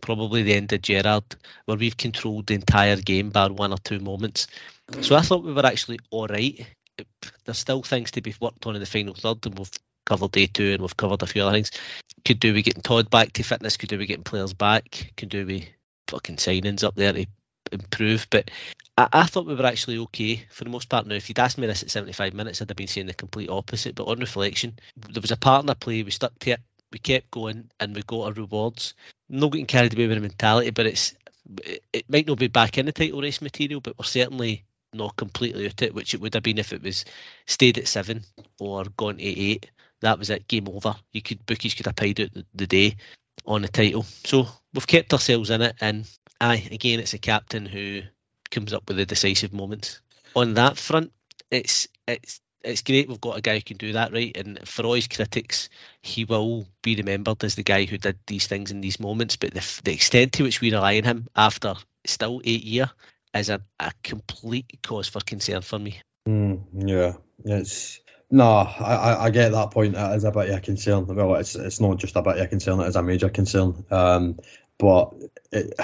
probably 0.00 0.42
the 0.42 0.54
end 0.54 0.72
of 0.72 0.82
Gerrard, 0.82 1.24
where 1.64 1.76
we've 1.76 1.96
controlled 1.96 2.46
the 2.46 2.54
entire 2.54 2.96
game 2.96 3.30
bar 3.30 3.52
one 3.52 3.72
or 3.72 3.78
two 3.78 3.98
moments. 3.98 4.46
So 5.00 5.16
I 5.16 5.22
thought 5.22 5.44
we 5.44 5.52
were 5.52 5.66
actually 5.66 5.98
all 6.10 6.26
right. 6.26 6.66
There's 7.44 7.58
still 7.58 7.82
things 7.82 8.10
to 8.12 8.20
be 8.20 8.34
worked 8.40 8.66
on 8.66 8.74
in 8.74 8.80
the 8.80 8.86
final 8.86 9.14
third, 9.14 9.44
and 9.46 9.58
we've 9.58 9.70
covered 10.06 10.30
day 10.30 10.46
two 10.46 10.72
and 10.72 10.80
we've 10.80 10.96
covered 10.96 11.22
a 11.22 11.26
few 11.26 11.42
other 11.42 11.52
things. 11.52 11.70
Could 12.26 12.40
do 12.40 12.52
we 12.52 12.62
getting 12.62 12.82
Todd 12.82 13.08
back 13.08 13.34
to 13.34 13.44
fitness? 13.44 13.76
Could 13.76 13.88
do 13.88 13.98
we 13.98 14.06
getting 14.06 14.24
players 14.24 14.52
back? 14.52 15.12
Could 15.16 15.28
do 15.28 15.46
we 15.46 15.68
fucking 16.08 16.38
signings 16.38 16.82
up 16.82 16.96
there 16.96 17.12
to 17.12 17.24
improve? 17.70 18.26
But 18.28 18.50
I, 18.98 19.06
I, 19.12 19.26
thought 19.26 19.46
we 19.46 19.54
were 19.54 19.64
actually 19.64 19.98
okay 19.98 20.44
for 20.50 20.64
the 20.64 20.70
most 20.70 20.88
part. 20.88 21.06
Now, 21.06 21.14
if 21.14 21.28
you'd 21.28 21.38
asked 21.38 21.56
me 21.56 21.68
this 21.68 21.84
at 21.84 21.90
75 21.92 22.34
minutes, 22.34 22.60
I'd 22.60 22.68
have 22.68 22.76
been 22.76 22.88
saying 22.88 23.06
the 23.06 23.14
complete 23.14 23.48
opposite. 23.48 23.94
But 23.94 24.08
on 24.08 24.18
reflection, 24.18 24.76
there 24.96 25.20
was 25.20 25.30
a 25.30 25.36
partner 25.36 25.76
play, 25.76 26.02
we 26.02 26.10
stuck 26.10 26.36
to 26.40 26.50
it, 26.50 26.60
we 26.92 26.98
kept 26.98 27.30
going, 27.30 27.70
and 27.78 27.94
we 27.94 28.02
got 28.02 28.22
our 28.22 28.32
rewards. 28.32 28.94
not 29.28 29.52
getting 29.52 29.66
carried 29.66 29.94
away 29.94 30.08
with 30.08 30.16
the 30.16 30.20
mentality, 30.20 30.70
but 30.70 30.86
it's 30.86 31.14
it, 31.62 31.84
it 31.92 32.10
might 32.10 32.26
not 32.26 32.40
be 32.40 32.48
back 32.48 32.76
in 32.76 32.86
the 32.86 32.92
title 32.92 33.20
race 33.22 33.40
material, 33.40 33.80
but 33.80 33.96
we're 33.96 34.04
certainly 34.04 34.64
not 34.92 35.14
completely 35.14 35.66
out 35.66 35.80
it, 35.80 35.94
which 35.94 36.12
it 36.12 36.20
would 36.20 36.34
have 36.34 36.42
been 36.42 36.58
if 36.58 36.72
it 36.72 36.82
was 36.82 37.04
stayed 37.46 37.78
at 37.78 37.86
seven 37.86 38.24
or 38.58 38.84
gone 38.96 39.18
to 39.18 39.22
eight 39.22 39.70
that 40.06 40.18
was 40.18 40.30
it, 40.30 40.48
game 40.48 40.68
over. 40.68 40.94
You 41.12 41.22
could 41.22 41.44
bookies 41.44 41.74
could 41.74 41.86
have 41.86 41.96
paid 41.96 42.20
out 42.20 42.30
the, 42.54 42.66
day 42.66 42.96
on 43.44 43.62
the 43.62 43.68
title. 43.68 44.04
So 44.24 44.46
we've 44.72 44.86
kept 44.86 45.12
ourselves 45.12 45.50
in 45.50 45.62
it, 45.62 45.76
and 45.80 46.08
aye, 46.40 46.68
again, 46.70 47.00
it's 47.00 47.14
a 47.14 47.18
captain 47.18 47.66
who 47.66 48.02
comes 48.50 48.72
up 48.72 48.88
with 48.88 48.96
the 48.96 49.06
decisive 49.06 49.52
moments. 49.52 50.00
On 50.34 50.54
that 50.54 50.76
front, 50.76 51.12
it's 51.50 51.88
it's 52.06 52.40
it's 52.62 52.82
great 52.82 53.08
we've 53.08 53.20
got 53.20 53.38
a 53.38 53.42
guy 53.42 53.56
who 53.56 53.62
can 53.62 53.76
do 53.76 53.92
that, 53.92 54.12
right? 54.12 54.36
And 54.36 54.66
for 54.66 54.84
all 54.84 54.94
his 54.94 55.08
critics, 55.08 55.68
he 56.02 56.24
will 56.24 56.66
be 56.82 56.96
remembered 56.96 57.44
as 57.44 57.54
the 57.54 57.62
guy 57.62 57.84
who 57.84 57.98
did 57.98 58.18
these 58.26 58.46
things 58.46 58.70
in 58.70 58.80
these 58.80 58.98
moments. 58.98 59.36
But 59.36 59.54
the, 59.54 59.80
the 59.84 59.92
extent 59.92 60.32
to 60.34 60.42
which 60.42 60.60
we 60.60 60.72
rely 60.72 60.98
on 60.98 61.04
him 61.04 61.28
after 61.34 61.74
still 62.04 62.40
eight 62.44 62.64
year 62.64 62.90
is 63.34 63.50
a, 63.50 63.60
a 63.78 63.92
complete 64.02 64.78
cause 64.82 65.08
for 65.08 65.20
concern 65.20 65.62
for 65.62 65.78
me. 65.78 66.00
Mm, 66.28 66.64
yeah, 66.74 67.12
it's 67.44 68.00
no, 68.30 68.44
I, 68.44 69.24
I 69.24 69.30
get 69.30 69.52
that 69.52 69.70
point. 69.70 69.94
It 69.94 70.16
is 70.16 70.24
a 70.24 70.32
bit 70.32 70.50
of 70.50 70.56
a 70.56 70.60
concern. 70.60 71.06
Well, 71.06 71.36
it's 71.36 71.54
it's 71.54 71.80
not 71.80 71.98
just 71.98 72.16
a 72.16 72.22
bit 72.22 72.38
of 72.38 72.44
a 72.44 72.48
concern; 72.48 72.80
it 72.80 72.88
is 72.88 72.96
a 72.96 73.02
major 73.02 73.28
concern. 73.28 73.84
Um, 73.90 74.38
but 74.78 75.14
it, 75.52 75.78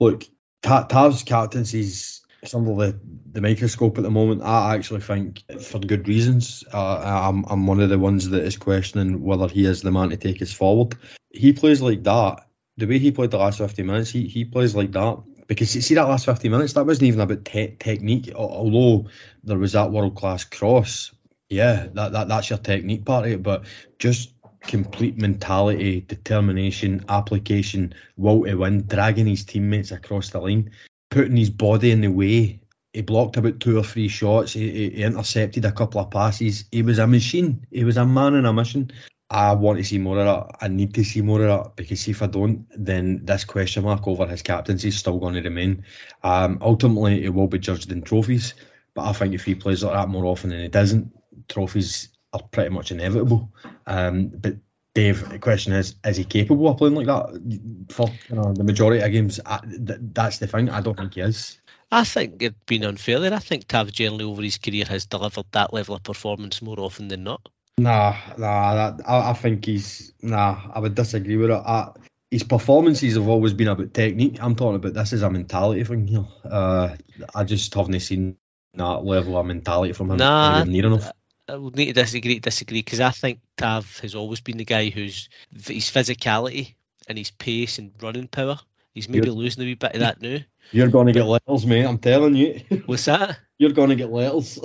look, 0.00 0.24
Tav's 0.62 1.22
captaincy 1.22 1.80
is 1.80 2.22
under 2.54 2.74
the, 2.74 3.00
the 3.32 3.40
microscope 3.40 3.98
at 3.98 4.04
the 4.04 4.10
moment. 4.10 4.42
I 4.42 4.74
actually 4.74 5.00
think 5.00 5.42
for 5.60 5.78
good 5.78 6.08
reasons. 6.08 6.64
Uh, 6.72 7.28
I'm 7.28 7.44
I'm 7.44 7.66
one 7.66 7.80
of 7.80 7.90
the 7.90 7.98
ones 7.98 8.30
that 8.30 8.42
is 8.42 8.56
questioning 8.56 9.22
whether 9.22 9.48
he 9.48 9.66
is 9.66 9.82
the 9.82 9.92
man 9.92 10.10
to 10.10 10.16
take 10.16 10.40
us 10.40 10.52
forward. 10.52 10.96
He 11.30 11.52
plays 11.52 11.82
like 11.82 12.02
that. 12.04 12.46
The 12.78 12.86
way 12.86 12.98
he 12.98 13.12
played 13.12 13.30
the 13.30 13.38
last 13.38 13.58
50 13.58 13.82
minutes, 13.82 14.10
he, 14.10 14.26
he 14.26 14.46
plays 14.46 14.74
like 14.74 14.92
that 14.92 15.22
because 15.46 15.74
you 15.74 15.82
see 15.82 15.94
that 15.96 16.08
last 16.08 16.24
50 16.24 16.48
minutes, 16.48 16.72
that 16.72 16.86
wasn't 16.86 17.08
even 17.08 17.20
about 17.20 17.44
te- 17.44 17.76
technique, 17.78 18.32
although 18.34 19.10
there 19.44 19.58
was 19.58 19.72
that 19.72 19.92
world 19.92 20.14
class 20.14 20.44
cross 20.44 21.12
yeah, 21.52 21.86
that, 21.92 22.12
that 22.12 22.28
that's 22.28 22.50
your 22.50 22.58
technique 22.58 23.04
part 23.04 23.26
of 23.26 23.32
it, 23.32 23.42
but 23.42 23.64
just 23.98 24.32
complete 24.62 25.18
mentality, 25.18 26.00
determination, 26.00 27.04
application, 27.08 27.94
will 28.16 28.44
to 28.44 28.54
win, 28.54 28.86
dragging 28.86 29.26
his 29.26 29.44
teammates 29.44 29.90
across 29.90 30.30
the 30.30 30.40
line, 30.40 30.70
putting 31.10 31.36
his 31.36 31.50
body 31.50 31.90
in 31.90 32.00
the 32.00 32.08
way. 32.08 32.60
He 32.92 33.00
blocked 33.00 33.36
about 33.36 33.60
two 33.60 33.78
or 33.78 33.82
three 33.82 34.08
shots. 34.08 34.52
He, 34.52 34.70
he 34.70 35.02
intercepted 35.02 35.64
a 35.64 35.72
couple 35.72 36.00
of 36.00 36.10
passes. 36.10 36.64
He 36.70 36.82
was 36.82 36.98
a 36.98 37.06
machine. 37.06 37.66
He 37.70 37.84
was 37.84 37.96
a 37.96 38.04
man 38.04 38.34
in 38.34 38.44
a 38.44 38.52
mission. 38.52 38.90
I 39.30 39.54
want 39.54 39.78
to 39.78 39.84
see 39.84 39.96
more 39.96 40.18
of 40.18 40.26
that. 40.26 40.56
I 40.60 40.68
need 40.68 40.92
to 40.94 41.04
see 41.04 41.22
more 41.22 41.42
of 41.42 41.64
that 41.64 41.76
because 41.76 42.06
if 42.06 42.20
I 42.22 42.26
don't, 42.26 42.66
then 42.76 43.24
this 43.24 43.46
question 43.46 43.84
mark 43.84 44.06
over 44.06 44.26
his 44.26 44.42
captaincy 44.42 44.88
is 44.88 44.98
still 44.98 45.18
going 45.18 45.34
to 45.34 45.40
remain. 45.40 45.84
Um, 46.22 46.58
ultimately, 46.60 47.24
it 47.24 47.30
will 47.30 47.48
be 47.48 47.58
judged 47.58 47.90
in 47.90 48.02
trophies, 48.02 48.52
but 48.92 49.06
I 49.06 49.12
think 49.14 49.32
if 49.32 49.44
he 49.44 49.54
plays 49.54 49.82
like 49.82 49.94
that 49.94 50.10
more 50.10 50.26
often 50.26 50.50
than 50.50 50.60
he 50.60 50.68
doesn't, 50.68 51.10
trophies 51.48 52.08
are 52.32 52.42
pretty 52.50 52.70
much 52.70 52.90
inevitable. 52.90 53.52
Um, 53.86 54.28
but 54.28 54.56
Dave, 54.94 55.28
the 55.28 55.38
question 55.38 55.72
is, 55.72 55.96
is 56.04 56.16
he 56.18 56.24
capable 56.24 56.68
of 56.68 56.76
playing 56.76 56.94
like 56.94 57.06
that 57.06 57.86
for 57.90 58.08
you 58.28 58.36
know, 58.36 58.52
the 58.52 58.64
majority 58.64 59.02
of 59.02 59.10
games? 59.10 59.40
I, 59.44 59.58
th- 59.60 60.00
that's 60.12 60.38
the 60.38 60.46
thing. 60.46 60.68
I 60.68 60.80
don't 60.80 60.96
think 60.96 61.14
he 61.14 61.20
is. 61.22 61.58
I 61.90 62.04
think 62.04 62.42
it's 62.42 62.56
been 62.66 62.84
unfair 62.84 63.20
there. 63.20 63.34
I 63.34 63.38
think 63.38 63.68
Tav 63.68 63.90
generally 63.92 64.24
over 64.24 64.42
his 64.42 64.58
career 64.58 64.84
has 64.86 65.06
delivered 65.06 65.46
that 65.52 65.72
level 65.72 65.94
of 65.94 66.02
performance 66.02 66.62
more 66.62 66.80
often 66.80 67.08
than 67.08 67.24
not. 67.24 67.48
Nah, 67.78 68.14
nah, 68.36 68.74
that, 68.74 69.08
I, 69.08 69.30
I 69.30 69.32
think 69.32 69.64
he's 69.64 70.12
nah. 70.22 70.60
I 70.72 70.78
would 70.80 70.94
disagree 70.94 71.36
with 71.36 71.50
it. 71.50 71.54
I, 71.54 71.92
his 72.30 72.44
performances 72.44 73.14
have 73.16 73.28
always 73.28 73.54
been 73.54 73.68
about 73.68 73.92
technique. 73.92 74.42
I'm 74.42 74.56
talking 74.56 74.76
about 74.76 74.94
this 74.94 75.12
is 75.12 75.22
a 75.22 75.30
mentality 75.30 75.84
thing 75.84 76.06
here. 76.06 76.26
Uh, 76.44 76.96
I 77.34 77.44
just 77.44 77.74
haven't 77.74 78.00
seen 78.00 78.36
that 78.74 79.04
level 79.04 79.36
of 79.36 79.46
mentality 79.46 79.92
from 79.92 80.10
him 80.10 80.18
Nah, 80.18 80.64
near 80.64 80.86
enough. 80.86 81.12
I 81.48 81.56
would 81.56 81.76
need 81.76 81.86
to 81.86 81.92
disagree. 81.92 82.38
Disagree 82.38 82.82
because 82.82 83.00
I 83.00 83.10
think 83.10 83.40
Tav 83.56 83.98
has 84.00 84.14
always 84.14 84.40
been 84.40 84.58
the 84.58 84.64
guy 84.64 84.90
who's 84.90 85.28
his 85.52 85.90
physicality 85.90 86.74
and 87.08 87.18
his 87.18 87.30
pace 87.30 87.78
and 87.78 87.92
running 88.00 88.28
power. 88.28 88.58
He's 88.94 89.08
maybe 89.08 89.26
You're- 89.26 89.38
losing 89.38 89.62
a 89.62 89.66
wee 89.66 89.74
bit 89.74 89.94
of 89.94 90.00
that 90.00 90.20
now. 90.20 90.38
You're 90.70 90.88
going 90.88 91.08
to 91.08 91.12
get 91.12 91.24
letters, 91.26 91.66
mate. 91.66 91.84
I'm 91.84 91.98
telling 91.98 92.36
you. 92.36 92.60
What's 92.86 93.06
that? 93.06 93.38
You're 93.58 93.72
going 93.72 93.88
to 93.88 93.96
get 93.96 94.12
letters. 94.12 94.60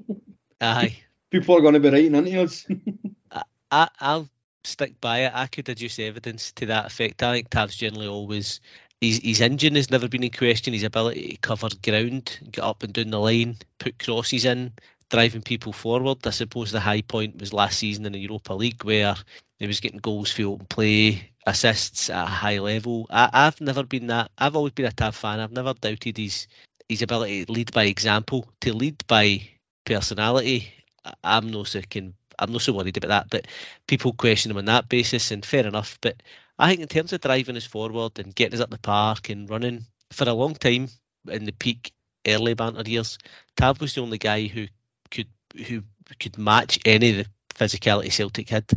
Aye. 0.60 0.96
People 1.30 1.56
are 1.56 1.60
going 1.60 1.74
to 1.74 1.80
be 1.80 1.90
writing 1.90 2.14
into 2.14 2.42
us. 2.42 2.66
I, 3.70 3.88
I'll 3.98 4.28
stick 4.64 5.00
by 5.00 5.20
it. 5.20 5.32
I 5.34 5.46
could 5.48 5.64
adduce 5.66 5.98
evidence 5.98 6.52
to 6.52 6.66
that 6.66 6.86
effect. 6.86 7.22
I 7.22 7.32
think 7.32 7.50
Tav's 7.50 7.76
generally 7.76 8.06
always 8.06 8.60
his 9.00 9.18
his 9.22 9.40
engine 9.40 9.74
has 9.74 9.90
never 9.90 10.08
been 10.08 10.22
in 10.22 10.30
question. 10.30 10.74
His 10.74 10.84
ability 10.84 11.32
to 11.32 11.36
cover 11.38 11.68
ground, 11.82 12.38
get 12.50 12.62
up 12.62 12.82
and 12.82 12.92
down 12.92 13.10
the 13.10 13.18
line, 13.18 13.56
put 13.78 13.98
crosses 13.98 14.44
in, 14.44 14.72
driving 15.12 15.42
people 15.42 15.72
forward. 15.72 16.26
I 16.26 16.30
suppose 16.30 16.72
the 16.72 16.80
high 16.80 17.02
point 17.02 17.38
was 17.38 17.52
last 17.52 17.78
season 17.78 18.06
in 18.06 18.12
the 18.12 18.18
Europa 18.18 18.54
League 18.54 18.82
where 18.82 19.14
he 19.58 19.66
was 19.66 19.80
getting 19.80 20.00
goals 20.00 20.32
for 20.32 20.42
open 20.44 20.66
play, 20.66 21.30
assists 21.46 22.10
at 22.10 22.24
a 22.24 22.26
high 22.26 22.58
level. 22.58 23.06
I, 23.10 23.28
I've 23.32 23.60
never 23.60 23.84
been 23.84 24.08
that. 24.08 24.30
I've 24.36 24.56
always 24.56 24.72
been 24.72 24.86
a 24.86 24.90
Tav 24.90 25.14
fan. 25.14 25.38
I've 25.38 25.52
never 25.52 25.74
doubted 25.74 26.16
his 26.16 26.48
his 26.88 27.02
ability 27.02 27.44
to 27.44 27.52
lead 27.52 27.72
by 27.72 27.84
example, 27.84 28.48
to 28.62 28.72
lead 28.74 29.06
by 29.06 29.42
personality. 29.84 30.72
I- 31.04 31.14
I'm 31.22 31.50
no 31.50 31.64
so 31.64 31.80
can 31.88 32.14
I'm 32.38 32.50
not 32.50 32.62
so 32.62 32.72
worried 32.72 32.96
about 32.96 33.08
that, 33.08 33.30
but 33.30 33.46
people 33.86 34.14
question 34.14 34.50
him 34.50 34.56
on 34.56 34.64
that 34.64 34.88
basis, 34.88 35.30
and 35.30 35.44
fair 35.44 35.66
enough. 35.66 35.98
But 36.00 36.22
I 36.58 36.70
think 36.70 36.80
in 36.80 36.88
terms 36.88 37.12
of 37.12 37.20
driving 37.20 37.56
us 37.56 37.66
forward 37.66 38.18
and 38.18 38.34
getting 38.34 38.54
us 38.54 38.60
up 38.60 38.70
the 38.70 38.78
park 38.78 39.28
and 39.28 39.48
running 39.50 39.84
for 40.10 40.28
a 40.28 40.32
long 40.32 40.54
time 40.54 40.88
in 41.28 41.44
the 41.44 41.52
peak 41.52 41.92
early 42.26 42.54
banter 42.54 42.88
years, 42.88 43.18
Tav 43.56 43.80
was 43.80 43.94
the 43.94 44.00
only 44.00 44.18
guy 44.18 44.46
who 44.46 44.66
who 45.54 45.82
could 46.18 46.38
match 46.38 46.78
any 46.84 47.10
of 47.10 47.26
the 47.26 47.26
physicality 47.54 48.12
Celtic 48.12 48.48
had. 48.48 48.70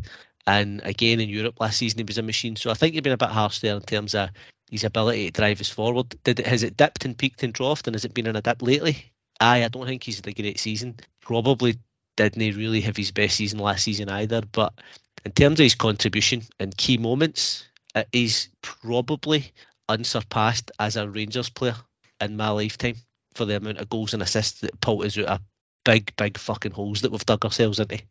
And 0.47 0.81
again 0.83 1.19
in 1.19 1.29
Europe 1.29 1.59
last 1.59 1.77
season 1.77 1.99
he 1.99 2.03
was 2.03 2.17
a 2.17 2.23
machine. 2.23 2.55
So 2.55 2.69
I 2.69 2.75
think 2.75 2.93
you've 2.93 3.03
been 3.03 3.13
a 3.13 3.17
bit 3.17 3.29
harsh 3.29 3.59
there 3.59 3.75
in 3.75 3.81
terms 3.81 4.13
of 4.13 4.29
his 4.69 4.83
ability 4.83 5.31
to 5.31 5.41
drive 5.41 5.61
us 5.61 5.69
forward. 5.69 6.15
Did 6.23 6.39
it 6.39 6.47
has 6.47 6.63
it 6.63 6.77
dipped 6.77 7.05
and 7.05 7.17
peaked 7.17 7.43
and 7.43 7.53
troughed 7.53 7.87
and 7.87 7.95
has 7.95 8.05
it 8.05 8.13
been 8.13 8.27
in 8.27 8.35
a 8.35 8.41
dip 8.41 8.61
lately? 8.61 9.11
Aye, 9.39 9.63
I 9.63 9.67
don't 9.67 9.85
think 9.85 10.03
he's 10.03 10.17
had 10.17 10.27
a 10.27 10.33
great 10.33 10.59
season. 10.59 10.95
Probably 11.21 11.77
didn't 12.15 12.55
really 12.55 12.81
have 12.81 12.95
his 12.95 13.11
best 13.11 13.35
season 13.35 13.59
last 13.59 13.83
season 13.83 14.09
either. 14.09 14.41
But 14.41 14.73
in 15.25 15.31
terms 15.31 15.59
of 15.59 15.63
his 15.63 15.75
contribution 15.75 16.43
and 16.59 16.75
key 16.75 16.97
moments, 16.97 17.65
uh, 17.93 18.03
he's 18.11 18.49
probably 18.61 19.51
unsurpassed 19.89 20.71
as 20.79 20.95
a 20.95 21.09
Rangers 21.09 21.49
player 21.49 21.75
in 22.21 22.37
my 22.37 22.49
lifetime 22.49 22.95
for 23.33 23.45
the 23.45 23.57
amount 23.57 23.79
of 23.79 23.89
goals 23.89 24.13
and 24.13 24.23
assists 24.23 24.61
that 24.61 24.79
pulled 24.79 25.05
us 25.05 25.17
out 25.17 25.25
of 25.25 25.39
big, 25.85 26.13
big 26.17 26.37
fucking 26.37 26.73
holes 26.73 27.01
that 27.01 27.11
we've 27.11 27.25
dug 27.25 27.45
ourselves 27.45 27.79
into. 27.79 28.01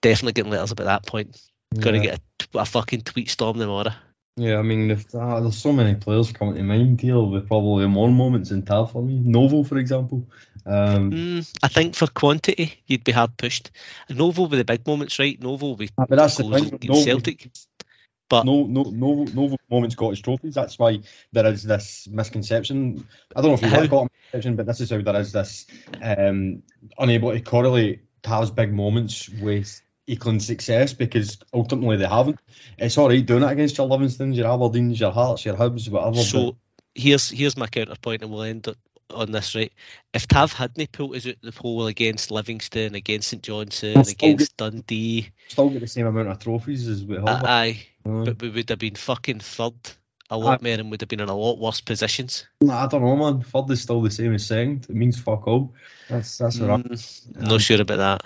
Definitely 0.00 0.32
getting 0.34 0.52
letters 0.52 0.70
about 0.70 0.84
that 0.84 1.06
point. 1.06 1.40
Going 1.74 2.00
to 2.00 2.06
Yeah. 2.06 2.16
get 2.16 2.48
a, 2.54 2.64
fucking 2.64 3.02
tweet 3.02 3.28
storm 3.28 3.58
tomorrow. 3.58 3.92
Yeah, 4.36 4.58
I 4.58 4.62
mean, 4.62 4.90
if, 4.92 5.12
ah, 5.16 5.40
there's 5.40 5.58
so 5.58 5.72
many 5.72 5.96
players 5.96 6.30
coming 6.32 6.54
to 6.54 6.62
mind 6.62 7.00
here 7.00 7.20
with 7.20 7.48
probably 7.48 7.88
more 7.88 8.08
moments 8.08 8.52
in 8.52 8.62
Tav 8.62 8.92
for 8.92 9.02
me. 9.02 9.18
Novo, 9.18 9.64
for 9.64 9.78
example. 9.78 10.28
Um, 10.64 11.10
Mm, 11.10 11.54
I 11.62 11.68
think 11.68 11.96
for 11.96 12.06
quantity, 12.06 12.80
you'd 12.86 13.02
be 13.02 13.10
hard 13.12 13.36
pushed. 13.36 13.72
Novo 14.08 14.46
with 14.46 14.58
the 14.60 14.64
big 14.64 14.86
moments, 14.86 15.18
right? 15.18 15.42
Novo 15.42 15.70
with 15.74 15.90
but 15.96 16.08
that's 16.10 16.36
the 16.36 16.44
thing. 16.44 16.78
Novo, 16.84 17.04
Celtic. 17.04 17.50
But 18.28 18.44
no, 18.44 18.64
no, 18.66 18.82
no, 18.82 19.24
Novo 19.24 19.56
moments 19.70 19.94
got 19.94 20.10
his 20.10 20.20
trophies. 20.20 20.54
That's 20.54 20.78
why 20.78 21.00
there 21.32 21.46
is 21.46 21.62
this 21.62 22.06
misconception. 22.10 23.06
I 23.34 23.40
don't 23.40 23.50
know 23.50 23.54
if 23.54 23.62
you 23.62 23.68
How- 23.68 23.76
want 23.76 23.84
to 23.84 23.90
call 23.90 24.02
it 24.04 24.06
a 24.06 24.10
misconception, 24.12 24.56
but 24.56 24.66
this 24.66 24.80
is 24.80 24.90
how 24.90 25.00
there 25.00 25.20
is 25.20 25.32
this 25.32 25.66
um, 26.02 26.62
unable 26.98 27.32
to 27.32 27.40
correlate 27.40 28.02
Tav's 28.22 28.50
big 28.50 28.72
moments 28.72 29.28
with 29.28 29.80
Eklund's 30.06 30.46
success 30.46 30.92
because 30.92 31.38
ultimately 31.54 31.96
they 31.96 32.06
haven't. 32.08 32.38
It's 32.78 32.98
all 32.98 33.08
right 33.08 33.24
doing 33.24 33.42
it 33.42 33.50
against 33.50 33.78
your 33.78 33.88
Livingstons, 33.88 34.36
your 34.36 34.46
Aberdeens, 34.46 34.98
your 34.98 35.12
Hearts, 35.12 35.44
your 35.44 35.54
Hibs, 35.54 35.88
whatever. 35.88 36.16
So 36.16 36.56
here's 36.94 37.30
here's 37.30 37.56
my 37.56 37.66
counterpoint, 37.66 38.22
and 38.22 38.30
we'll 38.30 38.42
end 38.42 38.66
it 38.68 38.76
on 39.12 39.32
this 39.32 39.54
right. 39.54 39.72
If 40.12 40.26
Tav 40.26 40.52
hadn't 40.52 40.92
pulled 40.92 41.16
us 41.16 41.26
out 41.26 41.36
the 41.42 41.50
hole 41.50 41.86
against 41.86 42.30
Livingston, 42.30 42.94
against 42.94 43.28
St 43.28 43.42
Johnstone, 43.42 43.94
We'll 43.94 44.04
still 44.04 44.28
against 44.30 44.56
Dundee, 44.56 45.22
but 45.22 45.52
still 45.52 45.70
get 45.70 45.80
the 45.80 45.86
same 45.86 46.06
amount 46.06 46.28
of 46.28 46.38
trophies 46.38 46.86
as 46.88 47.04
we 47.04 47.16
have. 47.16 47.26
uh, 47.28 47.42
aye, 47.44 47.86
Uh, 48.04 48.24
but 48.24 48.40
we 48.40 48.50
would 48.50 48.68
have 48.70 48.78
been 48.78 48.94
fucking 48.94 49.40
third 49.40 49.74
a 50.30 50.36
lot 50.36 50.62
more 50.62 50.72
and 50.72 50.90
would 50.90 51.00
have 51.00 51.08
been 51.08 51.20
in 51.20 51.28
a 51.28 51.34
lot 51.36 51.58
worse 51.58 51.80
positions. 51.80 52.46
I 52.62 52.86
don't 52.86 53.02
know, 53.02 53.16
man. 53.16 53.42
Third 53.42 53.70
is 53.70 53.80
still 53.82 54.02
the 54.02 54.10
same 54.10 54.34
as 54.34 54.46
second. 54.46 54.84
It 54.88 54.94
means 54.94 55.18
fuck 55.18 55.46
all. 55.46 55.74
That's 56.08 56.36
that's 56.38 56.58
what 56.60 56.70
I'm. 56.70 56.82
Mm, 56.84 57.36
not 57.48 57.60
sure 57.62 57.80
about 57.80 57.96
that. 57.98 58.24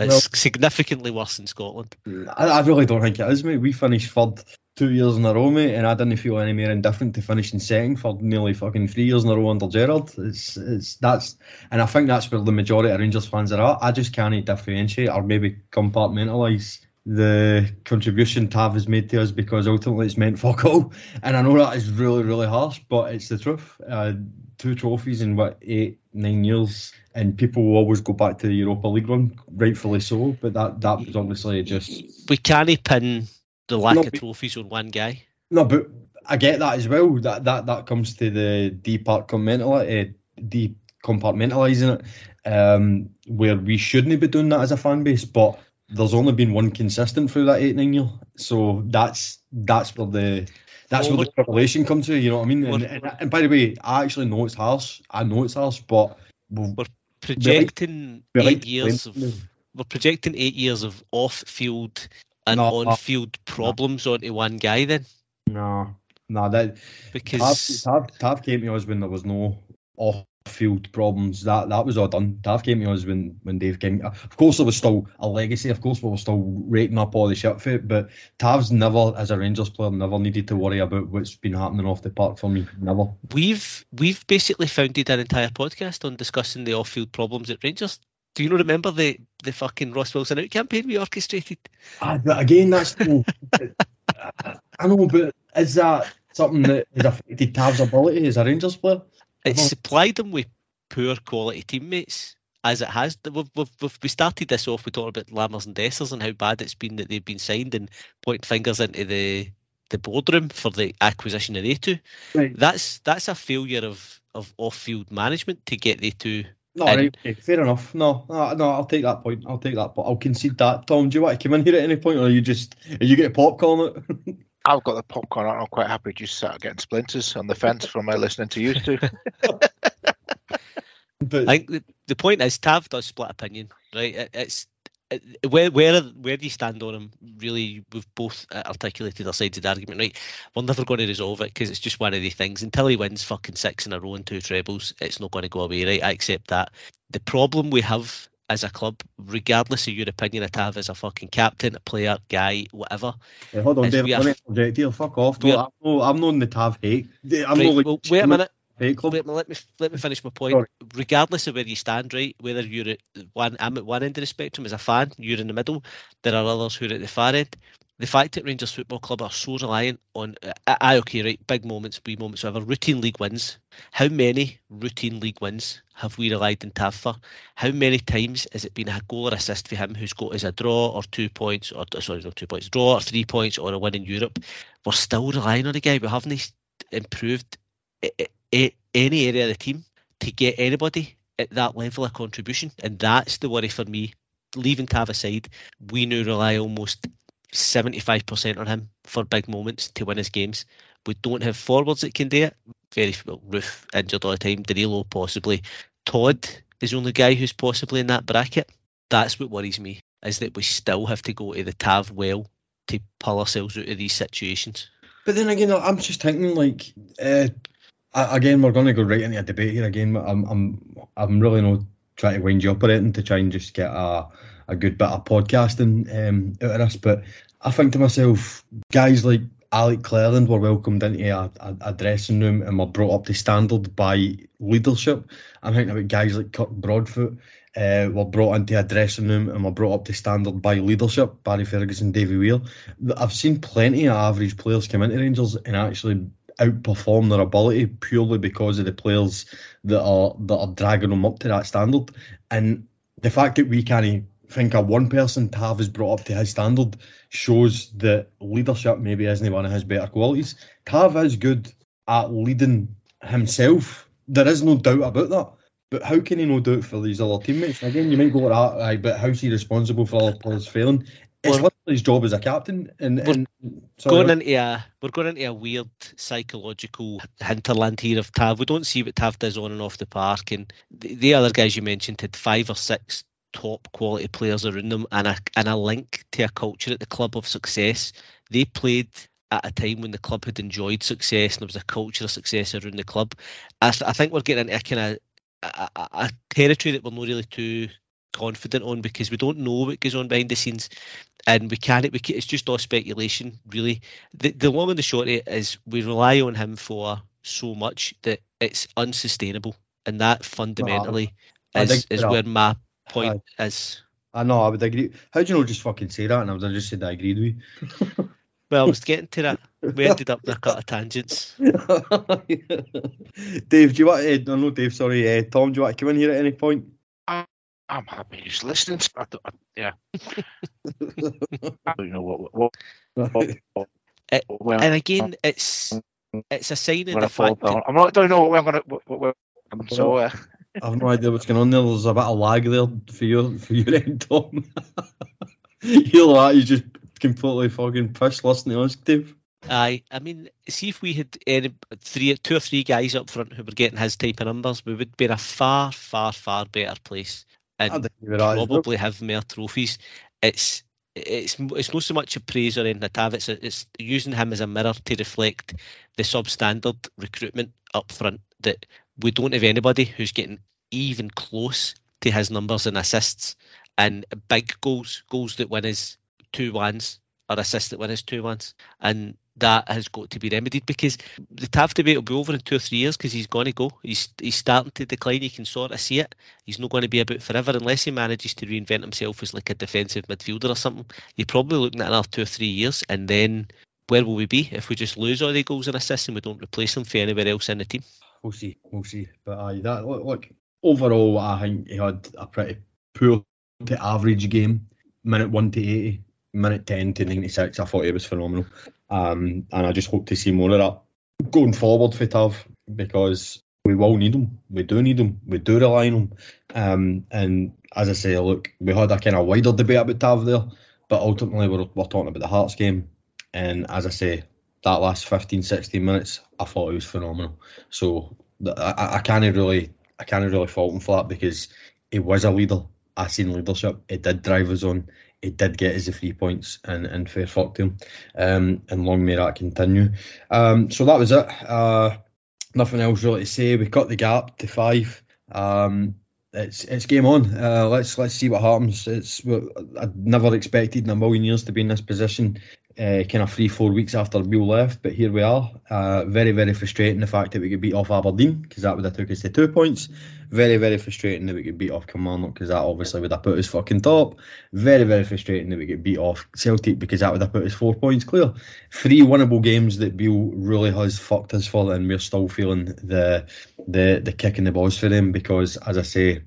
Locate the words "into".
108.78-109.04, 219.20-219.38, 231.02-231.28, 238.56-238.78, 245.02-245.18, 274.30-274.54, 275.28-275.44, 294.68-294.76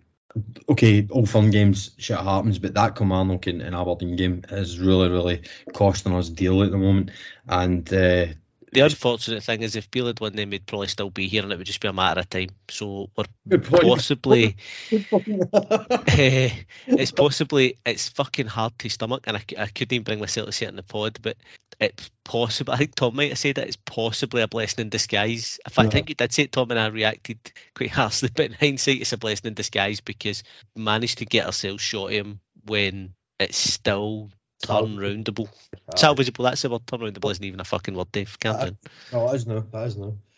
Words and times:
okay, 0.70 1.08
all 1.10 1.26
fun 1.26 1.52
games, 1.52 1.92
shit 1.98 2.18
happens, 2.18 2.60
but 2.60 2.74
that 2.74 2.96
Kilmarnock 2.96 3.48
and, 3.48 3.62
and 3.62 3.76
Aberdeen 3.76 4.16
game 4.16 4.44
is 4.50 4.80
really, 4.80 5.10
really 5.10 5.42
costing 5.74 6.14
us 6.14 6.30
dearly 6.30 6.68
at 6.68 6.72
the 6.72 6.78
moment. 6.78 7.12
And 7.48 7.92
uh, 7.94 8.28
the 8.72 8.82
unfortunate 8.82 9.44
thing 9.44 9.62
is, 9.62 9.76
if 9.76 9.92
Beale 9.92 10.08
had 10.08 10.20
won, 10.20 10.34
then 10.34 10.50
we'd 10.50 10.66
probably 10.66 10.88
still 10.88 11.10
be 11.10 11.28
here, 11.28 11.44
and 11.44 11.52
it 11.52 11.58
would 11.58 11.68
just 11.68 11.82
be 11.82 11.88
a 11.88 11.94
matter 11.94 12.22
of 12.22 12.30
time. 12.30 12.50
So 12.70 13.10
we're 13.46 13.60
possibly, 13.60 14.56
uh, 14.92 15.00
it's 16.88 17.12
possibly, 17.12 17.78
it's 17.86 18.10
fucking 18.10 18.48
hard 18.48 18.78
to 18.80 18.90
stomach, 18.90 19.24
and 19.28 19.38
I, 19.38 19.44
I 19.58 19.68
couldn't 19.68 19.94
even 19.94 20.04
bring 20.04 20.20
myself 20.20 20.48
to 20.48 20.52
say 20.54 20.68
it 20.68 20.70
in 20.70 20.78
the 20.78 20.84
pod, 20.84 21.20
but 21.22 21.36
it's 21.82 22.10
possible. 22.24 22.74
I 22.74 22.78
think 22.78 22.96
Tom 22.96 23.16
might 23.16 23.30
have 23.30 23.40
said 23.40 23.56
that 23.56 23.68
it's 23.68 23.78
possibly 23.86 24.42
a 24.42 24.48
blessing 24.48 24.84
in 24.84 24.90
disguise. 24.90 25.60
In 25.66 25.72
fact, 25.72 25.88
I 25.88 25.90
think 25.90 26.10
you 26.10 26.16
did 26.16 26.32
say 26.32 26.44
it, 26.44 26.52
Tom, 26.52 26.72
and 26.72 26.80
I 26.80 26.88
reacted 26.88 27.40
quite 27.76 27.90
harshly. 27.92 28.30
But 28.34 28.46
in 28.46 28.54
hindsight, 28.54 29.02
it's 29.02 29.14
a 29.14 29.18
blessing 29.18 29.50
in 29.50 29.54
disguise 29.54 30.00
because 30.00 30.44
managed 30.76 31.18
to 31.18 31.26
get 31.26 31.46
ourselves 31.46 31.82
shot 31.82 32.12
him 32.12 32.40
when 32.66 33.16
it's 33.40 33.58
still 33.58 34.30
turn 34.62 34.98
roundable. 34.98 35.50
Salvageable, 35.96 36.44
that's 36.44 36.62
the 36.62 36.70
word. 36.70 36.86
Turn 36.88 37.02
roundable 37.02 37.32
isn't 37.32 37.44
even 37.44 37.60
a 37.60 37.66
fucking 37.66 37.96
word, 37.96 38.12
Dave. 38.12 38.38
Can't 38.40 38.62
do. 38.62 38.90
No, 39.12 39.28
that 39.28 39.36
is 39.36 39.48
no. 39.48 39.60
That 39.72 39.88
is 39.88 39.98
no. 39.98 40.18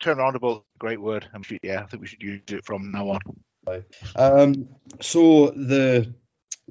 turn 0.00 0.18
roundable, 0.18 0.64
great 0.78 1.00
word. 1.00 1.28
I'm 1.32 1.42
sure, 1.42 1.58
yeah, 1.62 1.82
I 1.82 1.86
think 1.86 2.00
we 2.02 2.06
should 2.06 2.22
use 2.22 2.42
it 2.48 2.64
from 2.64 2.90
now 2.90 3.10
on. 3.10 3.20
Um, 4.16 4.68
so 5.00 5.50
the 5.50 6.12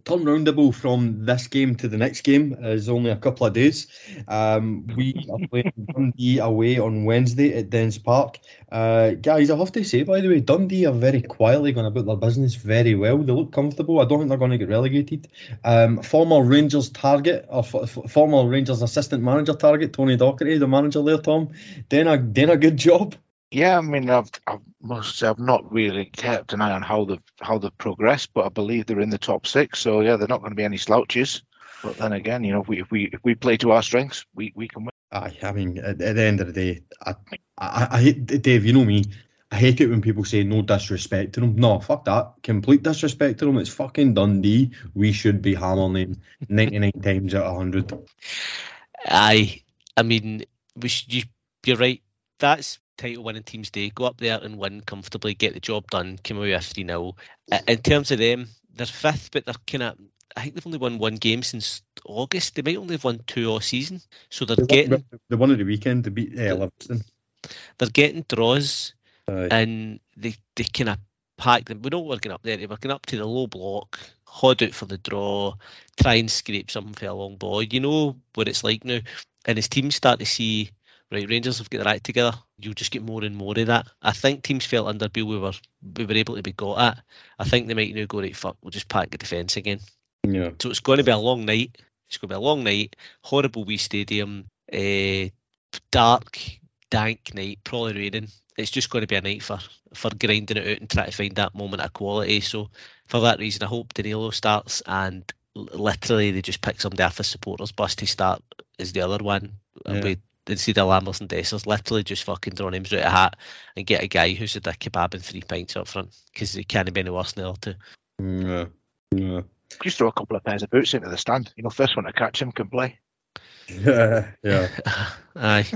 turnaroundable 0.03 0.73
from 0.73 1.25
this 1.25 1.47
game 1.47 1.75
to 1.75 1.87
the 1.87 1.97
next 1.97 2.21
game 2.21 2.55
is 2.59 2.89
only 2.89 3.11
a 3.11 3.15
couple 3.15 3.45
of 3.45 3.53
days. 3.53 3.87
Um, 4.27 4.87
we 4.95 5.27
are 5.31 5.47
playing 5.47 5.73
Dundee 5.93 6.39
away 6.39 6.79
on 6.79 7.05
Wednesday 7.05 7.57
at 7.57 7.69
Dens 7.69 7.97
Park. 7.97 8.39
Uh, 8.71 9.11
guys, 9.11 9.49
I 9.49 9.57
have 9.57 9.71
to 9.73 9.83
say, 9.83 10.03
by 10.03 10.21
the 10.21 10.29
way, 10.29 10.39
Dundee 10.39 10.85
are 10.85 10.93
very 10.93 11.21
quietly 11.21 11.71
going 11.71 11.85
about 11.85 12.05
their 12.05 12.15
business 12.15 12.55
very 12.55 12.95
well. 12.95 13.17
They 13.17 13.33
look 13.33 13.51
comfortable. 13.51 13.99
I 13.99 14.05
don't 14.05 14.19
think 14.19 14.29
they're 14.29 14.37
going 14.37 14.51
to 14.51 14.57
get 14.57 14.69
relegated. 14.69 15.27
Um, 15.63 16.01
former 16.01 16.43
Rangers 16.43 16.89
target, 16.89 17.45
or 17.49 17.63
f- 17.63 17.97
former 18.09 18.47
Rangers 18.47 18.81
assistant 18.81 19.23
manager 19.23 19.53
target, 19.53 19.93
Tony 19.93 20.17
Docherty, 20.17 20.59
the 20.59 20.67
manager 20.67 21.01
there, 21.03 21.17
Tom, 21.17 21.49
doing 21.89 22.07
a, 22.07 22.17
doing 22.17 22.49
a 22.49 22.57
good 22.57 22.77
job. 22.77 23.15
Yeah, 23.51 23.77
I 23.77 23.81
mean, 23.81 24.09
I've, 24.09 24.29
I've 24.45 24.59
must 24.81 25.17
say 25.17 25.27
I've 25.27 25.39
not 25.39 25.71
really 25.71 26.05
kept 26.05 26.53
an 26.53 26.61
eye 26.61 26.71
on 26.71 26.81
how 26.81 27.05
they've 27.05 27.23
how 27.41 27.57
they've 27.57 27.77
progressed, 27.77 28.33
but 28.33 28.45
I 28.45 28.49
believe 28.49 28.85
they're 28.85 28.99
in 28.99 29.09
the 29.09 29.17
top 29.17 29.47
six. 29.47 29.79
So 29.79 30.01
yeah, 30.01 30.15
they're 30.17 30.27
not 30.27 30.41
going 30.41 30.51
to 30.51 30.55
be 30.55 30.63
any 30.63 30.77
slouches. 30.77 31.41
But 31.83 31.97
then 31.97 32.13
again, 32.13 32.43
you 32.43 32.51
know, 32.51 32.61
if 32.61 32.67
we 32.67 32.79
if 32.81 32.91
we 32.91 33.09
if 33.11 33.19
we 33.23 33.35
play 33.35 33.57
to 33.57 33.71
our 33.71 33.81
strengths, 33.81 34.25
we, 34.35 34.51
we 34.55 34.67
can 34.67 34.83
win. 34.83 34.91
Aye, 35.11 35.37
I 35.41 35.51
mean, 35.51 35.77
at, 35.79 36.01
at 36.01 36.15
the 36.15 36.21
end 36.21 36.41
of 36.41 36.47
the 36.47 36.53
day, 36.53 36.81
I, 37.03 37.15
I 37.57 37.87
I 37.91 38.01
hate 38.01 38.25
Dave. 38.25 38.65
You 38.65 38.73
know 38.73 38.85
me. 38.85 39.05
I 39.51 39.55
hate 39.55 39.81
it 39.81 39.87
when 39.87 40.01
people 40.01 40.25
say 40.25 40.43
no 40.43 40.61
disrespect 40.61 41.33
to 41.33 41.39
them. 41.39 41.55
No, 41.55 41.79
fuck 41.79 42.05
that. 42.05 42.33
Complete 42.43 42.83
disrespect 42.83 43.39
to 43.39 43.45
them. 43.45 43.57
It's 43.57 43.69
fucking 43.69 44.13
Dundee. 44.13 44.71
We 44.93 45.11
should 45.11 45.41
be 45.41 45.55
hammering 45.55 45.93
them 45.93 46.21
99 46.49 46.91
times 47.01 47.33
out 47.33 47.45
of 47.45 47.55
100. 47.55 47.99
Aye. 49.07 49.63
I 49.97 50.03
mean, 50.03 50.45
we 50.75 50.87
should, 50.87 51.11
you, 51.11 51.23
you're 51.65 51.77
right. 51.77 52.03
That's 52.37 52.77
title 52.99 53.23
winning 53.23 53.43
teams 53.43 53.71
do. 53.71 53.89
Go 53.89 54.05
up 54.05 54.17
there 54.17 54.39
and 54.41 54.57
win 54.57 54.81
comfortably, 54.81 55.33
get 55.33 55.53
the 55.53 55.59
job 55.59 55.89
done, 55.89 56.19
come 56.23 56.37
away 56.37 56.51
with 56.51 56.65
3 56.65 56.85
0. 56.85 57.15
In 57.67 57.77
terms 57.79 58.11
of 58.11 58.19
them, 58.19 58.47
they're 58.75 58.85
fifth, 58.85 59.31
but 59.31 59.45
they're 59.45 59.55
kind 59.65 59.83
of. 59.83 59.97
I 60.37 60.41
think 60.43 60.53
they've 60.53 60.67
only 60.67 60.77
won 60.77 60.99
one 60.99 61.15
game 61.15 61.41
since 61.41 61.81
August. 62.05 62.55
They 62.55 62.61
might 62.61 62.77
only 62.77 62.93
have 62.93 63.03
won 63.03 63.21
two 63.25 63.49
all 63.49 63.61
season. 63.61 63.99
So 64.29 64.45
they're 64.45 64.57
they 64.57 64.65
getting. 64.65 65.03
the 65.29 65.37
one 65.37 65.49
of 65.49 65.57
the 65.57 65.63
weekend 65.63 66.03
to 66.03 66.11
beat 66.11 66.37
uh, 66.37 66.53
Livingston. 66.53 67.03
They're 67.77 67.89
getting 67.89 68.25
draws, 68.27 68.93
and 69.27 69.99
they, 70.17 70.35
they 70.55 70.65
kind 70.65 70.89
of 70.89 70.97
pack 71.37 71.65
them. 71.65 71.81
We're 71.81 71.89
not 71.89 72.05
working 72.05 72.31
up 72.31 72.43
there. 72.43 72.57
they're 72.57 72.67
working 72.67 72.91
up 72.91 73.05
to 73.07 73.17
the 73.17 73.25
low 73.25 73.47
block, 73.47 73.99
hod 74.25 74.61
out 74.61 74.73
for 74.73 74.85
the 74.85 74.97
draw, 74.97 75.55
try 75.99 76.15
and 76.15 76.29
scrape 76.29 76.69
something 76.69 76.93
for 76.93 77.07
a 77.07 77.13
long 77.13 77.37
ball. 77.37 77.63
You 77.63 77.79
know 77.79 78.17
what 78.35 78.47
it's 78.47 78.63
like 78.63 78.85
now. 78.85 78.99
And 79.45 79.57
as 79.57 79.69
teams 79.69 79.95
start 79.95 80.19
to 80.19 80.25
see 80.25 80.71
right, 81.11 81.29
Rangers 81.29 81.57
have 81.57 81.69
got 81.69 81.83
their 81.83 81.93
act 81.93 82.03
together. 82.03 82.37
You'll 82.57 82.73
just 82.73 82.91
get 82.91 83.03
more 83.03 83.23
and 83.23 83.35
more 83.35 83.57
of 83.57 83.67
that. 83.67 83.87
I 84.01 84.11
think 84.11 84.43
teams 84.43 84.65
felt 84.65 84.87
under 84.87 85.09
Beale 85.09 85.25
we 85.25 85.39
were 85.39 85.53
we 85.97 86.05
were 86.05 86.13
able 86.13 86.35
to 86.35 86.43
be 86.43 86.51
got 86.51 86.79
at. 86.79 87.03
I 87.37 87.43
think 87.43 87.67
they 87.67 87.73
might 87.73 87.95
now 87.95 88.05
go 88.05 88.19
right. 88.19 88.35
Fuck, 88.35 88.57
we'll 88.61 88.71
just 88.71 88.89
pack 88.89 89.09
the 89.11 89.17
defence 89.17 89.57
again. 89.57 89.79
Yeah. 90.23 90.51
So 90.61 90.69
it's 90.69 90.81
going 90.81 90.97
to 90.97 91.03
be 91.03 91.11
a 91.11 91.17
long 91.17 91.45
night. 91.45 91.77
It's 92.07 92.17
going 92.17 92.29
to 92.29 92.35
be 92.35 92.37
a 92.37 92.39
long 92.39 92.63
night. 92.63 92.95
Horrible 93.23 93.63
wee 93.63 93.77
stadium. 93.77 94.45
Uh, 94.71 95.29
dark, 95.91 96.37
dank 96.89 97.33
night. 97.33 97.59
Probably 97.63 97.93
raining. 97.93 98.27
It's 98.57 98.71
just 98.71 98.89
going 98.89 99.01
to 99.01 99.07
be 99.07 99.15
a 99.15 99.21
night 99.21 99.43
for 99.43 99.59
for 99.93 100.11
grinding 100.11 100.57
it 100.57 100.67
out 100.67 100.79
and 100.79 100.89
trying 100.89 101.09
to 101.09 101.15
find 101.15 101.35
that 101.35 101.55
moment 101.55 101.81
of 101.81 101.93
quality. 101.93 102.41
So 102.41 102.69
for 103.07 103.21
that 103.21 103.39
reason, 103.39 103.63
I 103.63 103.67
hope 103.67 103.93
Danilo 103.93 104.29
starts 104.31 104.83
and 104.85 105.31
literally 105.55 106.31
they 106.31 106.41
just 106.41 106.61
pick 106.61 106.79
somebody 106.79 107.03
off 107.03 107.17
the 107.17 107.23
supporters 107.23 107.71
bus 107.71 107.95
to 107.95 108.05
start 108.05 108.43
is 108.77 108.93
the 108.93 109.01
other 109.01 109.23
one. 109.23 109.53
Yeah. 109.85 110.15
Instead 110.49 110.77
of 110.77 110.87
Lammers 110.87 111.21
and 111.21 111.29
Dessers, 111.29 111.65
literally 111.65 112.03
just 112.03 112.23
fucking 112.23 112.55
throw 112.55 112.69
names 112.69 112.93
out 112.93 112.99
a 112.99 113.09
hat 113.09 113.35
and 113.75 113.85
get 113.85 114.03
a 114.03 114.07
guy 114.07 114.33
who's 114.33 114.53
had 114.53 114.67
a 114.67 114.71
kebab 114.71 115.13
and 115.13 115.23
three 115.23 115.41
pints 115.41 115.75
up 115.75 115.87
front 115.87 116.15
because 116.33 116.53
he 116.53 116.63
can't 116.63 116.91
be 116.93 117.01
any 117.01 117.09
worse 117.09 117.33
than 117.33 117.43
the 117.43 117.49
other 117.49 117.59
two. 117.59 117.75
Yeah. 118.21 118.65
Yeah. 119.15 119.41
Just 119.83 119.97
throw 119.97 120.07
a 120.07 120.13
couple 120.13 120.35
of 120.35 120.43
pairs 120.43 120.63
of 120.63 120.69
boots 120.69 120.93
into 120.93 121.09
the 121.09 121.17
stand. 121.17 121.53
You 121.55 121.63
know, 121.63 121.69
first 121.69 121.95
one 121.95 122.05
to 122.05 122.13
catch 122.13 122.41
him 122.41 122.51
can 122.51 122.69
play. 122.69 122.99
Yeah, 123.67 124.31
yeah. 124.43 124.67
Aye. 125.35 125.71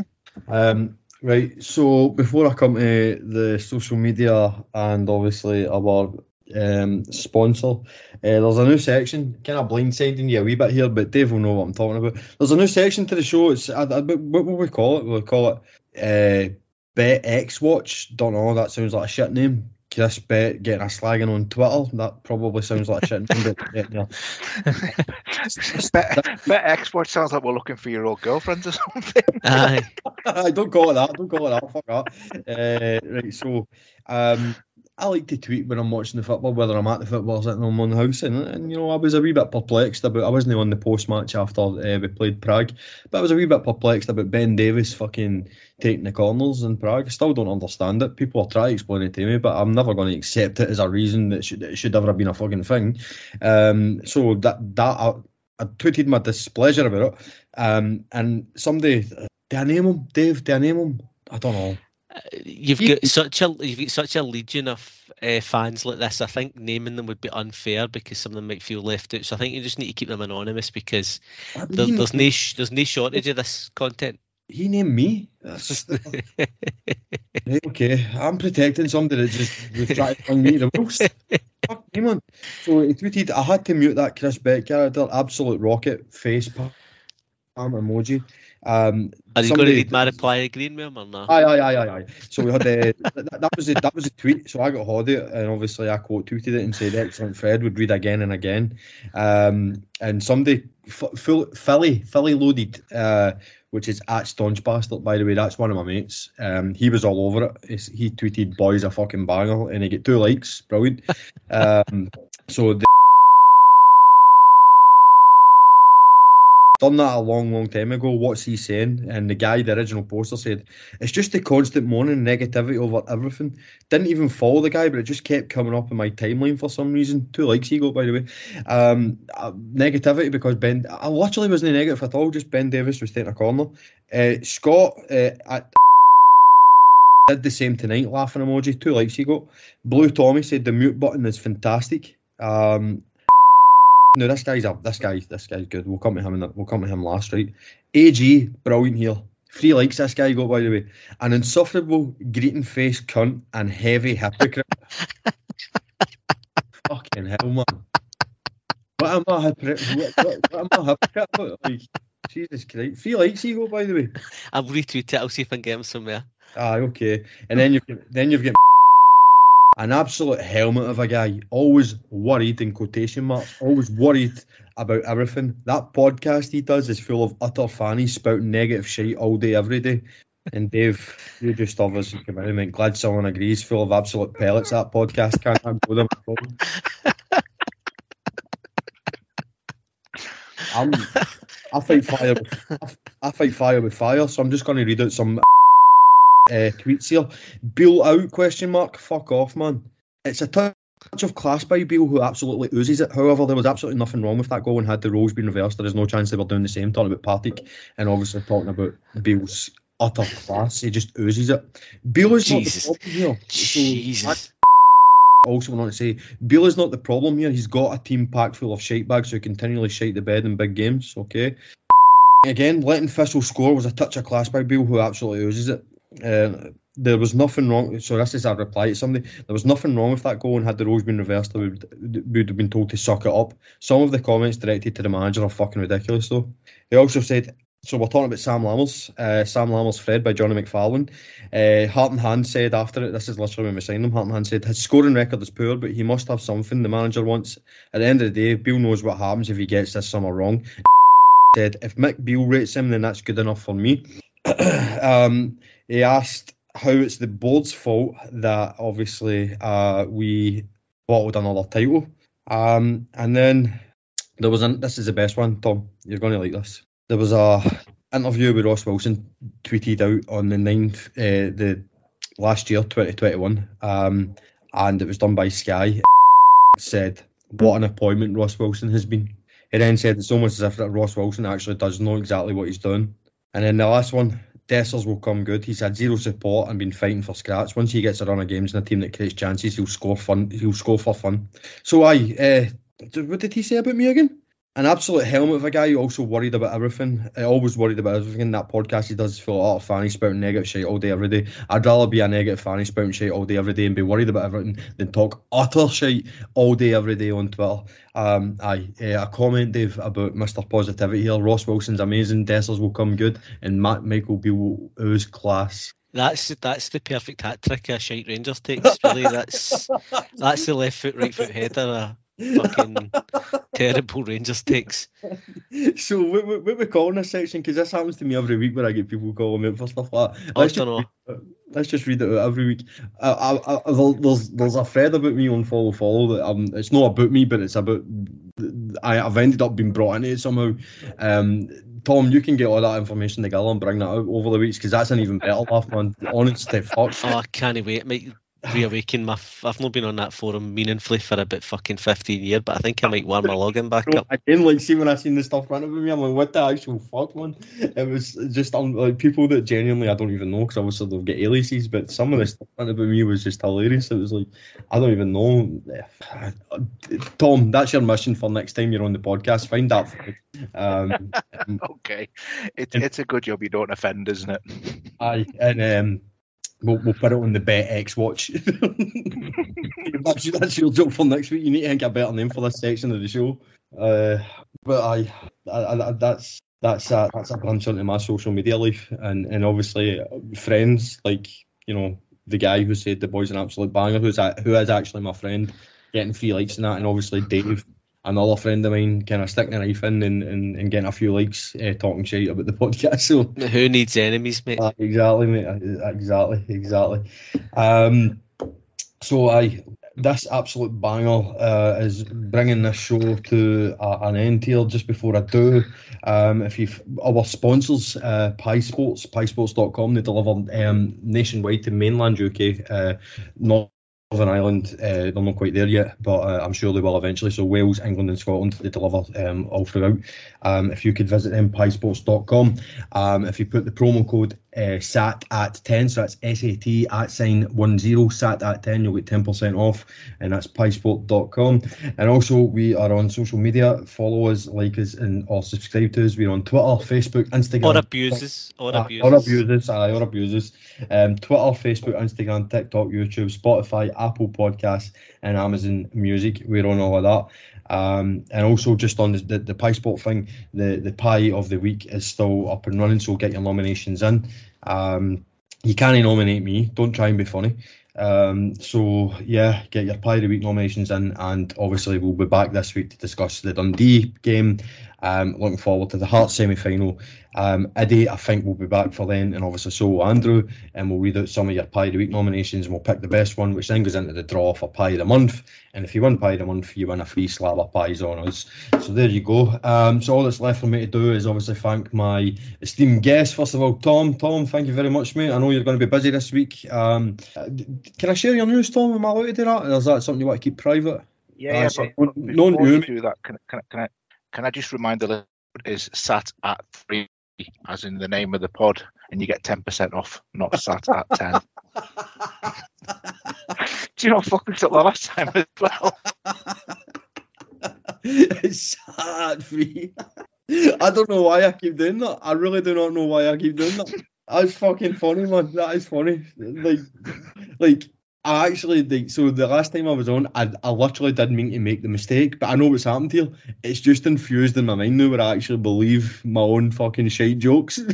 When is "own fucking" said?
536.62-537.30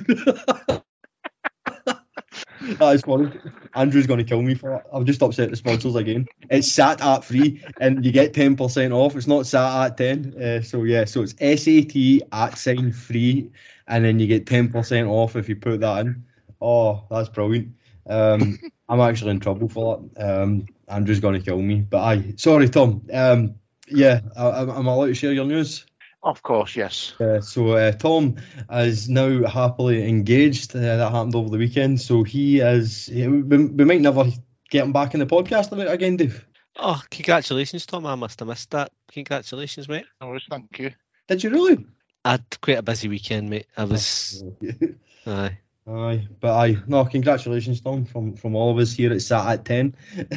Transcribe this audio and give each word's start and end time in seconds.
That 2.62 2.96
is 2.96 3.02
funny. 3.02 3.32
Andrew's 3.74 4.06
going 4.06 4.20
to 4.20 4.24
kill 4.24 4.42
me 4.42 4.54
for 4.54 4.70
that. 4.70 4.86
I've 4.94 5.06
just 5.06 5.24
upset 5.24 5.50
the 5.50 5.56
sponsors 5.56 5.96
again. 5.96 6.28
It's 6.50 6.72
sat 6.72 7.02
at 7.02 7.24
free 7.24 7.64
and 7.80 8.06
you 8.06 8.12
get 8.12 8.34
10% 8.34 8.92
off. 8.94 9.16
It's 9.16 9.28
not 9.28 9.48
sat 9.48 9.86
at 9.86 9.98
10. 9.98 10.42
Uh, 10.42 10.62
so, 10.62 10.84
yeah, 10.84 11.06
so 11.06 11.24
it's 11.24 11.34
SAT 11.40 12.28
at 12.32 12.58
sign 12.58 12.92
free 12.92 13.52
and 13.88 14.06
then 14.06 14.20
you 14.20 14.28
get 14.28 14.46
10% 14.46 15.10
off 15.10 15.36
if 15.36 15.50
you 15.50 15.56
put 15.56 15.80
that 15.80 16.06
in. 16.06 16.26
Oh, 16.62 17.06
that's 17.10 17.30
brilliant. 17.30 17.76
Um, 18.08 18.60
I'm 18.90 19.00
actually 19.02 19.32
in 19.32 19.40
trouble 19.40 19.70
for 19.70 20.02
that. 20.16 20.42
Um, 20.42 20.66
Andrew's 20.88 21.20
going 21.20 21.40
to 21.40 21.46
kill 21.46 21.62
me. 21.62 21.82
But 21.82 22.00
I, 22.00 22.34
sorry, 22.38 22.68
Tom. 22.70 23.04
Um, 23.14 23.56
yeah, 23.88 24.22
I, 24.36 24.50
I'm 24.50 24.70
I'm 24.70 24.88
allowed 24.88 25.08
to 25.08 25.14
share 25.14 25.32
your 25.32 25.46
news. 25.46 25.86
Of 26.22 26.44
course, 26.44 26.76
yes. 26.76 27.14
Uh, 27.20 27.40
so 27.40 27.72
uh, 27.74 27.92
Tom 27.94 28.36
is 28.70 29.08
now 29.08 29.46
happily 29.46 30.10
engaged. 30.10 30.76
Uh, 30.76 30.80
that 30.80 31.12
happened 31.12 31.36
over 31.36 31.50
the 31.50 31.58
weekend. 31.58 32.02
So 32.02 32.24
he 32.24 32.60
is. 32.60 33.10
We, 33.14 33.28
we 33.28 33.86
might 33.86 34.02
never 34.02 34.26
get 34.70 34.84
him 34.84 34.92
back 34.92 35.14
in 35.14 35.22
the 35.22 35.26
podcast 35.26 35.72
about 35.72 35.88
it 35.88 35.94
again, 35.94 36.18
Dave. 36.18 36.46
Oh, 36.76 37.02
congratulations, 37.10 37.86
Tom. 37.86 38.06
I 38.06 38.16
must 38.16 38.40
have 38.40 38.50
missed 38.50 38.72
that. 38.72 38.92
Congratulations, 39.12 39.88
mate. 39.88 40.06
No 40.20 40.28
worries, 40.28 40.46
thank 40.50 40.78
you. 40.80 40.92
Did 41.28 41.44
you 41.44 41.52
really? 41.52 41.86
I 42.26 42.32
had 42.32 42.62
quite 42.62 42.78
a 42.78 42.84
busy 42.84 43.08
weekend, 43.08 43.50
mate. 43.50 43.68
I 43.78 43.86
was. 43.86 44.44
Aye. 45.26 45.60
Aye, 45.90 46.28
but 46.40 46.52
aye, 46.52 46.78
no, 46.88 47.04
congratulations, 47.06 47.82
Tom, 47.82 48.06
from 48.06 48.36
from 48.36 48.56
all 48.56 48.72
of 48.72 48.78
us 48.78 48.94
here 48.94 49.12
at 49.12 49.24
Sat 49.24 49.48
at 49.48 49.66
ten. 49.66 49.96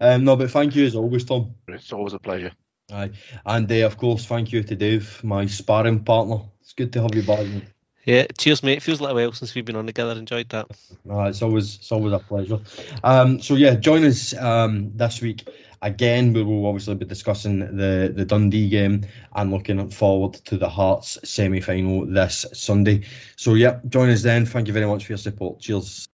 um, 0.00 0.24
no, 0.24 0.34
but 0.34 0.50
thank 0.50 0.74
you 0.74 0.84
as 0.84 0.96
always, 0.96 1.24
Tom. 1.24 1.54
It's 1.68 1.92
always 1.92 2.12
a 2.12 2.18
pleasure. 2.18 2.50
Aye, 2.92 3.12
and 3.44 3.70
uh, 3.70 3.86
of 3.86 3.98
course, 3.98 4.26
thank 4.26 4.52
you 4.52 4.64
to 4.64 4.74
Dave, 4.74 5.22
my 5.22 5.46
sparring 5.46 6.02
partner. 6.02 6.40
It's 6.62 6.72
good 6.72 6.92
to 6.94 7.02
have 7.02 7.14
you 7.14 7.22
back. 7.22 7.46
mate. 7.46 7.62
Yeah, 8.04 8.26
cheers, 8.38 8.64
mate. 8.64 8.78
It 8.78 8.82
Feels 8.82 9.00
like 9.00 9.12
a 9.12 9.14
while 9.14 9.32
since 9.32 9.54
we've 9.54 9.64
been 9.64 9.76
on 9.76 9.86
together. 9.86 10.10
Enjoyed 10.12 10.48
that. 10.48 10.66
Uh, 11.08 11.22
it's 11.24 11.42
always 11.42 11.76
it's 11.76 11.92
always 11.92 12.14
a 12.14 12.18
pleasure. 12.18 12.58
Um, 13.04 13.40
so 13.40 13.54
yeah, 13.54 13.76
join 13.76 14.02
us 14.04 14.34
um, 14.34 14.96
this 14.96 15.20
week 15.20 15.48
again. 15.82 16.32
We 16.32 16.42
will 16.42 16.66
obviously 16.66 16.94
be 16.94 17.06
discussing 17.06 17.58
the 17.58 18.12
the 18.14 18.24
Dundee 18.24 18.68
game 18.68 19.06
and 19.34 19.50
looking 19.50 19.90
forward 19.90 20.34
to 20.46 20.56
the 20.56 20.68
Hearts 20.68 21.18
semi 21.24 21.60
final 21.60 22.06
this 22.06 22.46
Sunday. 22.52 23.04
So 23.36 23.54
yeah, 23.54 23.80
join 23.88 24.10
us 24.10 24.22
then. 24.22 24.46
Thank 24.46 24.66
you 24.68 24.72
very 24.72 24.86
much 24.86 25.06
for 25.06 25.12
your 25.12 25.18
support. 25.18 25.60
Cheers. 25.60 26.06